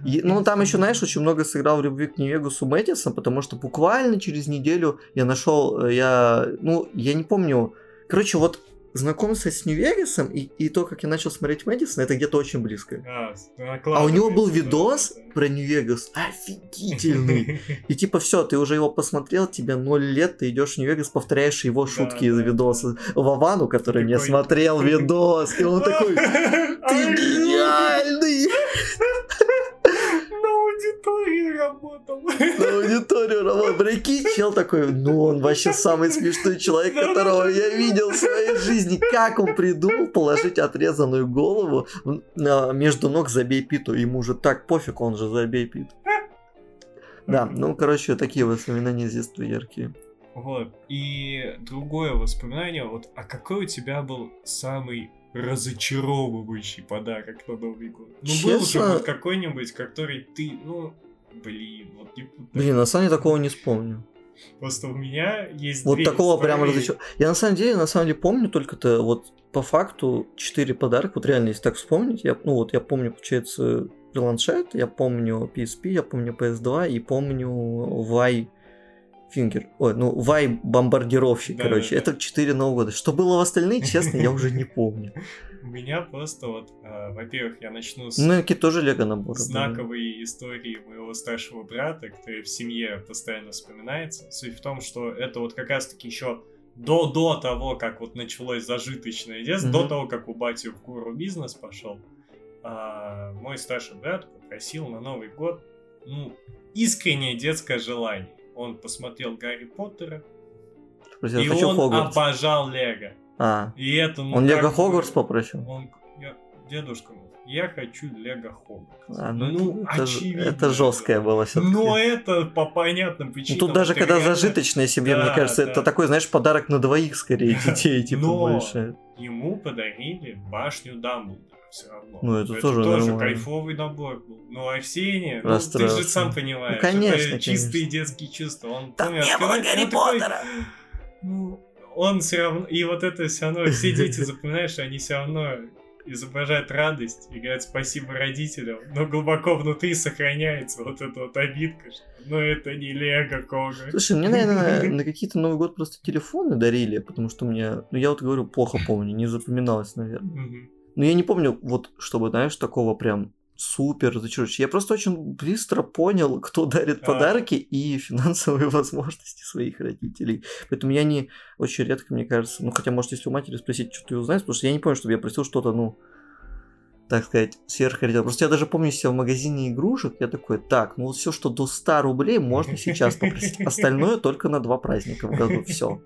ну 0.03 0.43
там 0.43 0.61
еще, 0.61 0.77
знаешь, 0.77 1.01
очень 1.01 1.21
много 1.21 1.43
сыграл 1.43 1.77
в 1.77 1.83
любви 1.83 2.07
к 2.07 2.17
Нью-Вегасу 2.17 2.65
Мэтисом, 2.65 3.13
потому 3.13 3.41
что 3.41 3.55
буквально 3.55 4.19
через 4.19 4.47
неделю 4.47 4.99
я 5.15 5.25
нашел, 5.25 5.85
э, 5.85 5.93
я, 5.93 6.47
ну, 6.61 6.89
я 6.93 7.13
не 7.13 7.23
помню, 7.23 7.73
короче, 8.07 8.37
вот 8.37 8.59
знакомство 8.93 9.49
с 9.51 9.65
Нью-Вегасом 9.65 10.27
и, 10.27 10.49
и 10.57 10.69
то, 10.69 10.85
как 10.85 11.03
я 11.03 11.09
начал 11.09 11.31
смотреть 11.31 11.65
Мэдисон, 11.65 12.03
это 12.03 12.15
где-то 12.15 12.37
очень 12.37 12.59
близко. 12.59 13.03
А, 13.07 13.33
А 13.85 14.03
у 14.03 14.09
него 14.09 14.29
был 14.31 14.47
видос 14.47 15.13
да, 15.15 15.33
про 15.33 15.47
Нью-Вегас, 15.47 16.11
да. 16.13 16.27
офигительный. 16.29 17.61
И 17.87 17.95
типа 17.95 18.19
все, 18.19 18.43
ты 18.43 18.57
уже 18.57 18.75
его 18.75 18.89
посмотрел, 18.89 19.47
тебе 19.47 19.75
0 19.75 20.01
лет, 20.03 20.39
ты 20.39 20.49
идешь 20.49 20.75
в 20.75 20.77
Нью-Вегас, 20.79 21.09
повторяешь 21.09 21.63
его 21.63 21.85
Да, 21.85 21.91
шутки 21.91 22.25
из 22.25 22.35
да, 22.35 22.41
видоса. 22.43 22.97
Вовану, 23.15 23.67
который 23.67 24.03
не 24.05 24.13
Такой- 24.13 24.27
смотрел 24.27 24.81
видос, 24.81 25.59
и 25.59 25.63
он 25.63 25.81
такой, 25.83 26.15
ты 26.15 27.15
гениальный! 27.15 28.47
На 31.05 31.11
аудитории 31.11 31.57
работал. 31.57 32.21
На 32.21 32.77
аудиторию 32.77 33.43
работал. 33.43 33.73
Прикинь, 33.75 34.25
чел 34.35 34.53
такой, 34.53 34.91
ну 34.91 35.23
он 35.23 35.41
вообще 35.41 35.73
самый 35.73 36.11
смешной 36.11 36.57
человек, 36.57 36.93
которого 36.93 37.47
я 37.47 37.69
видел 37.69 38.09
в 38.09 38.15
своей 38.15 38.57
жизни. 38.57 38.99
Как 39.11 39.39
он 39.39 39.55
придумал 39.55 40.07
положить 40.07 40.59
отрезанную 40.59 41.27
голову 41.27 41.87
между 42.35 43.09
ног 43.09 43.29
забей 43.29 43.61
питу. 43.63 43.93
Ему 43.93 44.23
же 44.23 44.33
так 44.35 44.67
пофиг, 44.67 45.01
он 45.01 45.15
же 45.15 45.29
забей 45.29 45.65
питу. 45.67 45.93
Да, 47.27 47.45
ну, 47.45 47.75
короче, 47.75 48.15
такие 48.15 48.45
воспоминания 48.45 49.07
с 49.07 49.13
детства 49.13 49.43
яркие. 49.43 49.93
Вот. 50.33 50.69
И 50.89 51.55
другое 51.59 52.13
воспоминание, 52.13 52.85
вот, 52.85 53.09
а 53.15 53.23
какой 53.23 53.65
у 53.65 53.67
тебя 53.67 54.01
был 54.01 54.31
самый 54.43 55.11
разочаровывающий 55.33 56.83
подарок 56.83 57.47
на 57.47 57.57
Новый 57.57 57.89
год? 57.89 58.09
Ну, 58.21 58.31
был 58.43 58.59
же 58.59 58.65
Честно? 58.65 58.93
вот 58.93 59.03
какой-нибудь, 59.03 59.71
который 59.71 60.27
ты, 60.35 60.57
ну, 60.63 60.93
блин, 61.43 61.91
вот 61.97 62.15
не 62.17 62.29
Блин, 62.53 62.75
на 62.75 62.85
самом 62.85 63.07
деле 63.07 63.17
такого 63.17 63.37
не 63.37 63.49
вспомню. 63.49 64.03
Просто 64.59 64.87
у 64.87 64.93
меня 64.93 65.47
есть 65.47 65.85
Вот 65.85 66.03
такого 66.03 66.41
прямо 66.41 66.65
разочар... 66.65 66.97
Я 67.17 67.27
на 67.27 67.33
самом 67.35 67.55
деле, 67.55 67.75
на 67.75 67.87
самом 67.87 68.07
деле 68.07 68.19
помню 68.19 68.49
только-то 68.49 69.01
вот 69.01 69.33
по 69.51 69.61
факту 69.61 70.27
4 70.35 70.73
подарка. 70.75 71.13
Вот 71.15 71.25
реально, 71.25 71.49
если 71.49 71.63
так 71.63 71.75
вспомнить, 71.75 72.23
я, 72.23 72.37
ну 72.43 72.53
вот 72.53 72.73
я 72.73 72.79
помню, 72.79 73.11
получается, 73.11 73.89
планшет, 74.13 74.73
я 74.73 74.87
помню 74.87 75.51
PSP, 75.53 75.89
я 75.89 76.03
помню 76.03 76.33
PS2 76.33 76.89
и 76.89 76.99
помню 76.99 77.49
Y 77.49 78.47
Finger. 79.35 79.65
Ой, 79.79 79.93
ну 79.95 80.11
Y 80.21 80.59
бомбардировщик, 80.63 81.57
Да, 81.57 81.63
короче. 81.63 81.95
да, 81.95 82.01
да. 82.05 82.11
Это 82.11 82.19
4 82.19 82.53
Нового 82.53 82.75
года. 82.75 82.91
Что 82.91 83.13
было 83.13 83.37
в 83.37 83.41
остальных, 83.41 83.85
честно, 83.89 84.17
я 84.17 84.31
уже 84.31 84.51
не 84.51 84.63
помню. 84.63 85.13
У 85.61 85.67
меня 85.67 86.01
просто 86.01 86.47
вот, 86.47 86.71
а, 86.85 87.11
во-первых, 87.11 87.61
я 87.61 87.69
начну 87.69 88.09
с 88.09 88.17
Ну, 88.17 88.37
какие 88.37 88.57
тоже 88.57 88.81
лего 88.81 89.03
наборы. 89.05 89.37
были. 89.37 89.43
знаковой 89.47 90.23
истории 90.23 90.77
моего 90.87 91.13
старшего 91.13 91.63
брата, 91.63 92.09
который 92.09 92.43
в 92.43 92.47
семье 92.47 93.03
постоянно 93.07 93.51
вспоминается. 93.51 94.31
Суть 94.31 94.57
в 94.57 94.61
том, 94.61 94.79
что 94.81 95.11
это 95.11 95.41
вот 95.41 95.53
как 95.53 95.69
раз-таки 95.69 96.07
еще 96.07 96.41
до, 96.75 97.07
до 97.11 97.35
того, 97.41 97.75
как 97.75 97.99
вот 97.99 98.15
началось 98.15 98.65
зажиточное 98.65 99.43
детство, 99.43 99.69
до 99.69 99.87
того, 99.87 100.07
как 100.07 100.29
у 100.29 100.33
бати 100.33 100.67
в 100.69 100.75
куру 100.81 101.13
бизнес 101.13 101.53
пошел, 101.55 101.99
а, 102.63 103.33
мой 103.33 103.57
старший 103.57 103.97
брат 103.97 104.31
попросил 104.33 104.87
на 104.87 105.01
Новый 105.01 105.27
год, 105.27 105.61
ну, 106.05 106.33
искреннее 106.73 107.35
детское 107.35 107.79
желание. 107.79 108.29
Он 108.59 108.75
посмотрел 108.77 109.37
Гарри 109.37 109.65
Поттера, 109.65 110.21
Друзья, 111.21 111.39
и 111.39 111.47
он 111.63 111.75
Хогвартс. 111.77 112.17
обожал 112.17 112.69
Лего. 112.69 113.13
А, 113.37 113.71
И 113.77 113.95
это, 113.95 114.21
ну, 114.21 114.35
он 114.35 114.45
Лего 114.45 114.69
Хогвартс 114.69 115.11
попросил? 115.11 115.63
Он, 115.69 115.89
я, 116.19 116.35
дедушка 116.69 117.13
я 117.47 117.69
хочу 117.69 118.07
Лего 118.17 118.51
Хогвартс. 118.67 119.17
А, 119.17 119.31
ну, 119.31 119.83
это, 119.83 120.05
ж- 120.05 120.17
очевидно 120.17 120.41
это 120.41 120.69
жесткое 120.71 121.21
было 121.21 121.45
все-таки. 121.45 121.71
Но 121.73 121.97
это 121.97 122.45
по 122.45 122.65
понятным 122.65 123.31
причинам. 123.31 123.59
Ну, 123.61 123.67
тут 123.67 123.75
даже 123.75 123.93
это 123.93 123.99
когда 124.01 124.15
реально 124.17 124.35
зажиточная 124.35 124.87
семья, 124.87 125.15
мне 125.15 125.25
Да, 125.27 125.35
кажется, 125.35 125.65
да. 125.65 125.71
это 125.71 125.81
такой, 125.81 126.07
знаешь, 126.07 126.29
подарок 126.29 126.67
на 126.67 126.79
двоих 126.79 127.15
скорее 127.15 127.57
детей, 127.65 128.03
типа 128.03 128.21
Но- 128.23 128.37
больше. 128.39 128.95
Ему 129.17 129.55
подарили 129.57 130.37
башню 130.51 130.95
Дамблдора 130.95 131.58
все 131.71 131.89
равно. 131.89 132.19
Ну, 132.21 132.35
это 132.35 132.53
тоже 132.55 132.83
тоже 132.83 133.05
нормально. 133.07 133.19
кайфовый 133.19 133.75
набор 133.75 134.23
был. 134.27 134.39
Ну, 134.49 134.67
Арсений, 134.67 135.41
ну, 135.41 135.59
ты 135.59 135.87
же 135.87 136.03
сам 136.03 136.33
понимаешь, 136.33 136.81
Ну, 136.81 136.89
конечно, 136.89 137.15
это 137.15 137.39
чистые 137.39 137.83
конечно. 137.85 137.91
детские 137.91 138.29
чувства. 138.31 138.67
Он, 138.69 138.93
Там 138.93 139.07
помню, 139.09 139.23
не 139.23 139.37
было 139.37 139.57
Гарри 139.61 139.85
такой, 139.85 140.19
Поттера! 140.19 140.41
Ну, 141.21 141.65
он 141.95 142.21
все 142.21 142.43
равно, 142.43 142.65
и 142.65 142.83
вот 142.83 143.03
это 143.03 143.27
все 143.27 143.45
равно, 143.45 143.65
все 143.71 143.91
дети, 143.95 144.21
запоминаешь, 144.21 144.79
они 144.79 144.97
все 144.97 145.15
равно 145.15 145.55
изображают 146.05 146.71
радость 146.71 147.27
и 147.31 147.39
говорят 147.39 147.61
спасибо 147.61 148.13
родителям, 148.13 148.79
но 148.95 149.05
глубоко 149.05 149.55
внутри 149.55 149.93
сохраняется 149.93 150.83
вот 150.83 151.01
эта 151.01 151.19
вот 151.19 151.37
обидка, 151.37 151.91
что 151.91 152.03
ну 152.25 152.39
это 152.39 152.73
не 152.73 152.93
Лего 152.93 153.41
Кога. 153.43 153.91
Слушай, 153.91 154.17
мне, 154.17 154.29
наверное, 154.29 154.83
на 154.89 155.03
какие-то 155.03 155.37
Новый 155.37 155.57
год 155.57 155.75
просто 155.75 156.01
телефоны 156.03 156.55
дарили, 156.55 156.97
потому 156.97 157.29
что 157.29 157.45
мне, 157.45 157.83
ну 157.91 157.97
я 157.97 158.09
вот 158.09 158.21
говорю, 158.23 158.47
плохо 158.47 158.79
помню, 158.87 159.13
не 159.13 159.27
запоминалось, 159.27 159.95
наверное. 159.95 160.69
Но 160.99 161.05
я 161.05 161.13
не 161.13 161.23
помню, 161.23 161.57
вот, 161.61 161.91
чтобы, 161.97 162.29
знаешь, 162.29 162.57
такого 162.57 162.93
прям 162.93 163.33
супер 163.55 164.19
зачарующего. 164.19 164.63
Я 164.63 164.67
просто 164.67 164.95
очень 164.95 165.15
быстро 165.15 165.81
понял, 165.81 166.41
кто 166.41 166.65
дарит 166.65 167.03
А. 167.03 167.05
подарки 167.05 167.55
и 167.55 167.97
финансовые 167.97 168.67
возможности 168.69 169.41
своих 169.45 169.79
родителей. 169.79 170.43
Поэтому 170.69 170.91
я 170.91 171.05
не 171.05 171.29
очень 171.57 171.85
редко, 171.85 172.13
мне 172.13 172.25
кажется, 172.25 172.65
ну 172.65 172.71
хотя, 172.71 172.91
может, 172.91 173.13
если 173.13 173.29
у 173.29 173.31
матери 173.31 173.55
спросить, 173.55 173.93
что 173.93 174.07
ты 174.09 174.17
узнаешь, 174.17 174.41
потому 174.41 174.55
что 174.55 174.67
я 174.67 174.73
не 174.73 174.79
помню, 174.79 174.97
чтобы 174.97 175.13
я 175.13 175.19
просил 175.19 175.45
что-то, 175.45 175.71
ну, 175.71 175.97
так 177.07 177.23
сказать, 177.23 177.57
сверхординарное. 177.65 178.23
Просто 178.23 178.43
я 178.43 178.49
даже 178.49 178.65
помню 178.65 178.91
себя 178.91 179.11
в 179.11 179.15
магазине 179.15 179.69
игрушек, 179.69 180.15
я 180.19 180.27
такой, 180.27 180.57
так, 180.57 180.97
ну 180.97 181.05
вот 181.05 181.15
все, 181.15 181.31
что 181.31 181.49
до 181.49 181.65
100 181.65 182.01
рублей, 182.01 182.39
можно 182.39 182.75
сейчас 182.75 183.15
попросить. 183.15 183.61
Остальное 183.65 184.17
только 184.17 184.49
на 184.49 184.59
два 184.59 184.77
праздника 184.77 185.29
в 185.29 185.31
году, 185.31 185.63
все. 185.63 186.01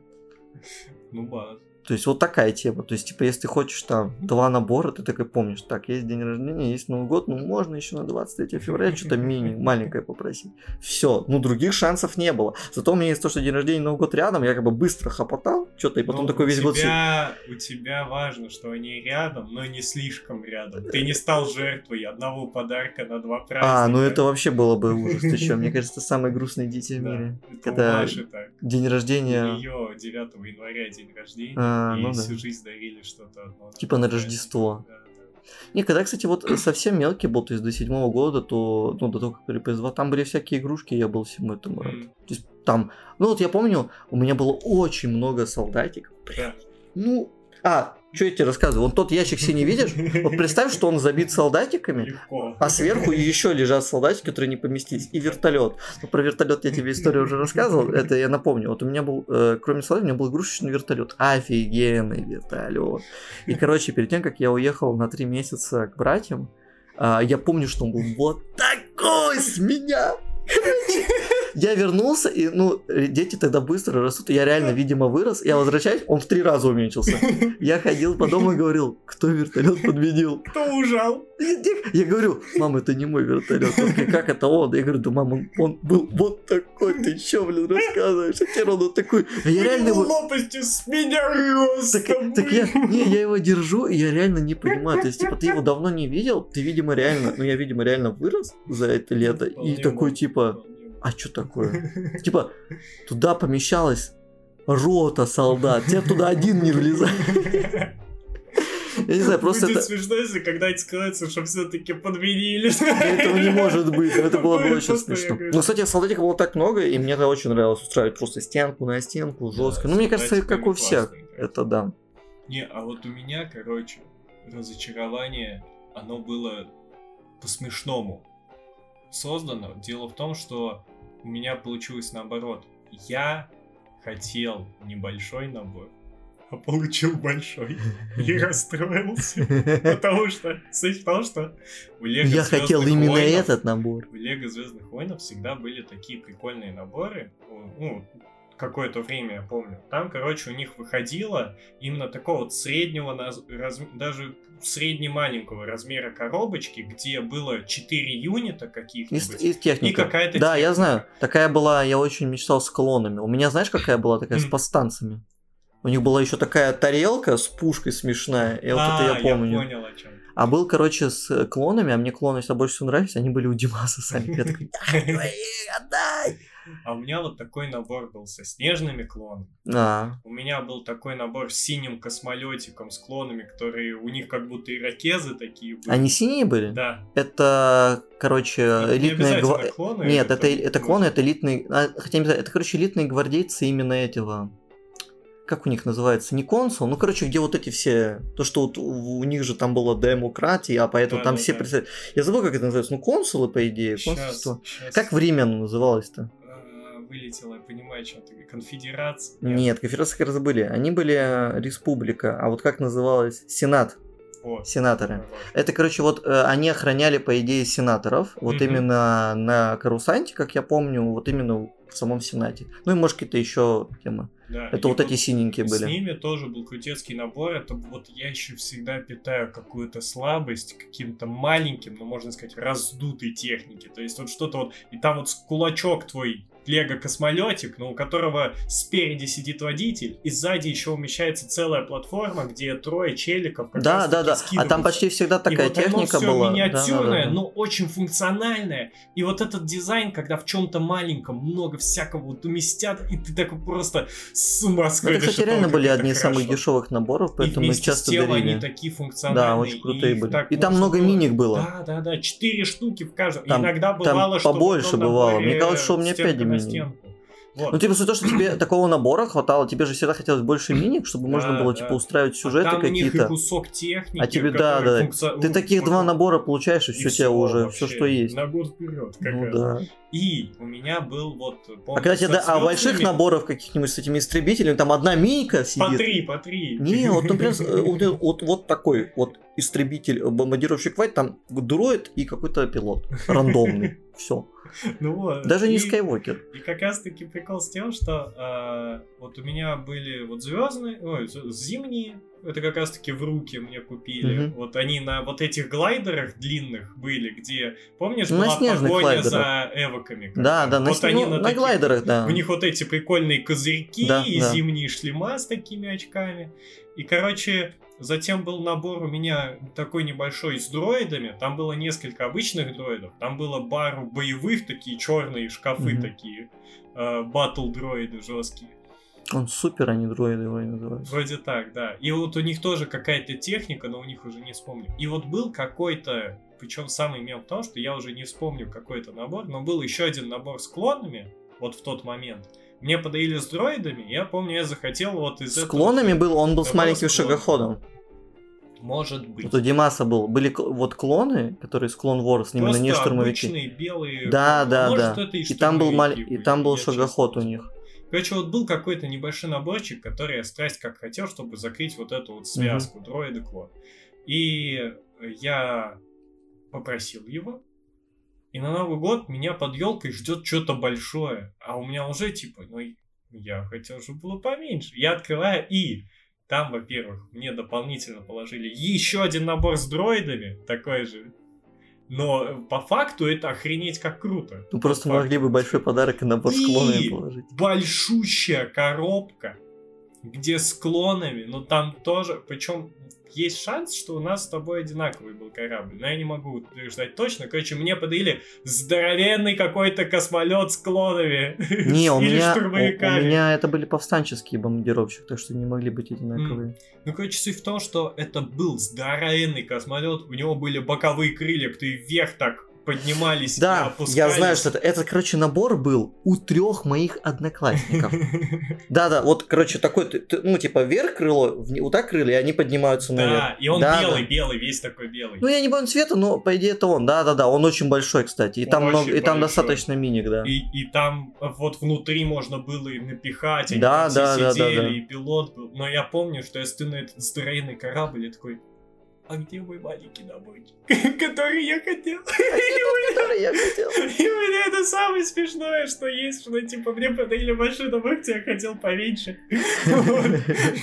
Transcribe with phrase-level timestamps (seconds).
[1.11, 1.57] Ну баз.
[1.85, 2.83] То есть вот такая тема.
[2.83, 6.23] То есть, типа, если ты хочешь там два набора, ты такой помнишь, так, есть день
[6.23, 10.51] рождения, есть Новый год, ну можно еще на 23 февраля что-то мини, маленькое попросить.
[10.81, 12.53] Все, ну других шансов не было.
[12.71, 14.71] Зато у меня есть то, что день рождения и Новый год рядом, я как бы
[14.71, 16.75] быстро хопотал что-то, и потом Ну, такой весь год...
[16.75, 20.83] тебя, У тебя важно, что они рядом, но не слишком рядом.
[20.85, 23.83] Ты не стал жертвой одного подарка на два праздника.
[23.83, 25.21] А, ну это вообще было бы ужас.
[25.21, 27.37] Ты чё, мне кажется, самые грустные дети в мире.
[27.63, 28.05] Когда
[28.61, 30.13] день У рождения, нее 9
[30.45, 32.21] января день рождения, А, и ну да.
[32.21, 33.71] всю жизнь дарили что-то одно.
[33.77, 34.09] Типа на.
[34.09, 34.85] Рождество.
[34.87, 34.99] Да, да.
[35.73, 39.19] Не, когда, кстати, вот совсем мелкий был, то есть до седьмого года, то, ну, до
[39.19, 41.93] того, как PS2, там были всякие игрушки, я был всему этому рад.
[41.93, 46.13] М, То есть там, ну вот я помню, у меня было очень много солдатиков.
[46.37, 46.53] да.
[46.95, 47.31] Ну,
[47.63, 48.87] а, что я тебе рассказываю?
[48.87, 49.93] Вот тот ящик синий видишь?
[50.23, 52.55] Вот представь, что он забит солдатиками, Легко.
[52.59, 55.73] а сверху еще лежат солдатики, которые не поместились, и вертолет.
[56.01, 58.69] Ну, про вертолет я тебе историю уже рассказывал, это я напомню.
[58.69, 61.15] Вот у меня был, э, кроме солдат, у меня был игрушечный вертолет.
[61.17, 63.01] Офигенный вертолет.
[63.47, 66.49] И, короче, перед тем, как я уехал на три месяца к братьям,
[66.95, 70.13] а, я помню, что он был вот такой с меня.
[71.55, 75.43] Я вернулся, и, ну, дети тогда быстро растут, и я реально, видимо, вырос.
[75.45, 77.17] Я возвращаюсь, он в три раза уменьшился.
[77.59, 80.39] Я ходил по дому и говорил, кто вертолет подменил?
[80.39, 81.25] Кто ужал?
[81.93, 83.73] Я говорю, мам, это не мой вертолет.
[83.77, 84.73] Он такой, как это он?
[84.73, 88.35] Я говорю, да мам, он, он был вот такой, ты чё, блин, рассказываешь?
[88.35, 89.25] А теперь он вот такой.
[89.43, 90.01] А я реально его...
[90.01, 91.21] лопастью с меня
[91.91, 95.01] Так, так я, не, я его держу, и я реально не понимаю.
[95.01, 98.11] То есть, типа, ты его давно не видел, ты, видимо, реально, ну, я, видимо, реально
[98.11, 100.63] вырос за это лето, и такой, типа.
[101.03, 102.19] А что такое?
[102.23, 102.51] Типа,
[103.07, 104.13] туда помещалась
[104.65, 107.13] рота солдат, тебе туда один не влезает.
[109.07, 109.85] Я не знаю, просто Будет это...
[109.85, 112.69] смешно, если когда-нибудь скажется, что все-таки подменили.
[112.69, 115.35] Этого не может быть, это было бы очень смешно.
[115.39, 119.01] Ну, кстати, солдатиков было так много, и мне это очень нравилось устраивать просто стенку на
[119.01, 119.87] стенку, жестко.
[119.87, 121.11] Ну, мне кажется, как у всех.
[121.37, 121.91] Это да.
[122.47, 123.99] Не, а вот у меня, короче,
[124.51, 126.67] разочарование, оно было
[127.41, 128.23] по-смешному
[129.11, 129.73] создано.
[129.81, 130.85] Дело в том, что
[131.23, 132.65] у меня получилось наоборот.
[133.07, 133.49] Я
[134.03, 135.89] хотел небольшой набор,
[136.49, 137.77] а получил большой.
[138.17, 139.45] И расстроился.
[139.83, 141.57] Потому что суть том, что
[141.99, 144.07] у Лего Я хотел именно Войнов- этот набор.
[144.07, 147.31] в Лего Звездных войнов всегда были такие прикольные наборы.
[147.79, 148.05] Ну,
[148.57, 149.79] какое-то время я помню.
[149.89, 157.21] Там, короче, у них выходило именно такого вот среднего, раз- даже средне-маленького размера коробочки, где
[157.21, 159.41] было 4 юнита каких-нибудь.
[159.41, 159.91] из техники.
[159.91, 160.73] И какая-то Да, я техника.
[160.75, 161.05] знаю.
[161.19, 163.19] Такая была, я очень мечтал с клонами.
[163.19, 164.49] У меня, знаешь, какая была такая с М.
[164.49, 165.21] повстанцами?
[165.83, 169.57] У них была еще такая тарелка с пушкой смешная, и вот а, это я помню.
[169.57, 170.11] понял, о чем.
[170.35, 173.53] А был, короче, с клонами, а мне клоны всегда больше всего нравились, они были у
[173.53, 174.35] Димаса сами.
[174.35, 176.39] Я такой, «Дай, твои, отдай!
[176.85, 179.47] А у меня вот такой набор был со снежными клонами.
[179.73, 184.47] А, У меня был такой набор с синим космолетиком, с клонами, которые у них как
[184.47, 185.89] будто ирокезы такие были.
[185.89, 186.71] они синие были?
[186.71, 187.03] Да.
[187.15, 189.11] Это, короче, Не элитные...
[189.37, 191.65] обязательно гва- клоны, Нет, это, это может- клоны, это элитные...
[191.69, 194.49] а, Хотя, не это, короче, элитные гвардейцы именно этого...
[195.45, 196.35] Как у них называется?
[196.35, 196.87] Не консул?
[196.87, 198.21] Ну, короче, где вот эти все...
[198.37, 201.51] То, что вот у них же там была демократия, а поэтому там все...
[201.51, 201.79] Да-да-да.
[201.79, 202.93] представ- Я забыл, как это называется.
[202.93, 203.97] Ну, консулы, по идее.
[204.03, 204.61] Консульство.
[204.63, 206.31] щас, Как время оно называлось-то?
[207.13, 208.43] Вылетело, я понимаю, что ты.
[208.49, 209.37] Конфедерация.
[209.41, 210.61] Нет, конфедерации как раз были.
[210.61, 213.43] Они были э, республика, а вот как называлось?
[213.47, 213.97] Сенат.
[214.43, 214.67] Вот.
[214.67, 215.17] Сенаторы.
[215.19, 215.27] Вот.
[215.53, 218.35] Это, короче, вот э, они охраняли, по идее, сенаторов.
[218.41, 218.63] Вот Мгм.
[218.65, 222.65] именно на Карусанте, как я помню, вот именно в самом Сенате.
[222.85, 224.27] Ну и, может, какие-то еще темы.
[224.49, 225.89] Да, Это и вот эти синенькие С были.
[225.89, 227.53] ними тоже был крутецкий набор.
[227.53, 233.89] Это вот я еще всегда питаю какую-то слабость каким-то маленьким, ну можно сказать, раздутой технике.
[233.89, 237.95] То есть вот что-то вот, и там вот с- кулачок твой лего космолетик, но у
[237.95, 243.69] которого спереди сидит водитель, и сзади еще умещается целая платформа, где трое челиков.
[243.73, 244.33] Да, да, да.
[244.33, 244.69] А скидываются.
[244.69, 246.45] там почти всегда такая и вот техника оно всё была.
[246.45, 247.31] Да, да, миниатюрное, да, да.
[247.31, 248.91] но очень функциональное.
[249.15, 253.59] И вот этот дизайн, когда в чем-то маленьком много всякого вот уместят, и ты такой
[253.59, 255.17] просто с ума Ну, сходишь.
[255.17, 258.51] Это, кстати, реально были одни из самых дешевых наборов, поэтому их часто с дарили.
[258.51, 259.45] они такие функциональные.
[259.45, 260.47] Да, очень крутые были.
[260.49, 261.57] И там много было- миник было.
[261.57, 262.17] Да, да, да.
[262.21, 263.45] Четыре штуки в каждом.
[263.45, 265.39] Там- Иногда там бывало, что в побольше бывало.
[265.39, 266.97] Мне кажется, что у меня пять на стенку.
[267.55, 267.71] Вот.
[267.71, 271.27] Ну, типа, том, что тебе такого набора хватало, тебе же всегда хотелось больше миник, чтобы
[271.27, 271.79] можно Да, было, да.
[271.81, 273.27] типа, устраивать А сюжеты там у них и какие-то.
[273.27, 275.01] кусок техники, А тебе, да, да.
[275.03, 278.05] функци- Ты таких два набора получаешь, и И все тебе всё уже, вообще, все, что
[278.05, 278.35] есть.
[278.35, 279.15] На год вперед.
[279.21, 279.79] Ну да.
[280.13, 281.67] И у меня был вот...
[281.67, 285.57] А помню, когда тебе, да, а больших наборов каких-нибудь с этими истребителями, там одна миника
[285.57, 285.97] По сидит.
[285.97, 286.77] три, по три.
[286.79, 291.39] Не, вот, например, э, вот, э, вот, вот такой вот истребитель, э, бомбардировщик Вайт, там
[291.49, 293.07] дроид и какой-то пилот.
[293.27, 293.97] Рандомный.
[294.15, 294.47] Все.
[294.99, 295.47] Ну вот.
[295.47, 296.45] Даже не Скайуокер.
[296.53, 300.99] И как раз таки прикол с тем, что а, вот у меня были вот звездные,
[301.01, 304.37] ой, зимние, это как раз таки в руки мне купили.
[304.47, 304.53] Мгм.
[304.53, 309.25] Вот они на вот этих глайдерах длинных были, где, помнишь, На была погоня глайдерах.
[309.25, 310.27] за эвоками.
[310.27, 312.25] как Да, да, на, вот они ну, на, на таких- глайдерах, да.
[312.25, 314.49] У них вот эти прикольные козырьки Да, и да.
[314.51, 316.51] зимние шлема с такими очками.
[316.97, 321.35] И, короче, затем был набор у меня такой небольшой с дроидами.
[321.39, 323.13] Там было несколько обычных дроидов.
[323.19, 326.01] Там было пару боевых, такие черные шкафы Мгм.
[326.01, 326.49] такие.
[326.95, 328.69] Батл дроиды жесткие.
[329.31, 331.09] Он супер, а не дроиды его называют.
[331.09, 331.93] Вроде так, да.
[332.01, 334.89] И вот у них тоже какая-то техника, но у них уже не вспомню.
[334.99, 339.11] И вот был какой-то, причем самый мем в том, что я уже не вспомню какой-то
[339.13, 342.49] набор, но был еще один набор с клонами, вот в тот момент.
[342.81, 346.55] Мне подарили с дроидами, я помню, я захотел вот из С этого- клонами был, он
[346.55, 347.79] был с маленьким шагоходом.
[348.81, 349.45] Может быть.
[349.45, 350.27] Вот у Димаса был.
[350.27, 353.47] Были вот клоны, которые с клон Wars, именно Просто не штурмовики.
[353.47, 354.29] обычные белые.
[354.29, 355.23] Да, да, Может, да.
[355.23, 356.19] это И там был маль...
[356.19, 357.69] и там был шагоход у них.
[358.13, 362.35] Короче, вот был какой-то небольшой наборчик, который я страсть как хотел, чтобы закрыть вот эту
[362.35, 363.71] вот связку дроиды клон.
[364.27, 365.97] И я
[366.71, 367.63] попросил его.
[368.51, 371.55] И на Новый год меня под елкой ждет что-то большое.
[371.59, 372.81] А у меня уже типа, ну
[373.31, 374.91] я хотел, чтобы было поменьше.
[374.93, 376.03] Я открываю и
[376.47, 381.33] там, во-первых, мне дополнительно положили еще один набор с дроидами, такой же.
[382.15, 384.67] Но э, по факту это охренеть как круто.
[384.71, 387.45] Ну просто По могли бы большой подарок и набор И- клонами положить.
[387.51, 389.57] большущая коробка,
[390.23, 392.91] где с клонами, но там тоже, причем
[393.35, 397.15] есть шанс, что у нас с тобой одинаковый был корабль, но я не могу утверждать
[397.15, 397.47] точно.
[397.47, 401.55] Короче, мне подарили здоровенный какой-то космолет с клонами.
[401.91, 403.19] Не, у меня, у, штурмовиками.
[403.19, 406.75] у меня это были повстанческие бомбардировщики, так что не могли быть одинаковые.
[407.05, 411.69] Ну, короче, суть в том, что это был здоровенный космолет, у него были боковые крылья,
[411.69, 414.15] которые вверх так поднимались и Да, опускались.
[414.15, 414.77] я знаю, что это.
[414.79, 418.13] Это, короче, набор был у трех моих одноклассников.
[418.89, 420.09] Да-да, вот, короче, такой,
[420.43, 423.33] ну, типа, вверх крыло, вот так крылья, и они поднимаются наверх.
[423.33, 425.39] Да, и он белый, белый, весь такой белый.
[425.39, 427.05] Ну, я не помню цвета, но, по идее, это он.
[427.05, 428.61] Да-да-да, он очень большой, кстати.
[428.61, 430.43] И там, много, и достаточно миник, да.
[430.45, 435.55] И, и там вот внутри можно было и напихать, они Да, да, сидели, и пилот
[435.55, 435.71] был.
[435.73, 438.59] Но я помню, что если ты на этот здоровенный корабль, я такой,
[439.27, 440.23] а где мой маленький
[441.19, 442.19] который я хотел?
[442.23, 443.89] Который я хотел.
[443.89, 448.41] И у меня это самое смешное, что есть, что типа мне подарили большой набор, я
[448.41, 449.39] хотел поменьше.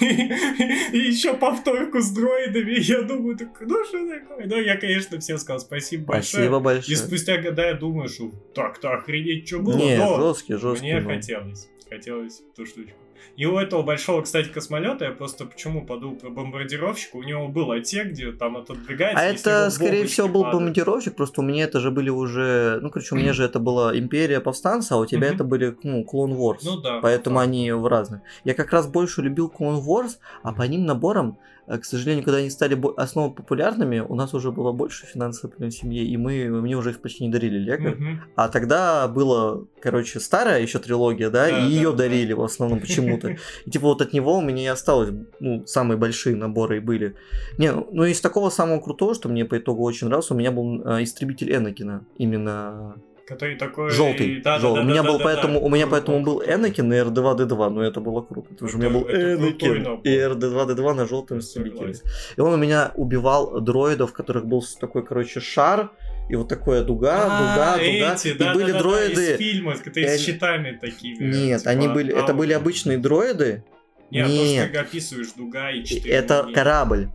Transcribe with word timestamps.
И 0.00 0.96
и 0.96 0.98
еще 0.98 1.34
повторку 1.34 2.00
с 2.00 2.10
дроидами. 2.10 2.72
И 2.72 2.80
Я 2.80 3.02
думаю, 3.02 3.36
так, 3.36 3.60
ну 3.60 3.84
что 3.84 4.08
такое? 4.08 4.46
Ну, 4.46 4.56
я, 4.60 4.76
конечно, 4.76 5.20
всем 5.20 5.38
сказал 5.38 5.60
спасибо 5.60 6.06
большое. 6.06 6.44
Спасибо 6.44 6.56
И 6.56 6.62
большое. 6.62 6.96
спустя 6.96 7.36
года 7.38 7.66
я 7.66 7.74
думаю, 7.74 8.08
что 8.08 8.30
так-то 8.54 8.94
охренеть, 8.94 9.46
что 9.46 9.58
было, 9.58 9.76
Не, 9.76 9.96
жесткий, 9.96 10.54
жесткий. 10.54 10.94
мне 10.94 11.00
хотелось. 11.02 11.68
Хотелось 11.88 12.40
эту 12.52 12.66
штучку. 12.66 12.96
И 13.36 13.46
у 13.46 13.58
этого 13.58 13.82
большого, 13.82 14.22
кстати, 14.22 14.48
космолета, 14.48 15.06
я 15.06 15.10
просто 15.12 15.46
почему 15.46 15.84
подумал 15.84 16.16
про 16.16 16.30
бомбардировщика, 16.30 17.16
у 17.16 17.22
него 17.22 17.48
был 17.48 17.70
отсек, 17.72 18.08
где 18.08 18.32
там 18.32 18.56
отодвигается. 18.56 19.22
А 19.22 19.26
если 19.28 19.50
это, 19.50 19.70
скорее 19.70 20.06
всего, 20.06 20.28
был 20.28 20.44
бомбардировщик, 20.44 21.16
просто 21.16 21.40
у 21.40 21.44
меня 21.44 21.64
это 21.64 21.80
же 21.80 21.90
были 21.90 22.10
уже... 22.10 22.78
Ну, 22.82 22.90
короче, 22.90 23.14
у 23.14 23.18
меня 23.18 23.32
же 23.32 23.44
это 23.44 23.58
была 23.58 23.96
Империя 23.98 24.40
Повстанца, 24.40 24.94
а 24.94 24.98
у 24.98 25.06
тебя 25.06 25.28
это 25.28 25.44
были, 25.44 25.76
ну, 25.82 26.02
Clone 26.02 26.36
Wars. 26.36 26.60
Ну 26.62 26.80
да. 26.80 27.00
Поэтому 27.00 27.38
они 27.38 27.72
в 27.72 27.86
разных. 27.86 28.20
Я 28.44 28.54
как 28.54 28.72
раз 28.72 28.86
больше 28.86 29.22
любил 29.22 29.52
Clone 29.56 29.82
Wars, 29.82 30.18
а 30.42 30.52
по 30.52 30.62
ним 30.62 30.86
наборам, 30.86 31.38
э, 31.59 31.59
к 31.78 31.84
сожалению, 31.84 32.24
когда 32.24 32.38
они 32.38 32.50
стали 32.50 32.80
основно 32.96 33.32
популярными, 33.32 34.00
у 34.00 34.14
нас 34.14 34.34
уже 34.34 34.50
было 34.50 34.72
больше 34.72 35.06
финансовой 35.06 35.50
проблем 35.50 35.70
в 35.70 35.74
семье, 35.74 36.04
и 36.04 36.16
мы, 36.16 36.48
мне 36.48 36.76
уже 36.76 36.90
их 36.90 37.00
почти 37.00 37.24
не 37.24 37.30
дарили 37.30 37.58
Лего. 37.58 37.90
Мгм. 37.90 38.20
А 38.36 38.48
тогда 38.48 39.08
было, 39.08 39.66
короче, 39.80 40.20
старая 40.20 40.60
еще 40.60 40.78
трилогия, 40.78 41.30
да, 41.30 41.48
Да, 41.48 41.66
и 41.66 41.70
ее 41.70 41.90
да, 41.90 41.96
да. 41.96 41.96
дарили 41.98 42.32
в 42.32 42.42
основном 42.42 42.80
почему-то. 42.80 43.36
И 43.66 43.70
типа 43.70 43.86
вот 43.86 44.02
от 44.02 44.12
него 44.12 44.36
у 44.36 44.40
меня 44.40 44.62
и 44.62 44.66
осталось, 44.66 45.10
ну, 45.38 45.66
самые 45.66 45.98
большие 45.98 46.36
наборы 46.36 46.78
и 46.78 46.80
были. 46.80 47.14
Не, 47.58 47.72
ну, 47.72 47.88
ну 47.92 48.04
из 48.04 48.20
такого 48.20 48.50
самого 48.50 48.80
крутого, 48.80 49.14
что 49.14 49.28
мне 49.28 49.44
по 49.44 49.58
итогу 49.58 49.84
очень 49.84 50.06
нравился, 50.08 50.34
у 50.34 50.36
меня 50.36 50.50
был 50.50 50.82
э, 50.84 51.02
истребитель 51.02 51.54
Энакина, 51.54 52.04
именно 52.16 52.96
Который 53.30 53.54
такой... 53.54 53.92
желтый. 53.92 54.40
Да, 54.40 54.54
да, 54.56 54.58
желтый. 54.58 54.82
да, 54.82 54.88
у 54.88 54.90
меня 54.90 55.02
да, 55.04 55.08
был 55.08 55.18
да, 55.18 55.24
поэтому, 55.24 55.60
да. 55.60 55.66
у 55.66 55.68
меня 55.68 55.86
поэтому 55.86 56.20
был. 56.20 56.42
Энакин 56.42 56.88
на 56.88 56.94
R2D2, 56.94 57.70
но 57.70 57.84
это 57.84 58.00
было 58.00 58.22
круто, 58.22 58.48
потому 58.48 58.68
что 58.68 58.76
у 58.76 58.80
меня 58.80 58.90
Это- 58.90 58.98
был 58.98 59.06
это 59.08 59.34
Энакин 59.34 60.00
и 60.02 60.16
R2D2 60.16 60.94
на 60.94 61.06
желтом. 61.06 61.40
Согласен. 61.40 62.02
И 62.36 62.40
он 62.40 62.54
у 62.54 62.56
меня 62.56 62.90
убивал 62.96 63.60
дроидов, 63.60 64.12
которых 64.12 64.46
был 64.46 64.64
такой, 64.80 65.06
короче, 65.06 65.38
шар, 65.38 65.92
и 66.28 66.34
вот 66.34 66.48
такая 66.48 66.82
дуга, 66.82 67.22
дуга, 67.22 67.74
А, 67.74 67.78
дуга. 67.78 68.14
эти, 68.14 68.28
и 68.28 68.34
да, 68.34 68.52
были 68.52 68.72
да, 68.72 68.72
да, 68.72 68.78
да, 68.78 68.82
дроиды. 68.82 69.32
из 69.34 69.38
фильма, 69.38 69.76
которые 69.76 70.14
И 70.14 70.18
с 70.18 70.20
щитами 70.20 70.78
такими. 70.80 71.24
Нет, 71.32 71.60
типа, 71.60 71.70
они 71.70 71.86
были, 71.86 72.12
это 72.12 72.32
а, 72.32 72.34
были 72.34 72.52
вот. 72.54 72.62
обычные 72.62 72.98
дроиды. 72.98 73.62
Нет, 74.10 74.26
то, 74.26 74.32
что 74.32 74.44
Нет. 74.44 74.72
ты 74.72 74.78
описываешь, 74.78 75.32
дуга 75.36 75.70
и 75.70 75.78
и 75.80 75.84
четыре 75.84 76.14
Это 76.16 76.42
ноги. 76.42 76.54
корабль 76.54 77.08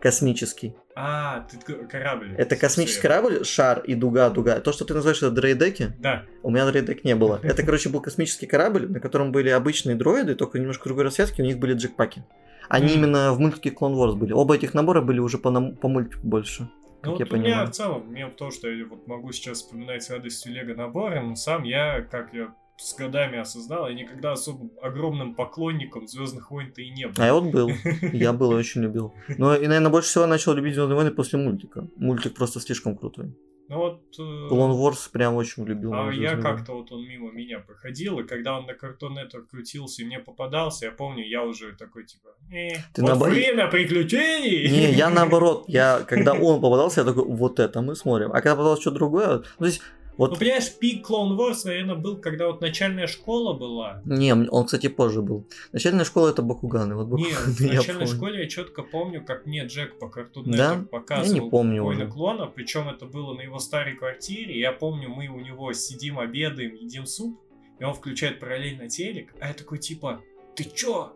космический. 0.00 0.74
А, 0.94 1.46
ты 1.50 1.58
корабль. 1.86 2.34
Это 2.36 2.54
космический 2.56 3.00
корабль, 3.02 3.44
шар 3.44 3.80
и 3.80 3.94
дуга, 3.94 4.28
дуга. 4.30 4.60
То, 4.60 4.72
что 4.72 4.84
ты 4.84 4.92
называешь 4.94 5.18
это 5.18 5.30
дрейдеки, 5.30 5.92
Да. 5.98 6.24
у 6.42 6.50
меня 6.50 6.70
дрейдек 6.70 7.02
не 7.04 7.14
было. 7.14 7.40
Это, 7.42 7.62
короче, 7.62 7.88
был 7.88 8.00
космический 8.02 8.46
корабль, 8.46 8.86
на 8.90 9.00
котором 9.00 9.32
были 9.32 9.48
обычные 9.48 9.96
дроиды, 9.96 10.34
только 10.34 10.58
немножко 10.58 10.84
другой 10.84 11.04
расцветки, 11.04 11.40
у 11.40 11.44
них 11.44 11.58
были 11.58 11.72
джекпаки. 11.74 12.24
Они 12.68 12.86
Мгм. 12.88 12.94
именно 12.94 13.32
в 13.32 13.40
мультике 13.40 13.70
Clone 13.70 13.94
Wars 13.94 14.14
были. 14.16 14.32
Оба 14.32 14.54
этих 14.56 14.74
набора 14.74 15.00
были 15.00 15.18
уже 15.18 15.38
по, 15.38 15.50
нам- 15.50 15.76
по 15.76 15.88
мультику 15.88 16.26
больше. 16.26 16.68
Ну 17.04 17.12
Как 17.16 17.20
я 17.20 17.24
вот 17.26 17.32
у 17.32 17.36
меня 17.36 17.44
понимаю. 17.48 17.66
в 17.66 17.70
целом, 17.70 18.06
мне 18.08 18.28
то, 18.28 18.50
что 18.50 18.68
я 18.70 18.84
вот 18.86 19.06
могу 19.08 19.32
сейчас 19.32 19.58
вспоминать 19.58 20.02
с 20.04 20.10
радостью 20.10 20.52
Лего 20.52 20.74
наборы, 20.74 21.20
но 21.20 21.34
сам 21.36 21.64
я, 21.64 22.02
как 22.02 22.32
я 22.32 22.54
с 22.78 22.94
годами 22.94 23.38
осознал, 23.38 23.88
я 23.88 23.94
никогда 23.94 24.32
особо 24.32 24.68
огромным 24.82 25.34
поклонником 25.34 26.08
Звездных 26.08 26.50
войн-то 26.50 26.80
и 26.82 26.90
не 26.90 27.06
был. 27.06 27.14
А 27.22 27.26
я 27.26 27.34
вот 27.34 27.44
был. 27.44 27.70
Я 28.12 28.32
был 28.32 28.52
и 28.52 28.54
очень 28.58 28.82
любил. 28.82 29.14
Но 29.38 29.54
и, 29.54 29.66
наверное, 29.66 29.90
больше 29.90 30.08
всего 30.08 30.26
начал 30.26 30.54
любить 30.54 30.74
Звездные 30.74 30.96
войны 30.96 31.10
после 31.10 31.38
мультика. 31.38 31.86
Мультик 31.96 32.34
просто 32.34 32.60
слишком 32.60 32.96
крутой. 32.96 33.34
Ну 33.68 33.78
вот... 33.78 34.02
э, 34.18 34.22
Clone 34.22 34.76
Wars 34.78 35.10
прям 35.10 35.34
очень 35.34 35.64
любил. 35.64 35.94
А 35.94 36.12
я 36.12 36.36
как-то 36.36 36.74
вот 36.74 36.92
он 36.92 37.06
мимо 37.06 37.30
меня 37.30 37.58
проходил, 37.60 38.18
и 38.18 38.24
когда 38.24 38.58
он 38.58 38.66
на 38.66 38.72
Cartoon 38.72 39.14
Network 39.14 39.46
крутился 39.50 40.02
и 40.02 40.04
мне 40.04 40.18
попадался, 40.18 40.86
я 40.86 40.92
помню, 40.92 41.26
я 41.26 41.42
уже 41.42 41.72
такой 41.76 42.04
типа, 42.04 42.30
э, 42.50 42.70
Ты 42.92 43.00
вот 43.00 43.08
наоборот- 43.08 43.34
время 43.34 43.68
приключений! 43.68 44.68
Не, 44.68 44.92
я 44.92 45.08
наоборот, 45.18 45.64
я, 45.68 46.00
когда 46.06 46.34
он 46.34 46.60
попадался, 46.60 47.00
я 47.00 47.06
такой, 47.06 47.24
вот 47.24 47.60
это 47.60 47.80
мы 47.80 47.94
смотрим. 47.94 48.30
А 48.32 48.42
когда 48.42 48.56
попадалось 48.56 48.80
что-то 48.80 48.96
другое, 48.96 49.28
ну, 49.38 49.42
то 49.60 49.64
есть, 49.66 49.80
Ну, 50.18 50.26
вот, 50.26 50.38
понимаешь, 50.38 50.70
пик 50.78 51.08
Clone 51.08 51.36
Wars, 51.38 51.62
наверное, 51.64 51.94
был, 51.94 52.16
когда 52.18 52.46
вот 52.46 52.60
начальная 52.60 53.06
школа 53.06 53.54
была. 53.54 54.02
не, 54.04 54.32
он, 54.34 54.64
кстати, 54.66 54.88
позже 54.88 55.22
был. 55.22 55.46
Начальная 55.72 56.04
школа 56.04 56.28
это 56.28 56.42
Бакуганы, 56.42 56.94
вот 56.96 57.06
Бакуганы 57.06 57.34
в 57.34 57.60
я 57.60 57.74
начальной 57.74 58.06
помню. 58.06 58.16
школе 58.16 58.42
я 58.42 58.48
четко 58.48 58.82
помню, 58.82 59.24
как 59.24 59.46
мне 59.46 59.64
Джек 59.64 59.98
по 59.98 60.04
Cartoon 60.06 60.42
Да? 60.44 60.84
Показывал 60.90 61.34
Я 61.36 61.42
не 61.42 61.50
помню 61.50 61.84
«Войны 61.84 62.06
клонов», 62.06 62.52
причем 62.54 62.88
это 62.88 63.06
было 63.06 63.34
на 63.34 63.40
его 63.40 63.58
старой 63.58 63.94
квартире. 63.96 64.58
Я 64.60 64.72
помню, 64.72 65.08
мы 65.08 65.28
у 65.28 65.40
него 65.40 65.72
сидим, 65.72 66.18
обедаем, 66.18 66.74
едим 66.74 67.06
суп, 67.06 67.40
и 67.78 67.84
он 67.84 67.94
включает 67.94 68.38
параллельно 68.38 68.88
телек, 68.88 69.34
а 69.40 69.48
я 69.48 69.54
такой 69.54 69.78
типа, 69.78 70.20
ты 70.54 70.64
чё? 70.64 71.14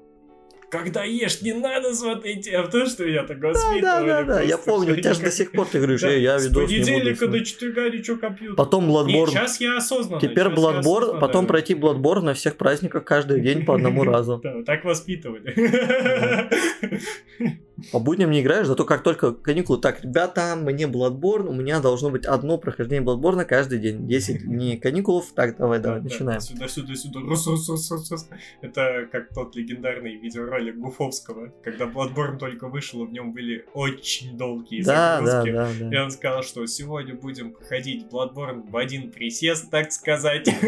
Когда 0.68 1.04
ешь, 1.04 1.42
не 1.42 1.52
надо 1.52 1.94
смотреть, 1.94 2.48
а 2.48 2.64
то, 2.66 2.86
что 2.86 3.04
я 3.06 3.22
так 3.22 3.38
воспитывали. 3.40 3.80
да, 3.82 4.02
да, 4.02 4.22
да, 4.24 4.40
я 4.42 4.58
помню, 4.58 4.94
у 4.94 4.96
тебя 4.96 5.14
же 5.14 5.20
до 5.22 5.30
сих 5.30 5.52
пор 5.52 5.66
ты 5.66 5.78
говоришь, 5.78 6.02
«Эй, 6.02 6.20
я 6.22 6.38
видос 6.38 6.68
не 6.68 6.78
понедельника 6.78 7.10
до 7.10 7.16
смотреть». 7.26 7.46
четверга 7.48 7.88
ничего 7.90 8.16
компьютер. 8.18 8.56
Потом 8.56 8.90
Bloodborne. 8.90 9.28
сейчас 9.30 9.60
я 9.60 9.76
осознанно. 9.76 10.20
Теперь 10.20 10.46
Bloodborne, 10.48 11.20
потом 11.20 11.46
пройти 11.46 11.74
Bloodborne 11.74 12.22
на 12.22 12.34
всех 12.34 12.56
праздниках 12.56 13.04
каждый 13.04 13.40
день 13.40 13.64
по 13.64 13.76
одному 13.76 14.02
разу. 14.12 14.40
Да, 14.42 14.62
так 14.64 14.84
воспитывали. 14.84 15.54
По 17.92 17.98
будням 17.98 18.30
не 18.30 18.40
играешь, 18.40 18.66
зато 18.66 18.84
как 18.84 19.02
только 19.02 19.32
каникулы, 19.32 19.78
так, 19.78 20.02
ребята, 20.02 20.56
мне 20.56 20.84
Bloodborne, 20.84 21.48
у 21.48 21.52
меня 21.52 21.80
должно 21.80 22.10
быть 22.10 22.24
одно 22.24 22.56
прохождение 22.58 23.04
Bloodborne 23.06 23.44
каждый 23.44 23.78
день. 23.78 24.06
10 24.06 24.44
дней 24.46 24.78
каникулов, 24.78 25.26
так, 25.34 25.56
давай, 25.58 25.78
давай, 25.78 26.00
Да, 26.00 26.08
да, 26.08 26.10
начинаем. 26.12 26.40
Сюда, 26.40 26.68
сюда, 26.68 26.94
сюда. 26.94 27.20
Рус, 27.20 27.46
рус, 27.46 27.68
рус, 27.68 27.90
рус. 27.90 28.28
Это 28.62 29.06
как 29.12 29.28
тот 29.34 29.54
легендарный 29.56 30.16
видеоролик 30.16 30.76
Гуфовского, 30.78 31.52
когда 31.62 31.84
Bloodborne 31.84 32.38
только 32.38 32.68
вышел, 32.68 33.04
в 33.04 33.12
нем 33.12 33.32
были 33.32 33.64
очень 33.74 34.38
долгие 34.38 34.82
Да, 34.82 35.20
да, 35.20 35.26
загрузки. 35.26 35.52
да, 35.52 35.86
И 35.86 35.90
да. 35.90 36.04
он 36.04 36.10
сказал, 36.10 36.42
что 36.42 36.66
сегодня 36.66 37.14
будем 37.14 37.52
проходить 37.52 38.06
Bloodborne 38.10 38.70
в 38.70 38.76
один 38.76 39.10
присест, 39.10 39.70
так 39.70 39.92
сказать. 39.92 40.48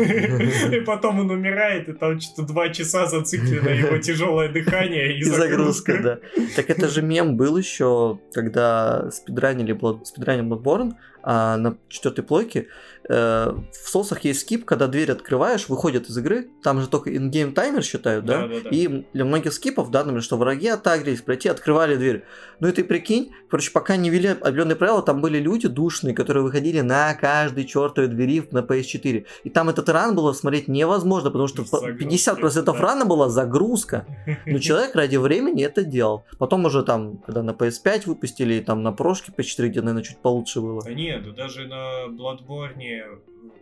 И 0.73 0.81
потом 0.81 1.21
он 1.21 1.31
умирает, 1.31 1.89
и 1.89 1.93
там 1.93 2.21
что-то 2.21 2.43
два 2.43 2.69
часа 2.69 3.07
зациклено 3.07 3.71
его 3.71 3.99
тяжелое 3.99 4.49
дыхание 4.51 5.17
и 5.17 5.21
И 5.21 5.25
загрузка, 5.25 5.99
да. 6.03 6.19
Так 6.57 6.71
это 6.71 6.89
же 6.89 6.98
мем 7.03 7.37
был 7.37 7.57
еще, 7.57 8.19
когда 8.33 9.11
спидранили 9.11 9.75
Blood, 9.75 10.05
спидранили 10.05 10.47
Bloodborne, 10.47 10.95
а 11.23 11.57
на 11.57 11.77
четвертой 11.89 12.25
плойке 12.25 12.69
в 13.09 13.65
сосах 13.85 14.25
есть 14.25 14.41
скип, 14.41 14.65
когда 14.65 14.87
дверь 14.87 15.11
открываешь, 15.11 15.69
выходит 15.69 16.09
из 16.09 16.19
игры, 16.19 16.51
там 16.63 16.81
же 16.81 16.89
только 16.89 17.17
ингейм 17.17 17.55
таймер 17.55 17.83
считают, 17.83 18.25
да? 18.27 18.43
Да-да-да. 18.43 18.69
И 18.71 19.05
для 19.13 19.25
многих 19.25 19.53
скипов, 19.53 19.91
да, 19.91 20.01
например, 20.01 20.23
что 20.23 20.37
враги 20.37 20.69
оттагрились, 20.69 21.23
пройти, 21.23 21.49
открывали 21.49 21.97
дверь. 21.97 22.25
Ну 22.61 22.69
и 22.69 22.73
ты 22.73 22.85
прикинь, 22.85 23.33
короче, 23.49 23.71
пока 23.71 23.97
не 23.97 24.11
ввели 24.11 24.29
определенные 24.29 24.77
правила, 24.77 25.03
там 25.03 25.21
были 25.23 25.39
люди 25.39 25.69
душные, 25.69 26.15
которые 26.15 26.43
выходили 26.43 26.81
на 26.81 27.15
каждой 27.15 27.65
чертовой 27.65 28.09
двери 28.09 28.47
на 28.51 28.59
PS4. 28.59 29.27
И 29.45 29.51
там 29.51 29.69
этот 29.69 29.89
ран 29.89 30.15
было 30.15 30.33
смотреть 30.33 30.69
невозможно, 30.69 31.31
потому 31.31 31.49
что 31.49 31.65
Загрузка, 31.65 32.33
50% 32.33 32.63
да. 32.65 32.73
рана 32.75 33.05
была 33.05 33.29
загрузка. 33.29 34.07
Но 34.47 34.59
человек 34.59 34.95
ради 34.95 35.17
времени 35.17 35.65
это 35.65 35.83
делал. 35.83 36.25
Потом 36.39 36.67
уже 36.67 36.83
там, 36.83 37.19
когда 37.19 37.43
на 37.43 37.53
PS5 37.53 38.03
выпустили, 38.07 38.61
там 38.61 38.83
на 38.83 38.93
прошке 38.93 39.33
PS4, 39.37 39.69
где, 39.69 39.81
наверное, 39.81 40.03
чуть 40.03 40.19
получше 40.19 40.61
было. 40.61 40.83
Да 40.83 40.93
нет, 40.93 41.23
да 41.25 41.33
даже 41.33 41.67
на 41.67 42.07
Bloodborne 42.09 42.98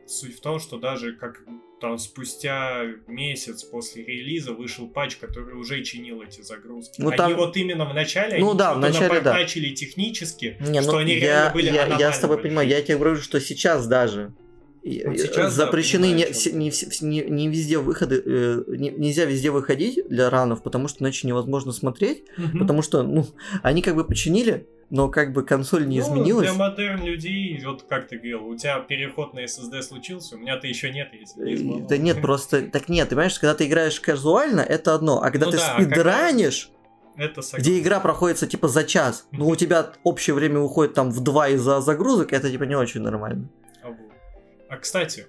суть 0.06 0.36
в 0.36 0.40
том, 0.40 0.58
что 0.60 0.78
даже 0.78 1.12
как 1.14 1.42
там 1.80 1.98
спустя 1.98 2.84
месяц 3.06 3.62
после 3.64 4.04
релиза 4.04 4.52
вышел 4.52 4.88
патч, 4.88 5.16
который 5.16 5.54
уже 5.54 5.82
чинил 5.84 6.22
эти 6.22 6.40
загрузки. 6.40 7.00
Ну, 7.00 7.08
они 7.08 7.16
там- 7.16 7.36
вот 7.36 7.56
именно 7.56 7.84
в 7.84 7.92
начале 7.94 8.38
Ну 8.38 8.50
они 8.50 8.58
да, 8.58 8.74
в 8.74 8.78
начале 8.78 9.20
да. 9.20 9.44
технически, 9.44 10.56
Не, 10.60 10.80
что 10.80 10.92
ну, 10.92 10.98
они 10.98 11.14
я, 11.14 11.20
реально 11.20 11.54
были 11.54 11.66
я, 11.70 11.96
я 11.98 12.12
с 12.12 12.18
тобой 12.18 12.38
понимаю, 12.38 12.68
я 12.68 12.80
тебе 12.80 12.96
говорю, 12.96 13.16
что 13.16 13.40
сейчас 13.40 13.86
даже 13.86 14.32
Вот 15.04 15.14
и 15.14 15.18
сейчас, 15.18 15.56
да, 15.56 15.64
запрещены 15.66 16.08
понимаю, 16.12 16.32
не, 16.54 16.70
не, 16.70 17.22
не- 17.24 17.30
не 17.30 17.48
везде 17.48 17.78
выходы, 17.78 18.22
э, 18.24 18.62
не- 18.68 18.90
нельзя 18.90 19.24
везде 19.24 19.50
выходить 19.50 20.08
для 20.08 20.30
ранов, 20.30 20.62
потому 20.62 20.86
что 20.88 21.02
иначе 21.02 21.26
невозможно 21.26 21.72
смотреть, 21.72 22.22
Мгм. 22.36 22.58
потому 22.60 22.82
что, 22.82 23.02
ну, 23.02 23.26
они 23.62 23.82
как 23.82 23.96
бы 23.96 24.04
починили, 24.04 24.66
но 24.90 25.08
как 25.08 25.32
бы 25.32 25.42
консоль 25.42 25.88
не 25.88 25.98
Ну, 25.98 26.04
изменилась. 26.06 26.48
Для 26.48 26.56
модерн 26.56 27.04
людей, 27.04 27.60
вот 27.64 27.82
как 27.88 28.06
ты 28.06 28.16
говорил, 28.18 28.46
у 28.46 28.56
тебя 28.56 28.78
переход 28.78 29.34
на 29.34 29.40
SSD 29.40 29.82
случился, 29.82 30.36
у 30.36 30.38
меня-то 30.38 30.68
еще 30.68 30.92
нет, 30.92 31.08
если 31.12 31.40
не 31.64 31.80
Э. 31.80 31.86
Да 31.88 31.96
нет, 31.96 32.20
просто 32.22 32.62
так 32.72 32.88
нет, 32.88 33.08
ты 33.08 33.16
понимаешь, 33.16 33.38
когда 33.40 33.54
ты 33.54 33.66
играешь 33.66 33.98
казуально, 33.98 34.60
это 34.60 34.94
одно, 34.94 35.20
а 35.20 35.30
когда 35.30 35.46
Ну 35.46 35.52
ты 35.52 35.58
да, 35.58 35.74
а 35.74 35.80
спидранишь, 35.82 36.70
Это 37.16 37.42
согласен. 37.42 37.58
где 37.72 37.80
игра 37.80 37.98
проходится 37.98 38.46
типа 38.46 38.68
за 38.68 38.84
час, 38.84 39.26
но 39.32 39.48
у 39.48 39.56
тебя 39.56 39.90
общее 40.04 40.34
время 40.34 40.60
уходит 40.60 40.94
там 40.94 41.10
в 41.10 41.20
два 41.24 41.48
из-за 41.48 41.80
загрузок, 41.80 42.32
это 42.32 42.48
типа 42.50 42.62
не 42.64 42.76
очень 42.76 43.00
нормально. 43.00 43.48
А 44.68 44.76
кстати, 44.78 45.26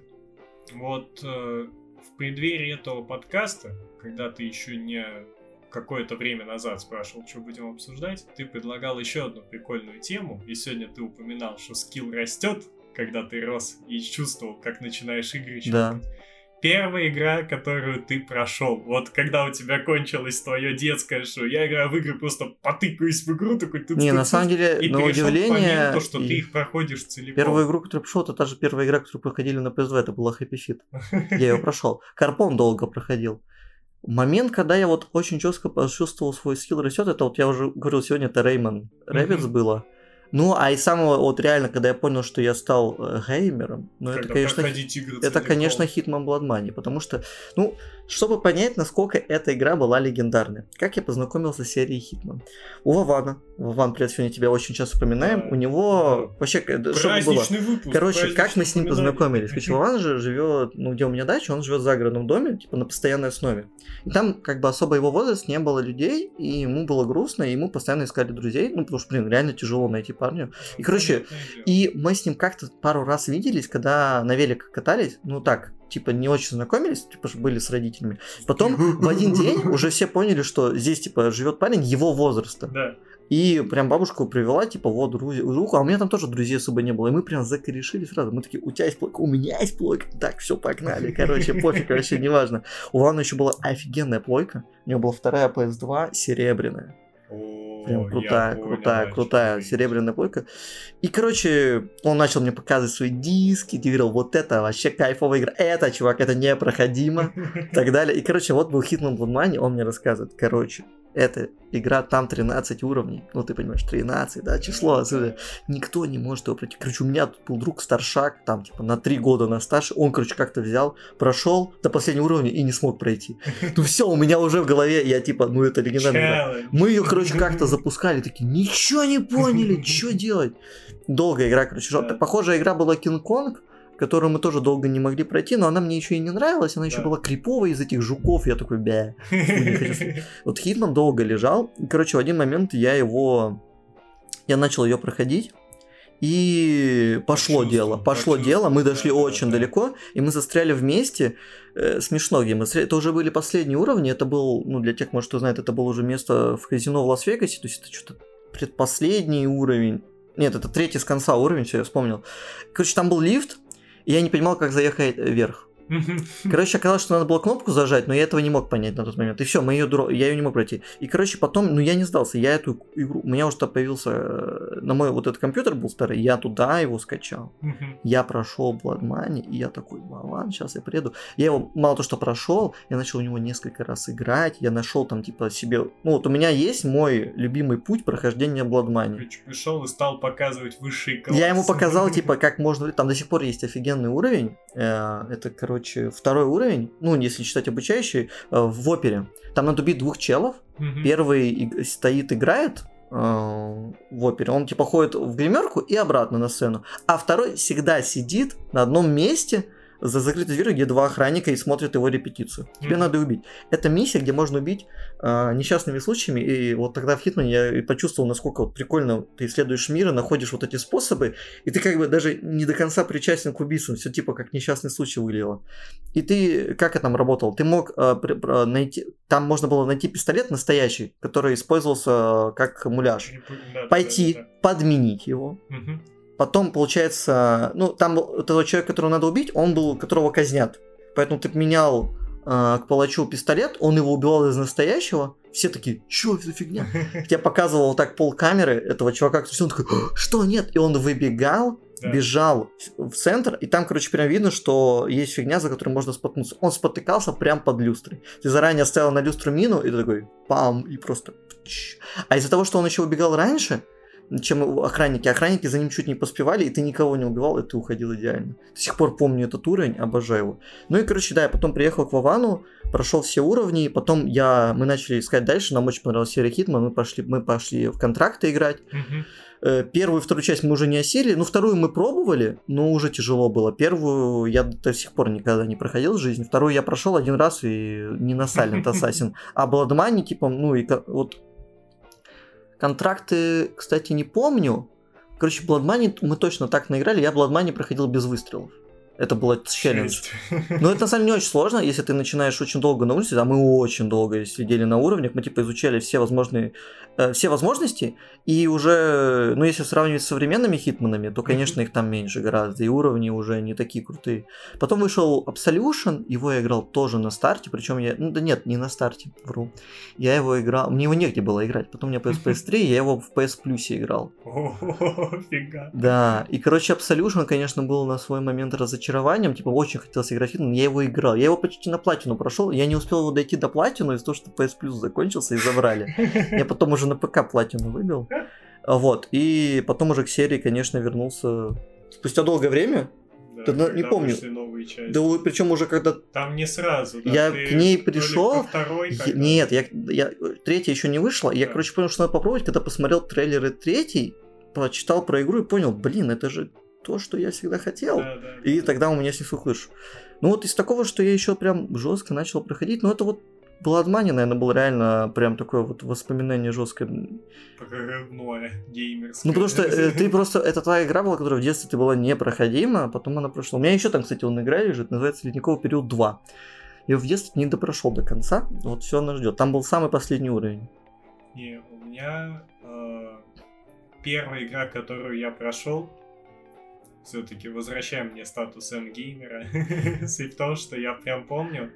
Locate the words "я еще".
361.24-361.56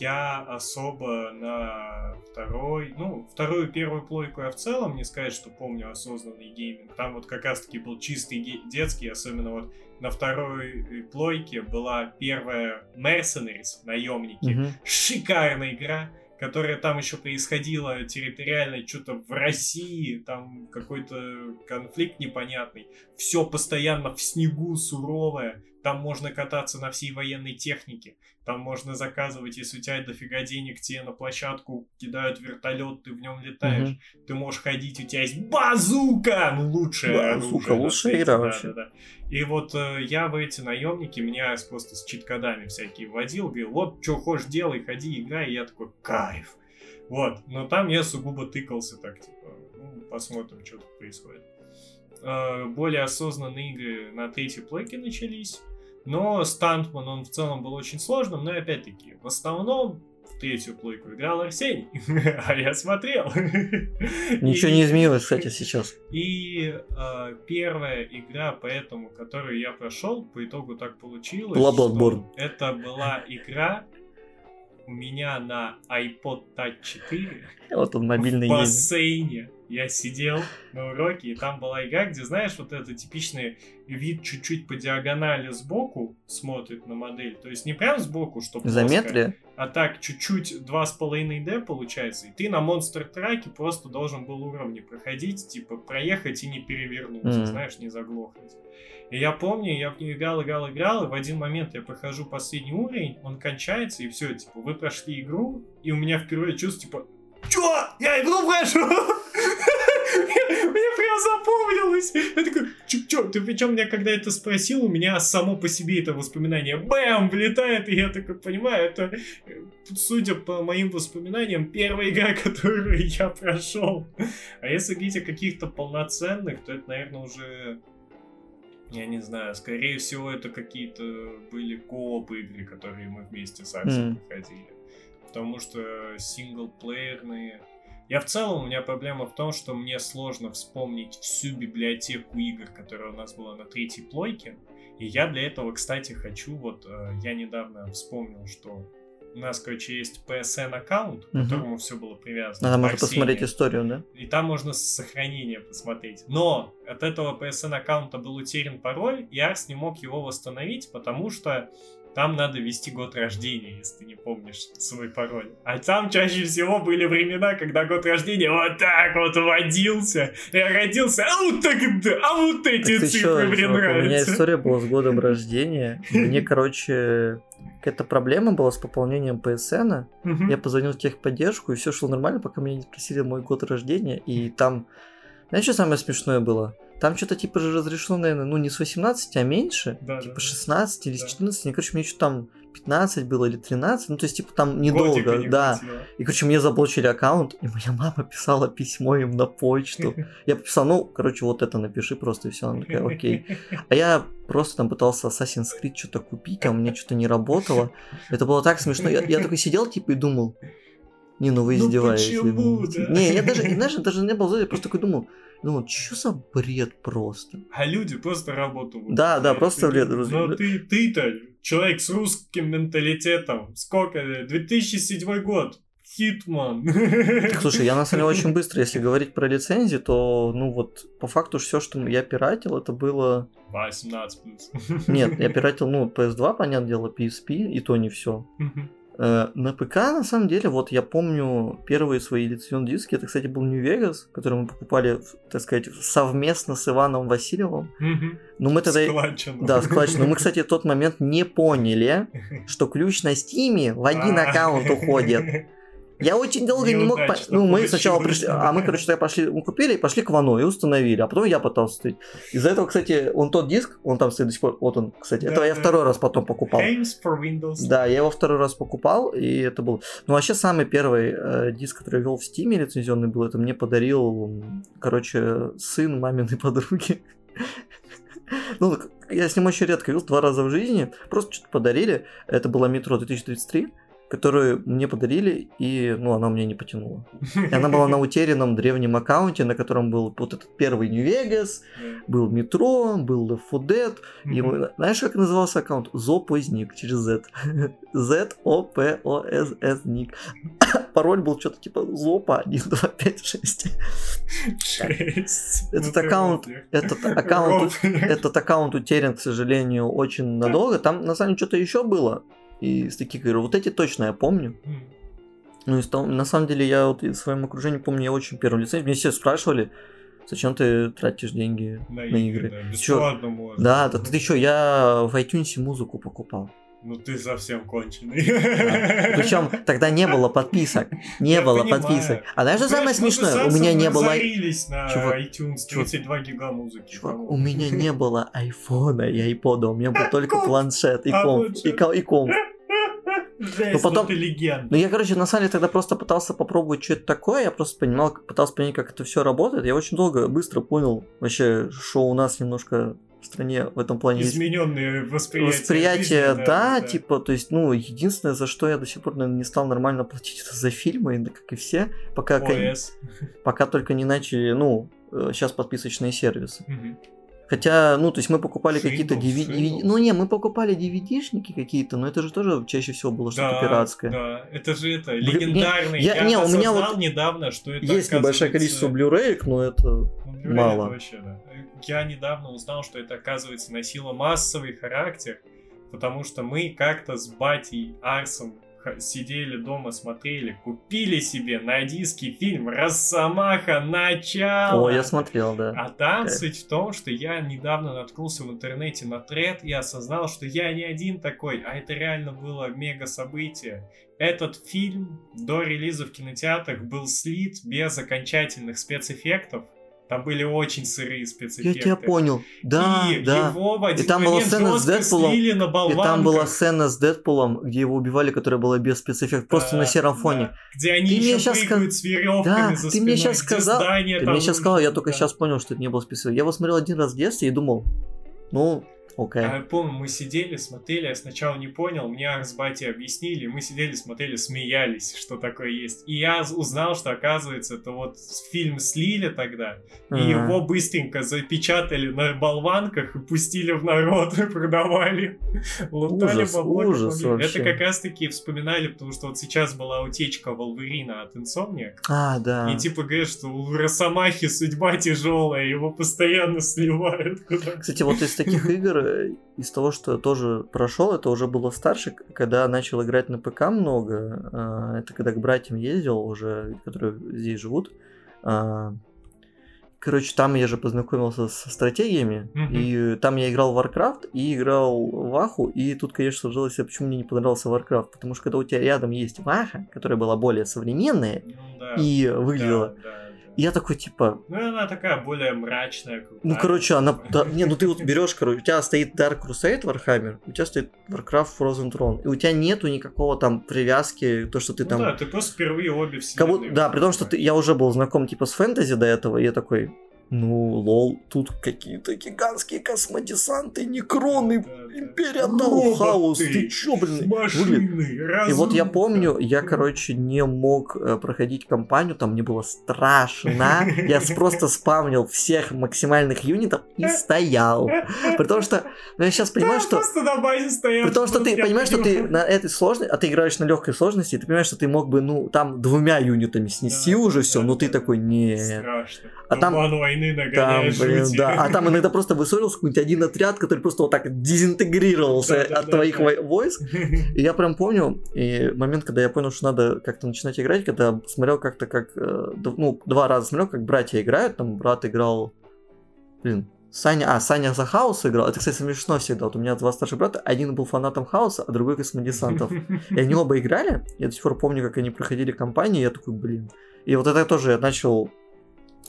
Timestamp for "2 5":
302.86-303.44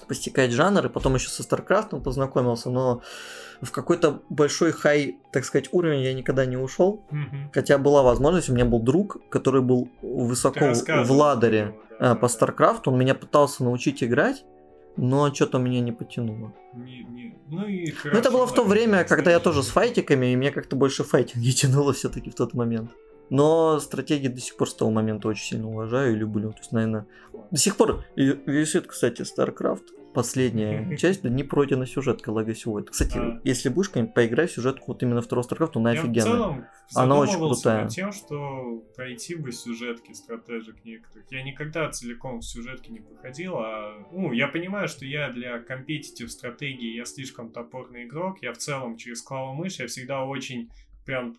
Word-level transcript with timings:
постигать 0.10 0.52
жанр, 0.52 0.86
и 0.88 0.90
потом 0.90 1.16
еще 1.16 1.30
со 1.30 1.44
StarCraft 1.44 2.02
познакомился, 2.02 2.70
но 2.70 3.02
в 3.62 3.72
какой-то 3.72 4.22
большой 4.30 4.72
хай, 4.72 5.18
так 5.32 5.46
сказать, 5.46 5.70
уровень 5.72 6.02
я 6.02 6.14
никогда 6.14 6.46
не 6.46 6.58
ушел. 6.58 7.06
Мгм. 7.12 7.52
Хотя 7.54 7.78
была 7.78 8.04
возможность, 8.04 8.50
у 8.50 8.54
меня 8.54 8.66
был 8.66 8.80
друг, 8.80 9.18
который 9.30 9.62
был 9.62 9.88
высоко 10.02 10.74
в 10.74 11.12
ладере 11.12 11.76
да, 12.00 12.14
э, 12.14 12.16
по 12.16 12.28
да. 12.28 12.34
StarCraft, 12.34 12.82
он 12.86 12.98
меня 12.98 13.16
пытался 13.16 13.64
научить 13.64 14.04
играть, 14.04 14.44
но 14.98 15.34
что-то 15.34 15.60
меня 15.60 15.80
не 15.80 15.92
потянуло. 15.92 16.52
Не- 16.74 17.04
не- 17.04 17.36
Ну, 17.48 17.66
и 17.66 17.94
Но 18.04 18.20
это 18.20 18.32
было 18.32 18.46
в 18.46 18.54
то 18.54 18.64
время, 18.64 19.04
когда 19.04 19.32
я 19.32 19.40
тоже 19.40 19.64
с 19.64 19.70
файтиками, 19.70 20.34
и 20.34 20.36
мне 20.36 20.52
как-то 20.52 20.76
больше 20.76 21.04
файтинги 21.04 21.52
тянуло 21.52 21.94
все-таки 21.94 22.30
в 22.30 22.36
тот 22.36 22.54
момент. 22.54 22.92
Но 23.30 23.80
стратегии 23.80 24.28
до 24.28 24.42
сих 24.42 24.58
пор 24.58 24.68
с 24.70 24.74
того 24.74 24.90
момента 24.92 25.28
очень 25.28 25.46
сильно 25.46 25.70
уважаю 25.70 26.14
и 26.14 26.16
люблю. 26.16 26.52
То 26.52 26.60
есть, 26.60 26.72
наверное, 26.72 27.06
до 27.52 27.58
сих 27.60 27.76
пор 27.76 28.04
висит, 28.16 28.88
кстати, 28.88 29.22
StarCraft. 29.22 29.84
Последняя 30.20 30.98
часть, 30.98 31.22
да 31.22 31.30
не 31.30 31.44
пройдена 31.44 31.86
сюжетка 31.86 32.32
Legacy 32.32 32.66
Void. 32.66 32.90
Кстати, 32.92 33.18
А. 33.18 33.40
если 33.44 33.70
будешь 33.70 33.88
как-нибудь 33.90 34.14
поиграй 34.14 34.48
в 34.48 34.52
сюжетку 34.52 34.86
вот 34.88 35.02
именно 35.02 35.22
второго 35.22 35.46
StarCraft, 35.46 35.72
она 35.76 35.94
Я 35.94 36.02
в 36.02 36.04
офигенная. 36.04 36.24
целом 36.32 36.66
Она 36.96 37.16
очень 37.18 37.38
крутая. 37.38 37.84
над 37.84 37.92
тем, 37.92 38.12
что 38.12 38.84
пройти 38.96 39.36
бы 39.36 39.52
сюжетки 39.52 40.12
стратежек 40.12 40.84
некоторых. 40.84 41.26
Я 41.32 41.44
никогда 41.44 41.90
целиком 41.90 42.40
в 42.40 42.46
сюжетки 42.46 42.92
не 42.92 43.00
проходил, 43.00 43.56
а... 43.58 44.06
Ну, 44.12 44.34
я 44.34 44.48
понимаю, 44.48 44.88
что 44.88 45.06
я 45.06 45.30
для 45.30 45.60
компетитив 45.60 46.32
стратегии, 46.32 46.96
я 46.98 47.06
слишком 47.06 47.52
топорный 47.52 48.06
игрок. 48.06 48.40
Я 48.42 48.54
в 48.54 48.58
целом 48.58 48.98
через 48.98 49.22
клаву 49.22 49.54
мышь, 49.54 49.80
я 49.80 49.88
всегда 49.88 50.26
очень 50.26 50.70
прям 51.06 51.38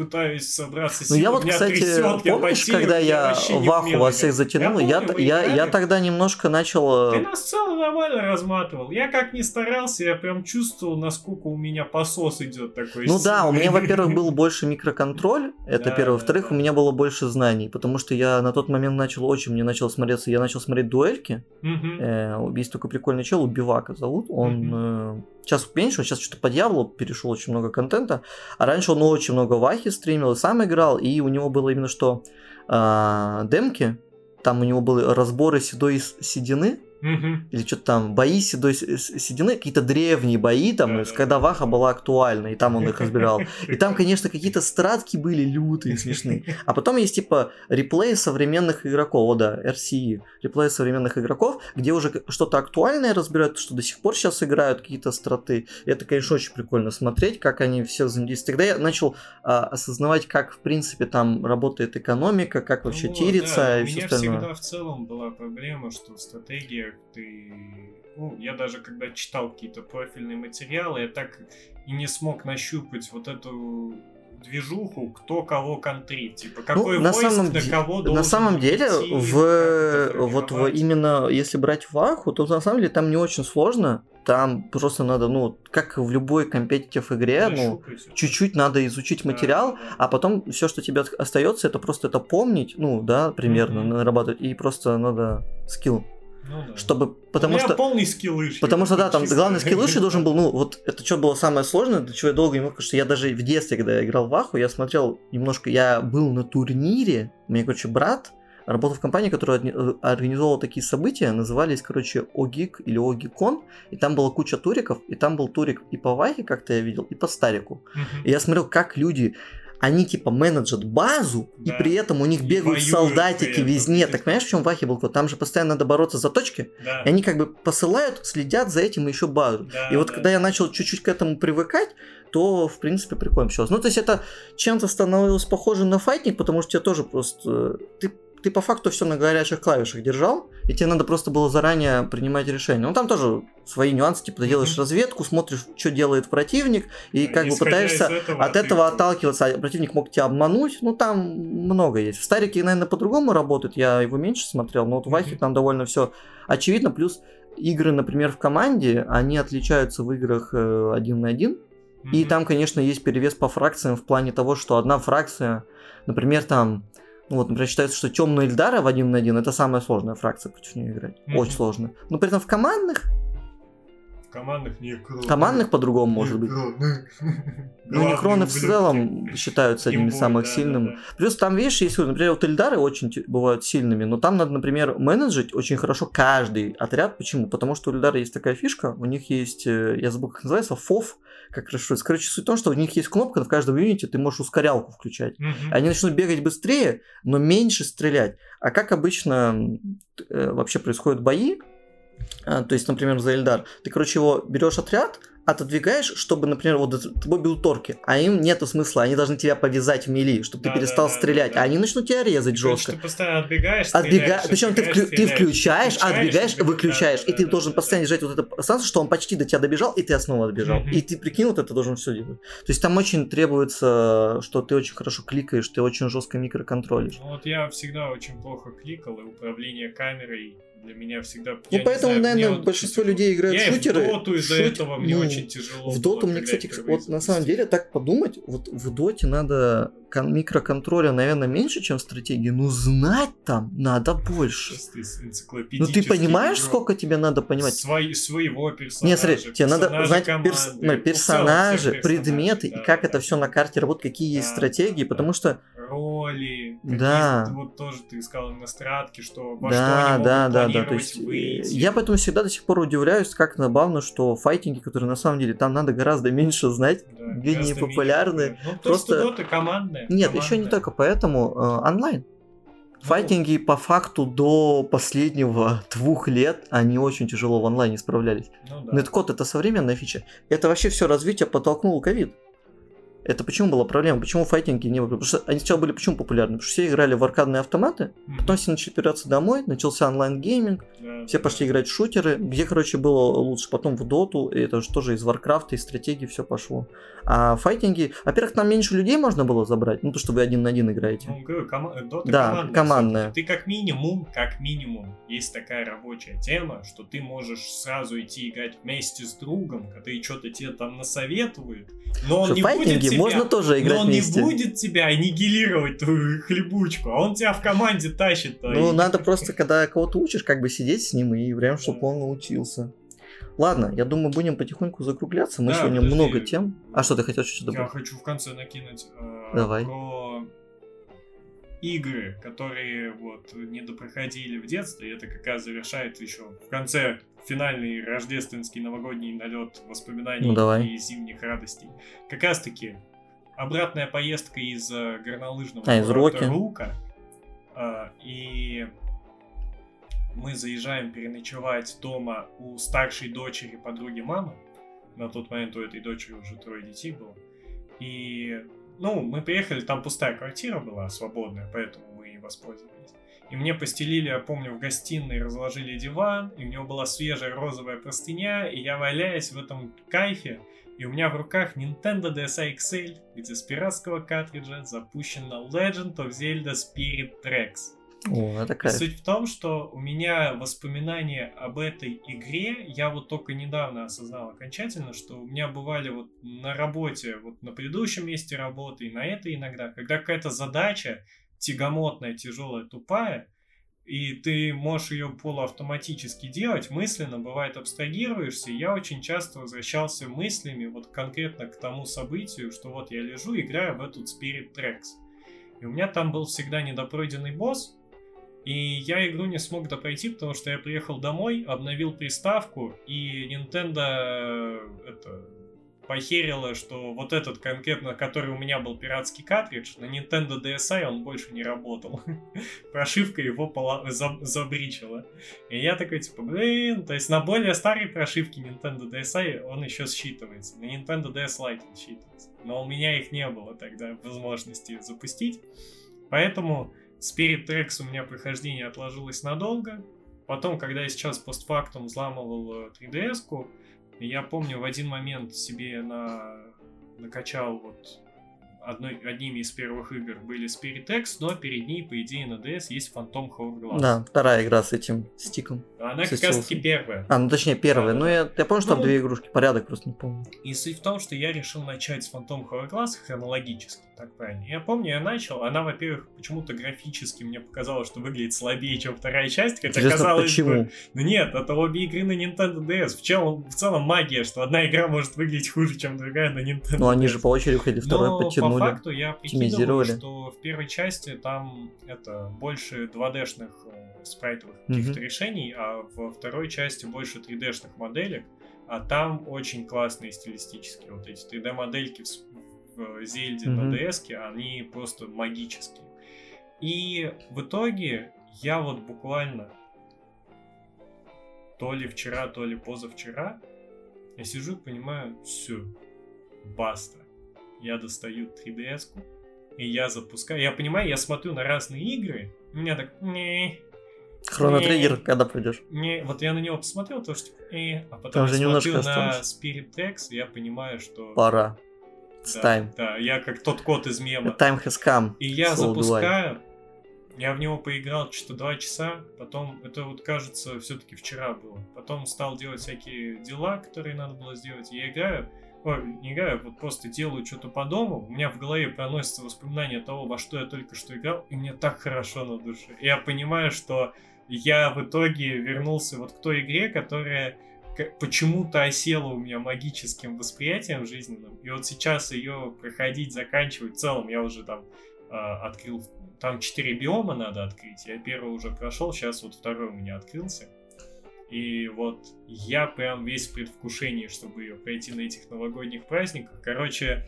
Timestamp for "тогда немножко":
5.66-6.48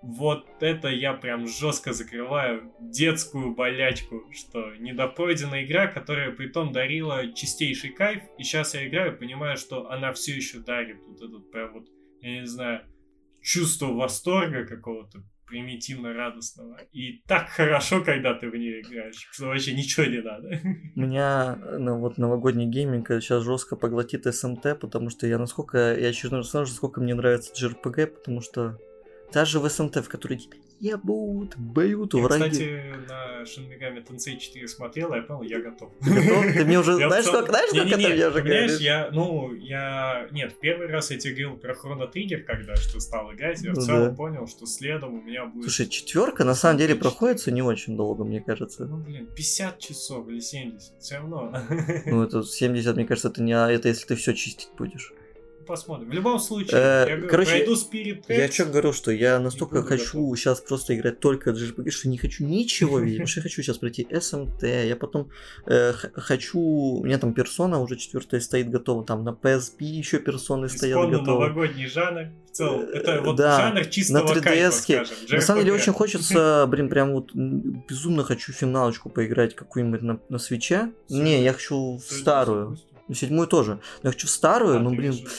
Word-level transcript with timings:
вот 0.00 0.46
это 0.60 0.88
я 0.88 1.12
прям 1.12 1.48
жестко 1.48 1.92
закрываю 1.92 2.72
детскую 2.80 3.54
болячку, 3.54 4.22
что 4.32 4.76
недопройденная 4.76 5.64
игра, 5.64 5.88
которая 5.88 6.30
при 6.30 6.46
том 6.48 6.72
дарила 6.72 7.32
чистейший 7.32 7.90
кайф, 7.90 8.22
и 8.38 8.44
сейчас 8.44 8.74
я 8.74 8.86
играю, 8.86 9.18
понимаю, 9.18 9.56
что 9.56 9.90
она 9.90 10.12
все 10.12 10.36
еще 10.36 10.60
дарит 10.60 10.98
вот 11.06 11.20
этот 11.20 11.50
прям 11.50 11.72
вот, 11.72 11.88
я 12.20 12.40
не 12.40 12.46
знаю, 12.46 12.82
чувство 13.42 13.86
восторга 13.86 14.66
какого-то 14.66 15.24
примитивно 15.48 16.12
радостного. 16.12 16.78
И 16.92 17.22
так 17.26 17.48
хорошо, 17.48 18.02
когда 18.04 18.34
ты 18.34 18.48
в 18.50 18.54
нее 18.54 18.80
играешь, 18.82 19.28
что 19.32 19.46
вообще 19.46 19.74
ничего 19.74 20.06
не 20.06 20.20
надо. 20.20 20.60
Меня 20.94 21.56
ну, 21.78 21.98
вот 21.98 22.18
новогодний 22.18 22.66
гейминг 22.66 23.08
сейчас 23.08 23.42
жестко 23.42 23.76
поглотит 23.76 24.32
СМТ, 24.32 24.78
потому 24.80 25.10
что 25.10 25.26
я 25.26 25.38
насколько, 25.38 25.96
я 25.98 26.08
очередной 26.08 26.40
раз 26.40 26.48
скажу, 26.48 26.72
сколько 26.72 27.00
мне 27.00 27.14
нравится 27.14 27.52
JRPG, 27.54 28.06
потому 28.06 28.40
что 28.40 28.78
даже 29.32 29.60
в 29.60 29.68
СМТ, 29.68 29.96
в 29.96 30.08
который 30.08 30.38
тебя 30.38 30.56
ебут, 30.80 31.56
бьют 31.56 32.14
Я, 32.14 32.20
враги. 32.22 32.50
кстати, 32.50 32.94
на 33.08 33.42
Megami 33.42 34.06
Tensei 34.06 34.36
4 34.38 34.68
смотрел, 34.68 35.12
и 35.12 35.16
я 35.16 35.22
понял, 35.22 35.42
я 35.42 35.60
готов. 35.60 35.92
Готов? 36.00 36.52
Ты 36.52 36.64
мне 36.64 36.78
уже 36.78 36.92
в 36.96 36.96
знаешь, 36.96 37.24
сколько, 37.24 37.50
знаешь, 37.50 37.72
Не-не-не, 37.72 37.90
ты 37.90 37.96
мне 38.14 38.28
уже 38.28 38.42
говоришь? 38.42 38.78
я, 38.80 39.10
ну, 39.12 39.54
я... 39.54 40.28
Нет, 40.30 40.52
в 40.52 40.58
первый 40.60 40.86
раз 40.88 41.10
я 41.10 41.18
тебе 41.18 41.34
говорил 41.34 41.56
про 41.58 41.74
Chrono 41.74 42.12
Trigger, 42.12 42.38
когда 42.38 42.76
что 42.76 43.00
стал 43.00 43.32
играть, 43.32 43.62
я 43.62 43.72
в 43.72 43.76
Ну 43.76 43.80
целом 43.80 44.16
понял, 44.16 44.46
что 44.46 44.66
следом 44.66 45.14
у 45.14 45.22
меня 45.22 45.46
будет... 45.46 45.64
Слушай, 45.64 45.88
четверка 45.88 46.44
на 46.44 46.54
самом 46.54 46.78
деле 46.78 46.94
проходится 46.94 47.50
не 47.50 47.62
очень 47.62 47.96
долго, 47.96 48.24
мне 48.24 48.40
кажется. 48.40 48.86
Ну, 48.86 48.98
блин, 48.98 49.26
50 49.34 49.78
часов 49.78 50.28
или 50.28 50.40
70, 50.40 51.00
все 51.00 51.16
равно. 51.16 51.52
Ну, 52.06 52.22
это 52.22 52.42
70, 52.42 52.96
мне 52.96 53.04
кажется, 53.04 53.28
это 53.28 53.42
не 53.42 53.52
а 53.52 53.70
это 53.70 53.88
если 53.88 54.06
ты 54.06 54.14
все 54.16 54.32
чистить 54.34 54.70
будешь. 54.76 55.12
Посмотрим. 55.68 56.08
В 56.08 56.12
любом 56.14 56.38
случае, 56.40 56.80
Э, 56.80 57.06
я 57.08 57.16
говорю, 57.16 57.30
короче, 57.30 57.50
пройду 57.50 57.74
Spirit 57.74 58.24
Я 58.28 58.50
что 58.50 58.64
говорю, 58.64 58.92
что 58.92 59.10
я 59.12 59.38
настолько 59.38 59.82
хочу 59.82 60.20
готов. 60.22 60.38
сейчас 60.38 60.60
просто 60.60 60.96
играть 60.96 61.20
только 61.20 61.50
JRPG, 61.50 61.90
что 61.90 62.08
не 62.08 62.16
хочу 62.18 62.44
ничего 62.44 62.98
видеть. 62.98 63.18
Потому 63.18 63.28
что 63.28 63.40
я 63.40 63.42
хочу 63.42 63.62
сейчас 63.62 63.78
пройти 63.78 64.08
СМТ, 64.20 64.62
я 64.62 64.96
потом 64.96 65.30
э, 65.66 65.92
хочу... 66.14 66.58
У 66.58 67.04
меня 67.04 67.18
там 67.18 67.34
персона 67.34 67.80
уже 67.80 67.96
четвертая 67.96 68.40
стоит 68.40 68.70
готова, 68.70 69.04
там 69.04 69.24
на 69.24 69.30
PSP 69.30 69.84
еще 69.84 70.18
персоны 70.18 70.68
стоят 70.68 70.98
Исконно 70.98 71.18
готовы. 71.18 71.46
новогодний 71.48 71.86
жанр. 71.86 72.28
В 72.46 72.50
целом, 72.58 72.80
это 72.92 73.10
Э, 73.12 73.20
вот 73.20 73.36
да, 73.36 73.58
жанр 73.58 73.84
чистого 73.86 74.24
на 74.24 74.32
3DS-ке. 74.32 74.96
кайфа, 74.96 75.14
скажем. 75.14 75.36
На 75.36 75.40
самом 75.42 75.64
деле 75.64 75.74
очень 75.76 75.92
хочется, 75.92 76.66
блин, 76.66 76.88
прям 76.88 77.12
вот 77.12 77.30
безумно 77.34 78.24
хочу 78.24 78.52
финалочку 78.52 79.10
поиграть 79.10 79.54
какую-нибудь 79.54 80.02
на, 80.02 80.18
на 80.28 80.38
свече. 80.38 80.92
Не, 81.10 81.42
я 81.42 81.52
хочу 81.52 81.98
в 81.98 82.02
старую. 82.02 82.78
Ну, 83.08 83.14
седьмую 83.14 83.46
тоже. 83.48 83.80
Но 84.02 84.08
я 84.08 84.12
хочу 84.12 84.26
в 84.26 84.30
старую, 84.30 84.76
А, 84.76 84.80
ну, 84.80 84.90
ты 84.90 84.96
блин, 84.96 85.14
да? 85.24 85.30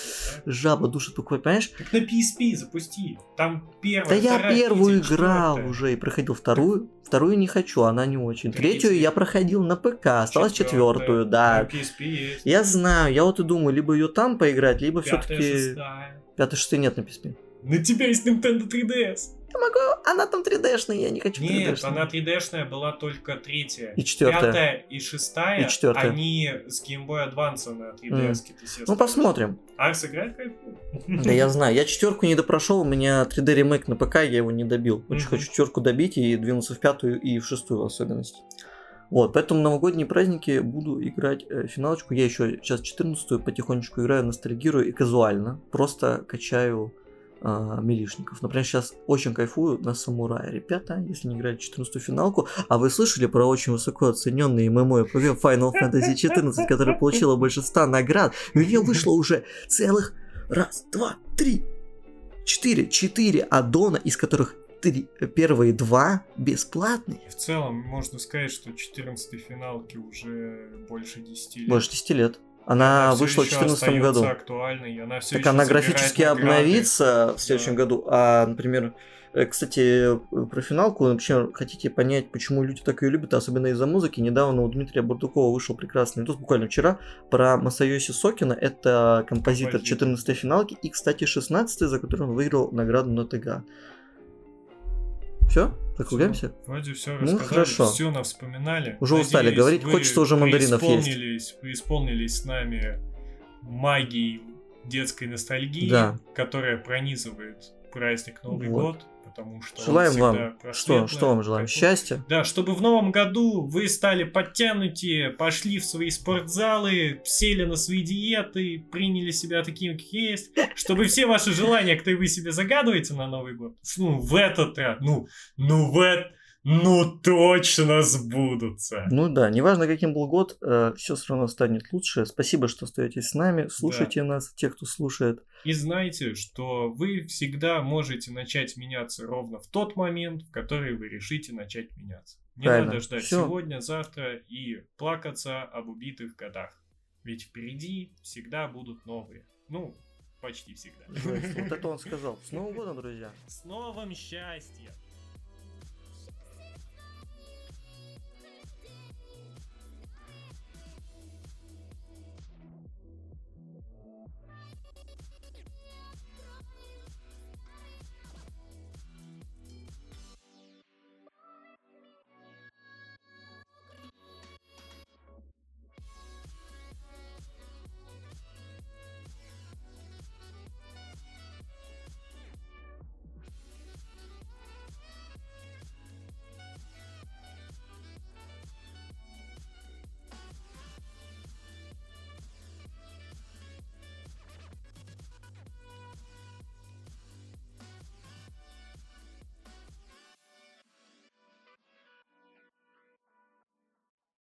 жаба 0.51 0.87
душа 0.87 1.11
такой, 1.15 1.39
понимаешь? 1.39 1.71
Так 1.77 1.93
на 1.93 1.97
PSP 1.97 2.55
запусти. 2.55 3.19
Там 3.37 3.59
Да 3.67 3.77
первая, 3.81 4.17
я 4.19 4.33
вторая, 4.37 4.55
первую 4.57 4.99
третья, 4.99 5.15
играл 5.15 5.55
четвертая. 5.57 5.69
уже 5.71 5.93
и 5.93 5.95
проходил 5.95 6.33
вторую. 6.33 6.89
Вторую 7.05 7.37
не 7.37 7.47
хочу, 7.47 7.83
она 7.83 8.05
не 8.07 8.17
очень. 8.17 8.51
Третью. 8.51 8.81
Третью 8.89 8.99
я 8.99 9.11
проходил 9.11 9.63
на 9.63 9.75
ПК, 9.75 10.07
осталось 10.07 10.51
Четвёртая. 10.53 10.97
четвертую, 11.05 11.25
да. 11.25 11.63
PSP 11.71 12.03
есть. 12.05 12.41
Я 12.45 12.63
знаю, 12.63 13.13
я 13.13 13.23
вот 13.23 13.39
и 13.39 13.43
думаю, 13.43 13.75
либо 13.75 13.93
ее 13.93 14.07
там 14.07 14.37
поиграть, 14.39 14.81
либо 14.81 15.01
Пятая, 15.03 15.21
все-таки 15.21 15.53
шестая. 15.69 16.23
пятый, 16.35 16.55
шестый 16.55 16.79
нет 16.79 16.97
на 16.97 17.01
PSP. 17.01 17.35
На 17.63 17.83
тебя 17.83 18.07
есть 18.07 18.25
Nintendo 18.27 18.67
3DS. 18.67 19.19
Я 19.51 19.59
могу, 19.59 20.01
она 20.05 20.25
там 20.27 20.41
3D-шная, 20.43 20.95
я 20.97 21.09
не 21.09 21.19
хочу 21.19 21.41
Нет, 21.41 21.79
3D-шную. 21.79 21.87
она 21.87 22.05
3D-шная 22.05 22.65
была 22.69 22.91
только 22.91 23.35
третья. 23.35 23.93
И 23.95 24.03
четвертая. 24.03 24.41
Пятая 24.51 24.73
и 24.89 24.99
шестая, 24.99 25.65
И 25.65 25.69
четвертая. 25.69 26.11
они 26.11 26.49
с 26.67 26.83
Game 26.87 27.05
Boy 27.07 27.33
Advance 27.33 27.69
на 27.73 27.91
3DS. 27.95 28.35
ты 28.59 28.67
себе 28.67 28.85
Ну 28.87 28.95
посмотрим. 28.95 29.59
Арс 29.77 30.05
играет 30.05 30.35
как 30.37 30.47
Да 31.23 31.31
я 31.31 31.49
знаю, 31.49 31.73
я 31.75 31.85
четверку 31.85 32.25
не 32.25 32.35
допрошел, 32.35 32.81
у 32.81 32.85
меня 32.85 33.23
3D 33.23 33.53
ремейк 33.55 33.87
на 33.87 33.95
ПК, 33.95 34.15
я 34.17 34.37
его 34.37 34.51
не 34.51 34.63
добил. 34.65 35.03
Очень 35.09 35.21
Мгм. 35.27 35.29
хочу 35.31 35.45
четверку 35.45 35.81
добить 35.81 36.17
и 36.17 36.35
двинуться 36.35 36.75
в 36.75 36.79
пятую 36.79 37.19
и 37.19 37.39
в 37.39 37.45
шестую 37.45 37.81
в 37.81 37.85
особенности. 37.85 38.39
Вот, 39.09 39.33
поэтому 39.33 39.61
новогодние 39.61 40.05
праздники 40.05 40.59
буду 40.59 41.01
играть 41.03 41.43
э, 41.49 41.65
финалочку. 41.65 42.13
Я 42.13 42.25
еще 42.25 42.59
сейчас 42.61 42.81
14 42.81 43.43
потихонечку 43.43 44.01
играю, 44.01 44.23
ностальгирую 44.25 44.87
и 44.87 44.91
казуально. 44.91 45.59
Просто 45.71 46.23
качаю 46.27 46.93
а, 47.41 47.79
милишников. 47.81 48.41
Например, 48.41 48.65
сейчас 48.65 48.93
очень 49.07 49.33
кайфую 49.33 49.79
на 49.79 49.93
самурае. 49.93 50.51
Ребята, 50.51 51.03
если 51.07 51.27
не 51.27 51.37
играли 51.37 51.57
14 51.57 52.01
финалку, 52.01 52.47
а 52.67 52.77
вы 52.77 52.89
слышали 52.89 53.25
про 53.27 53.45
очень 53.45 53.71
высоко 53.71 54.07
оцененный 54.07 54.67
MMORPG 54.67 55.39
Final 55.41 55.71
Fantasy 55.71 56.15
14, 56.15 56.67
которая 56.67 56.97
получила 56.97 57.35
больше 57.35 57.61
100 57.61 57.85
наград, 57.85 58.33
и 58.53 58.59
у 58.59 58.61
нее 58.61 58.81
вышло 58.81 59.11
уже 59.11 59.43
целых 59.67 60.13
раз, 60.49 60.85
два, 60.91 61.15
три, 61.37 61.63
четыре, 62.45 62.87
четыре 62.89 63.41
аддона, 63.43 63.97
из 63.97 64.17
которых 64.17 64.55
три, 64.81 65.07
первые 65.35 65.73
два 65.73 66.25
бесплатные. 66.37 67.21
В 67.29 67.35
целом, 67.35 67.75
можно 67.75 68.19
сказать, 68.19 68.51
что 68.51 68.71
14 68.71 69.39
финалки 69.41 69.97
уже 69.97 70.85
больше 70.89 71.21
10 71.21 71.57
лет. 71.57 71.69
Больше 71.69 71.91
10 71.91 72.09
лет. 72.11 72.39
Она 72.71 73.11
всё 73.15 73.19
вышла 73.23 73.41
в 73.41 73.45
ещё 73.47 73.59
2014 73.59 73.99
году. 74.01 74.23
актуальной, 74.25 74.99
она 75.01 75.19
Так 75.19 75.47
она 75.47 75.65
графически 75.65 76.21
награды. 76.21 76.41
обновится 76.41 77.33
в 77.35 77.41
следующем 77.41 77.75
Да. 77.75 77.77
году. 77.83 78.03
А, 78.07 78.45
например, 78.45 78.93
э, 79.33 79.45
кстати, 79.45 80.15
э, 80.15 80.45
про 80.45 80.61
финалку, 80.61 81.07
например, 81.07 81.49
хотите 81.51 81.89
понять, 81.89 82.31
почему 82.31 82.63
люди 82.63 82.81
так 82.85 83.01
ее 83.01 83.09
любят, 83.09 83.33
особенно 83.33 83.67
из-за 83.67 83.87
музыки, 83.87 84.19
недавно 84.21 84.61
у 84.61 84.69
Дмитрия 84.69 85.01
Бурдукова 85.01 85.51
вышел 85.51 85.75
прекрасный 85.75 86.21
видос, 86.21 86.35
буквально 86.35 86.67
вчера, 86.67 86.99
про 87.31 87.57
Масайоси 87.57 88.11
Сокина, 88.11 88.53
это 88.53 89.25
композитор 89.27 89.71
Композитор. 89.81 89.81
14 89.81 90.33
финалки, 90.35 90.77
и, 90.79 90.89
кстати, 90.89 91.25
16 91.25 91.87
за 91.89 91.97
который 91.99 92.27
он 92.27 92.35
выиграл 92.35 92.71
награду 92.71 93.09
на 93.09 93.25
ТГ. 93.25 93.63
Все? 95.49 95.71
Закругляемся? 95.99 96.53
Вроде 96.65 96.93
все 96.93 97.11
Ну, 97.11 97.19
рассказали, 97.21 97.47
хорошо. 97.47 97.85
все 97.91 98.09
нам 98.09 98.23
вспоминали. 98.23 98.97
Уже 99.01 99.15
устали 99.15 99.53
говорить, 99.53 99.83
вы 99.83 99.91
хочется 99.91 100.21
уже 100.21 100.35
мандаринов 100.37 100.81
есть. 100.81 101.05
преисполнились- 101.07 101.51
Преисполнились 101.61 102.35
с 102.37 102.45
нами 102.45 102.99
магией 103.61 104.41
детской 104.85 105.25
ностальгии, 105.27 105.89
Да. 105.89 106.17
которая 106.33 106.77
пронизывает 106.77 107.73
праздник 107.91 108.41
Новый 108.43 108.69
Вот. 108.69 108.81
год, 108.95 109.05
потому 109.39 109.61
что 109.61 109.83
Желаем 109.83 110.13
вам, 110.13 110.57
что, 110.73 111.07
что 111.07 111.29
вам 111.29 111.43
желаем? 111.43 111.67
такое. 111.67 111.79
Счастья? 111.79 112.23
Да, 112.27 112.43
чтобы 112.43 112.73
в 112.73 112.81
новом 112.81 113.11
году 113.11 113.65
вы 113.67 113.87
стали 113.87 114.23
подтянутее, 114.23 115.29
пошли 115.31 115.79
в 115.79 115.85
свои 115.85 116.09
спортзалы, 116.09 117.21
сели 117.23 117.63
на 117.63 117.75
свои 117.75 118.03
диеты, 118.03 118.85
приняли 118.91 119.31
себя 119.31 119.63
таким, 119.63 119.93
как 119.93 120.01
есть, 120.01 120.51
чтобы 120.75 121.05
все 121.05 121.25
ваши 121.25 121.53
желания, 121.53 121.95
которые 121.95 122.19
вы 122.19 122.27
себе 122.27 122.51
загадываете 122.51 123.13
на 123.13 123.27
Новый 123.27 123.55
год, 123.55 123.75
ну, 123.97 124.19
в 124.19 124.35
этот 124.35 124.77
раз, 124.77 124.97
ну, 125.01 125.27
ну, 125.57 125.91
в 125.91 125.99
этот, 125.99 126.33
ну, 126.63 127.17
точно 127.23 128.01
сбудутся. 128.01 129.07
Ну 129.09 129.29
да, 129.29 129.49
неважно 129.49 129.87
каким 129.87 130.13
был 130.13 130.27
год, 130.27 130.57
все 130.97 131.15
все 131.15 131.25
равно 131.29 131.47
станет 131.47 131.83
лучше. 131.91 132.25
Спасибо, 132.25 132.67
что 132.67 132.85
остаетесь 132.85 133.29
с 133.29 133.33
нами, 133.33 133.67
слушайте 133.71 134.23
нас, 134.23 134.53
те, 134.53 134.69
кто 134.69 134.85
слушает. 134.85 135.39
И 135.65 135.73
знайте, 135.73 136.35
что 136.35 136.89
вы 136.89 137.23
всегда 137.23 137.81
можете 137.81 138.31
начать 138.31 138.77
меняться 138.77 139.25
ровно 139.25 139.59
в 139.59 139.67
тот 139.67 139.95
момент, 139.95 140.43
в 140.43 140.51
который 140.51 140.95
вы 140.95 141.09
решите 141.09 141.53
начать 141.53 141.95
меняться. 141.97 142.37
Не 142.55 142.63
Правильно. 142.65 142.87
надо 142.87 142.99
ждать 143.01 143.23
Всё. 143.23 143.45
сегодня, 143.45 143.79
завтра 143.81 144.35
и 144.35 144.83
плакаться 144.97 145.63
об 145.63 145.89
убитых 145.89 146.35
годах. 146.35 146.81
Ведь 147.23 147.43
впереди 147.43 148.13
всегда 148.21 148.67
будут 148.67 149.05
новые. 149.05 149.45
Ну, 149.67 149.95
почти 150.41 150.73
всегда. 150.73 151.05
Вот 151.07 151.71
это 151.71 151.87
он 151.87 151.99
сказал. 151.99 152.37
С 152.43 152.51
Новым 152.51 152.73
годом, 152.73 152.97
друзья! 152.97 153.31
С 153.47 153.63
новым 153.65 154.13
счастьем! 154.15 154.93